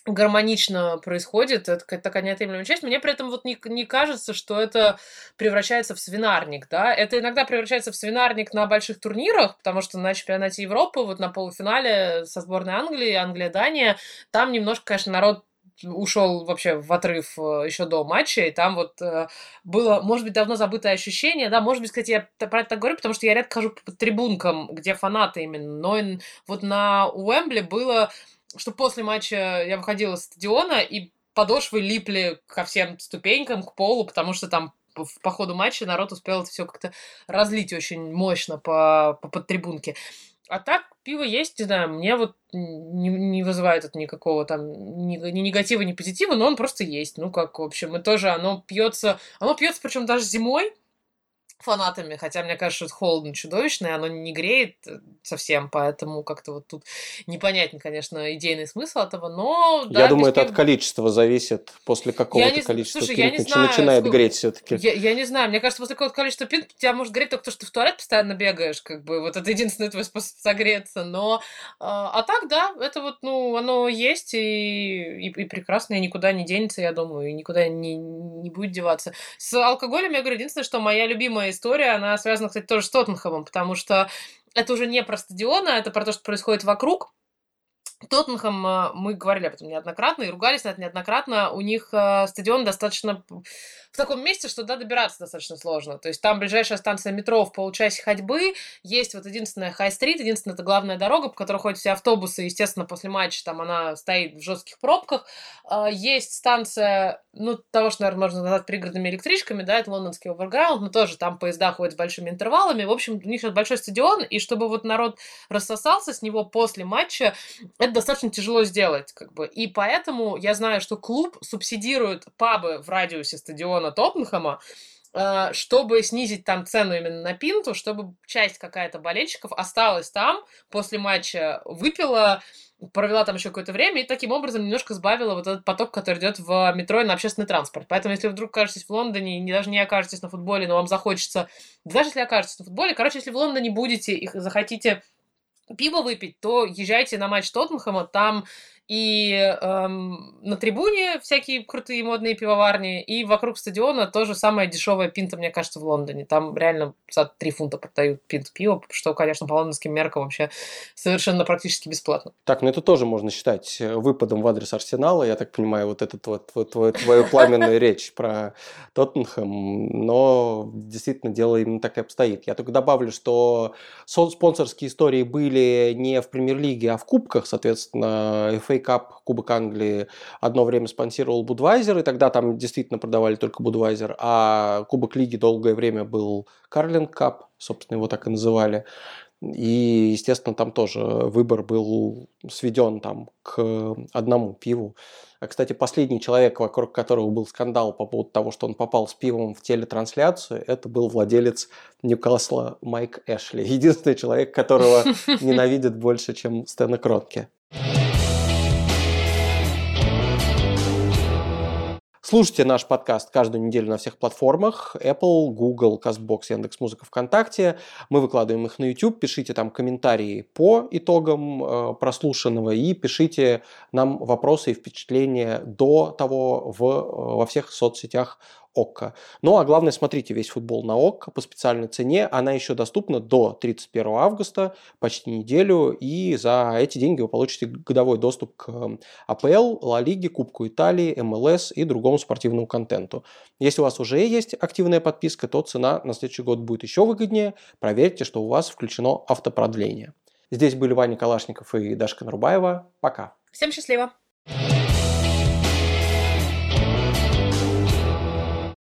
гармонично 0.07 0.98
происходит, 0.98 1.68
это 1.68 1.98
такая 1.98 2.22
неотъемлемая 2.22 2.64
часть. 2.64 2.82
Мне 2.82 3.00
при 3.00 3.12
этом 3.12 3.30
вот 3.30 3.44
не, 3.44 3.59
не 3.64 3.86
кажется, 3.86 4.34
что 4.34 4.61
это 4.61 4.98
превращается 5.36 5.94
в 5.94 6.00
свинарник, 6.00 6.68
да. 6.68 6.94
Это 6.94 7.18
иногда 7.18 7.44
превращается 7.44 7.92
в 7.92 7.96
свинарник 7.96 8.52
на 8.52 8.66
больших 8.66 9.00
турнирах, 9.00 9.57
потому 9.57 9.80
что 9.80 9.98
на 9.98 10.14
чемпионате 10.14 10.62
Европы, 10.62 11.00
вот 11.00 11.18
на 11.18 11.28
полуфинале 11.28 12.26
со 12.26 12.40
сборной 12.42 12.74
Англии, 12.74 13.12
Англия-Дания, 13.12 13.96
там 14.30 14.52
немножко, 14.52 14.84
конечно, 14.84 15.12
народ 15.12 15.44
ушел 15.82 16.44
вообще 16.44 16.76
в 16.76 16.92
отрыв 16.92 17.38
э, 17.38 17.64
еще 17.66 17.84
до 17.84 18.05
матча, 18.05 18.42
и 18.42 18.50
там 18.52 18.76
вот 18.76 19.00
э, 19.02 19.26
было, 19.64 20.00
может 20.02 20.24
быть, 20.24 20.32
давно 20.32 20.55
забытое 20.55 20.92
ощущение, 20.92 21.50
да, 21.50 21.61
может 21.61 21.82
быть, 21.82 21.90
кстати, 21.90 22.12
я 22.12 22.46
про 22.46 22.61
это 22.61 22.70
так 22.70 22.78
говорю, 22.78 22.96
потому 22.96 23.14
что 23.14 23.26
я 23.26 23.34
редко 23.34 23.55
хожу 23.55 23.74
по 23.84 23.92
трибункам, 23.92 24.68
где 24.72 24.94
фанаты 24.94 25.42
именно, 25.42 25.72
но 25.72 26.18
вот 26.46 26.62
на 26.62 27.09
Уэмбли 27.09 27.62
было 27.62 28.11
что 28.57 28.72
после 28.72 29.02
матча 29.02 29.64
я 29.64 29.76
выходила 29.76 30.16
с 30.16 30.24
стадиона, 30.24 30.80
и 30.80 31.12
подошвы 31.34 31.80
липли 31.80 32.40
ко 32.46 32.64
всем 32.64 32.98
ступенькам, 32.98 33.62
к 33.62 33.74
полу, 33.74 34.05
потому 34.05 34.32
что 34.32 34.48
там 34.48 34.72
по 35.22 35.30
ходу 35.30 35.55
матча 35.55 35.86
народ 35.86 36.12
успел 36.12 36.42
это 36.42 36.50
все 36.50 36.64
как-то 36.64 36.92
разлить 37.26 37.72
очень 37.72 38.12
мощно 38.12 38.59
по, 38.59 39.18
по 39.20 39.28
подтрибунке. 39.28 39.96
А 40.48 40.61
так, 40.61 40.82
пиво 41.02 41.22
есть, 41.22 41.59
не 41.59 41.64
знаю, 41.64 41.88
мне 41.88 42.16
вот 42.16 42.36
не, 42.52 43.09
не 43.09 43.42
вызывает 43.42 43.84
это 43.84 43.98
никакого 43.98 44.44
там 44.44 44.72
ни, 45.07 45.16
ни 45.16 45.40
негатива, 45.40 45.80
ни 45.82 45.94
позитива, 45.94 46.34
но 46.34 46.46
он 46.46 46.57
просто 46.57 46.84
есть. 46.84 47.16
Ну, 47.16 47.30
как, 47.30 47.59
в 47.59 47.62
общем, 47.62 47.96
и 47.96 48.02
тоже 48.02 48.28
оно 48.30 48.62
пьется, 48.66 49.18
оно 49.40 49.55
пьется, 49.55 49.80
причем 49.82 50.05
даже 50.07 50.24
зимой, 50.24 50.74
фанатами, 51.64 52.16
хотя 52.16 52.42
мне 52.42 52.56
кажется, 52.56 52.76
что 52.76 52.84
это 52.86 52.94
холодно 52.94 53.34
чудовищно, 53.34 53.88
и 53.88 53.90
оно 53.90 54.06
не 54.06 54.32
греет 54.32 54.76
э, 54.86 54.98
совсем, 55.22 55.68
поэтому 55.70 56.22
как-то 56.22 56.52
вот 56.52 56.66
тут 56.66 56.84
непонятен, 57.26 57.78
конечно, 57.78 58.34
идейный 58.34 58.66
смысл 58.66 59.00
этого, 59.00 59.28
но... 59.28 59.86
Да, 59.88 60.02
я 60.02 60.08
думаю, 60.08 60.30
это 60.30 60.42
от 60.42 60.52
количества 60.52 61.10
зависит, 61.10 61.72
после 61.84 62.12
какого-то 62.12 62.62
количества 62.62 63.00
Слушай, 63.00 63.16
пинт 63.16 63.38
нач... 63.38 63.48
знаю, 63.48 63.68
начинает 63.68 64.00
сколько... 64.00 64.16
греть 64.16 64.34
все-таки. 64.34 64.76
Я, 64.76 64.92
я 64.92 65.14
не 65.14 65.24
знаю, 65.24 65.48
мне 65.48 65.60
кажется, 65.60 65.82
после 65.82 65.94
какого-то 65.94 66.14
количества 66.14 66.46
пинт 66.46 66.68
тебя 66.76 66.92
может 66.92 67.12
греть 67.12 67.30
только 67.30 67.44
то, 67.44 67.50
что 67.50 67.60
ты 67.60 67.66
в 67.66 67.70
туалет 67.70 67.96
постоянно 67.96 68.34
бегаешь, 68.34 68.82
как 68.82 69.02
бы, 69.04 69.20
вот 69.20 69.36
это 69.36 69.50
единственный 69.50 69.90
твой 69.90 70.04
способ 70.04 70.36
согреться, 70.38 71.04
но... 71.04 71.40
А, 71.80 72.10
а 72.10 72.22
так, 72.22 72.48
да, 72.48 72.74
это 72.80 73.00
вот, 73.00 73.18
ну, 73.22 73.56
оно 73.56 73.88
есть, 73.88 74.34
и, 74.34 75.28
и, 75.28 75.28
и 75.28 75.44
прекрасно, 75.44 75.94
и 75.94 76.00
никуда 76.00 76.32
не 76.32 76.44
денется, 76.44 76.82
я 76.82 76.92
думаю, 76.92 77.30
и 77.30 77.32
никуда 77.32 77.68
не, 77.68 77.96
не 77.96 78.50
будет 78.50 78.72
деваться. 78.72 79.12
С 79.38 79.54
алкоголем, 79.54 80.12
я 80.12 80.20
говорю, 80.20 80.36
единственное, 80.36 80.64
что 80.64 80.80
моя 80.80 81.06
любимая 81.06 81.50
история, 81.55 81.92
она 81.92 82.16
связана, 82.18 82.48
кстати, 82.48 82.66
тоже 82.66 82.86
с 82.86 82.90
Тоттенхэмом, 82.90 83.44
потому 83.44 83.74
что 83.74 84.11
это 84.55 84.72
уже 84.72 84.86
не 84.86 85.02
про 85.02 85.16
стадион, 85.16 85.66
а 85.68 85.78
это 85.78 85.90
про 85.90 86.05
то, 86.05 86.12
что 86.12 86.22
происходит 86.22 86.64
вокруг. 86.64 87.12
Тоттенхэм, 88.14 88.66
э, 88.66 88.90
мы 88.94 89.14
говорили 89.14 89.46
об 89.46 89.54
этом 89.54 89.66
неоднократно 89.66 90.22
и 90.22 90.30
ругались 90.30 90.62
на 90.62 90.68
это 90.68 90.80
неоднократно, 90.80 91.50
у 91.50 91.60
них 91.60 91.88
э, 91.90 92.28
стадион 92.28 92.64
достаточно 92.64 93.24
в 93.94 93.96
таком 93.96 94.24
месте, 94.24 94.48
что 94.48 94.62
туда 94.62 94.76
добираться 94.76 95.20
достаточно 95.20 95.56
сложно. 95.56 95.98
То 95.98 96.08
есть 96.08 96.20
там 96.20 96.40
ближайшая 96.40 96.78
станция 96.78 97.12
метро 97.12 97.44
в 97.44 97.52
получасе 97.52 98.02
ходьбы, 98.02 98.54
есть 98.82 99.14
вот 99.14 99.24
единственная 99.24 99.70
Хай-стрит, 99.70 100.18
единственная 100.18 100.54
это 100.54 100.64
главная 100.64 100.98
дорога, 100.98 101.28
по 101.28 101.34
которой 101.36 101.58
ходят 101.58 101.78
все 101.78 101.92
автобусы, 101.92 102.42
естественно, 102.42 102.86
после 102.86 103.08
матча 103.08 103.44
там 103.44 103.60
она 103.60 103.94
стоит 103.94 104.34
в 104.34 104.42
жестких 104.42 104.80
пробках. 104.80 105.26
А, 105.64 105.88
есть 105.88 106.34
станция, 106.34 107.22
ну, 107.32 107.56
того, 107.70 107.90
что, 107.90 108.02
наверное, 108.02 108.22
можно 108.22 108.42
назвать 108.42 108.66
пригородными 108.66 109.10
электричками, 109.10 109.62
да, 109.62 109.78
это 109.78 109.92
лондонский 109.92 110.32
оверграунд, 110.32 110.82
но 110.82 110.88
тоже 110.88 111.16
там 111.16 111.38
поезда 111.38 111.72
ходят 111.72 111.94
с 111.94 111.96
большими 111.96 112.30
интервалами. 112.30 112.82
В 112.82 112.90
общем, 112.90 113.20
у 113.24 113.28
них 113.28 113.42
большой 113.52 113.78
стадион, 113.78 114.24
и 114.24 114.40
чтобы 114.40 114.68
вот 114.68 114.82
народ 114.82 115.20
рассосался 115.48 116.12
с 116.12 116.20
него 116.20 116.44
после 116.44 116.84
матча, 116.84 117.34
это 117.78 117.92
достаточно 118.05 118.30
тяжело 118.30 118.64
сделать, 118.64 119.12
как 119.12 119.32
бы. 119.32 119.46
И 119.46 119.66
поэтому 119.66 120.36
я 120.36 120.55
знаю, 120.55 120.80
что 120.80 120.96
клуб 120.96 121.38
субсидирует 121.42 122.26
пабы 122.36 122.78
в 122.78 122.88
радиусе 122.88 123.38
стадиона 123.38 123.90
Тоттенхэма, 123.90 124.61
э, 125.14 125.52
чтобы 125.52 126.02
снизить 126.02 126.44
там 126.44 126.66
цену 126.66 126.94
именно 126.94 127.22
на 127.22 127.32
пинту, 127.32 127.74
чтобы 127.74 128.14
часть 128.26 128.59
какая-то 128.59 128.98
болельщиков 128.98 129.52
осталась 129.52 130.11
там, 130.11 130.44
после 130.68 130.98
матча 130.98 131.62
выпила, 131.64 132.42
провела 132.92 133.24
там 133.24 133.36
еще 133.36 133.48
какое-то 133.48 133.72
время 133.72 134.02
и 134.02 134.07
таким 134.07 134.32
образом 134.32 134.62
немножко 134.64 134.92
сбавила 134.92 135.34
вот 135.34 135.46
этот 135.46 135.64
поток, 135.64 135.90
который 135.90 136.18
идет 136.18 136.38
в 136.38 136.72
метро 136.74 137.00
и 137.00 137.05
на 137.05 137.14
общественный 137.14 137.46
транспорт. 137.46 137.86
Поэтому, 137.88 138.12
если 138.12 138.28
вдруг 138.28 138.50
окажетесь 138.50 138.84
в 138.84 138.90
Лондоне, 138.90 139.40
не, 139.40 139.52
даже 139.52 139.70
не 139.70 139.78
окажетесь 139.78 140.20
на 140.20 140.28
футболе, 140.28 140.68
но 140.68 140.74
вам 140.74 140.86
захочется, 140.86 141.48
даже 141.84 142.11
если 142.11 142.20
окажетесь 142.20 142.59
на 142.59 142.66
футболе, 142.66 142.94
короче, 142.94 143.18
если 143.18 143.30
в 143.30 143.36
Лондоне 143.36 143.70
будете 143.70 144.14
и 144.14 144.28
захотите 144.32 145.02
пиво 145.76 146.02
выпить, 146.02 146.38
то 146.40 146.64
езжайте 146.64 147.18
на 147.18 147.28
матч 147.28 147.50
Тоттенхэма, 147.50 148.04
там 148.04 148.44
и 148.87 149.32
эм, 149.32 150.39
на 150.43 150.57
трибуне 150.57 151.18
всякие 151.20 151.64
крутые 151.64 152.05
модные 152.05 152.35
пивоварни, 152.35 153.03
и 153.03 153.24
вокруг 153.24 153.57
стадиона 153.57 154.07
тоже 154.07 154.35
самая 154.35 154.66
дешевая 154.66 155.09
пинта, 155.09 155.39
мне 155.39 155.51
кажется, 155.51 155.80
в 155.80 155.85
Лондоне. 155.85 156.26
Там 156.26 156.55
реально 156.57 156.95
за 157.11 157.24
3 157.24 157.51
фунта 157.51 157.78
продают 157.78 158.22
пинт 158.26 158.53
пива, 158.53 158.82
что, 158.91 159.14
конечно, 159.14 159.47
по 159.47 159.55
лондонским 159.55 159.93
меркам 159.93 160.24
вообще 160.24 160.51
совершенно 160.95 161.45
практически 161.45 161.89
бесплатно. 161.89 162.32
Так, 162.45 162.61
ну 162.61 162.68
это 162.68 162.82
тоже 162.82 163.07
можно 163.07 163.30
считать 163.30 163.80
э, 163.80 163.95
выпадом 163.95 164.43
в 164.43 164.47
адрес 164.47 164.74
Арсенала, 164.74 165.24
я 165.24 165.37
так 165.37 165.53
понимаю, 165.53 165.87
вот 165.87 166.03
этот 166.03 166.26
вот, 166.26 166.51
вот, 166.55 166.74
вот 166.74 166.99
твою 166.99 167.24
пламенную 167.24 167.80
речь 167.80 168.12
про 168.12 168.55
Тоттенхэм, 168.93 170.05
но 170.05 170.70
действительно 170.74 171.32
дело 171.32 171.57
именно 171.57 171.80
так 171.80 171.97
и 171.97 172.03
обстоит. 172.03 172.47
Я 172.47 172.55
только 172.55 172.70
добавлю, 172.70 173.11
что 173.11 173.74
спонсорские 174.05 174.89
истории 174.89 175.22
были 175.22 175.95
не 175.97 176.20
в 176.20 176.28
премьер-лиге, 176.28 176.93
а 176.93 176.97
в 176.99 177.07
кубках, 177.07 177.47
соответственно, 177.47 178.61
FA 178.68 178.74
Cup, 178.83 179.03
Кубок 179.25 179.51
Англии 179.51 180.07
одно 180.41 180.64
время 180.64 180.87
спонсировал 180.87 181.45
Budweiser, 181.45 182.01
и 182.01 182.03
тогда 182.03 182.31
там 182.31 182.57
действительно 182.59 182.99
продавали 182.99 183.37
только 183.37 183.62
Budweiser, 183.62 184.14
а 184.18 184.85
Кубок 184.85 185.16
Лиги 185.16 185.37
долгое 185.37 185.75
время 185.75 186.05
был 186.05 186.49
Carling 186.70 187.12
Cup, 187.12 187.41
собственно, 187.59 187.99
его 187.99 188.09
так 188.09 188.27
и 188.27 188.31
называли. 188.31 188.85
И, 189.53 190.11
естественно, 190.12 190.55
там 190.55 190.72
тоже 190.72 191.01
выбор 191.01 191.62
был 191.62 192.29
сведен 192.49 193.01
там, 193.01 193.29
к 193.43 193.95
одному 194.12 194.55
пиву. 194.55 194.97
А, 195.41 195.47
кстати, 195.47 195.75
последний 195.75 196.20
человек, 196.20 196.61
вокруг 196.61 196.93
которого 196.93 197.29
был 197.29 197.47
скандал 197.47 197.93
по 197.93 198.07
поводу 198.07 198.31
того, 198.31 198.51
что 198.51 198.66
он 198.66 198.75
попал 198.75 199.07
с 199.07 199.14
пивом 199.14 199.55
в 199.55 199.61
телетрансляцию, 199.61 200.64
это 200.66 200.89
был 200.89 201.09
владелец 201.09 201.68
Ньюкасла 202.03 202.79
Майк 202.81 203.22
Эшли. 203.27 203.64
Единственный 203.66 204.14
человек, 204.14 204.55
которого 204.55 205.05
ненавидят 205.41 205.99
больше, 205.99 206.33
чем 206.33 206.66
Стэна 206.66 206.97
Кронке. 206.97 207.49
Слушайте 212.35 212.64
наш 212.64 212.85
подкаст 212.85 213.30
каждую 213.30 213.62
неделю 213.62 213.91
на 213.91 213.97
всех 213.97 214.18
платформах 214.18 214.97
Apple, 214.99 215.51
Google, 215.51 216.01
CastBox, 216.05 216.41
Яндекс.Музыка, 216.49 217.05
ВКонтакте. 217.05 217.78
Мы 218.11 218.20
выкладываем 218.20 218.66
их 218.66 218.80
на 218.80 218.87
YouTube. 218.87 219.20
Пишите 219.20 219.55
там 219.55 219.70
комментарии 219.70 220.43
по 220.43 220.89
итогам 220.91 221.62
э, 221.62 221.95
прослушанного 221.95 222.70
и 222.72 222.93
пишите 222.93 223.62
нам 223.93 224.18
вопросы 224.18 224.72
и 224.72 224.74
впечатления 224.74 225.62
до 225.64 226.11
того 226.11 226.72
в, 226.76 226.82
э, 226.82 227.37
во 227.37 227.47
всех 227.47 227.70
соцсетях 227.70 228.41
ОККО. 228.75 229.14
Ну 229.43 229.59
а 229.59 229.64
главное, 229.64 229.93
смотрите 229.93 230.35
весь 230.35 230.49
футбол 230.49 230.85
на 230.85 230.97
ОККО 230.97 231.31
по 231.31 231.41
специальной 231.41 231.89
цене. 231.89 232.27
Она 232.27 232.53
еще 232.53 232.75
доступна 232.75 233.20
до 233.20 233.53
31 233.53 234.07
августа, 234.09 234.75
почти 234.99 235.31
неделю. 235.31 235.91
И 236.01 236.37
за 236.37 236.75
эти 236.79 236.99
деньги 236.99 237.20
вы 237.20 237.29
получите 237.29 237.66
годовой 237.66 238.18
доступ 238.18 238.57
к 238.57 238.68
эм, 238.68 239.01
АПЛ, 239.27 239.79
Ла 239.87 240.01
Лиге, 240.01 240.29
Кубку 240.29 240.66
Италии, 240.66 241.14
МЛС 241.20 241.72
и 241.72 241.85
другому 241.85 242.18
спортивному 242.18 242.66
контенту. 242.66 243.25
Если 243.59 243.81
у 243.81 243.85
вас 243.85 244.01
уже 244.01 244.18
есть 244.18 244.55
активная 244.55 245.01
подписка, 245.01 245.49
то 245.49 245.62
цена 245.62 246.01
на 246.05 246.12
следующий 246.14 246.43
год 246.43 246.61
будет 246.61 246.83
еще 246.83 247.05
выгоднее. 247.05 247.55
Проверьте, 247.79 248.25
что 248.25 248.43
у 248.43 248.49
вас 248.49 248.68
включено 248.68 249.25
автопродление. 249.29 250.12
Здесь 250.51 250.75
были 250.75 250.93
Ваня 250.93 251.16
Калашников 251.16 251.75
и 251.75 251.95
Дашка 251.95 252.25
Нарубаева. 252.25 252.91
Пока. 253.01 253.35
Всем 253.51 253.72
счастливо! 253.72 254.12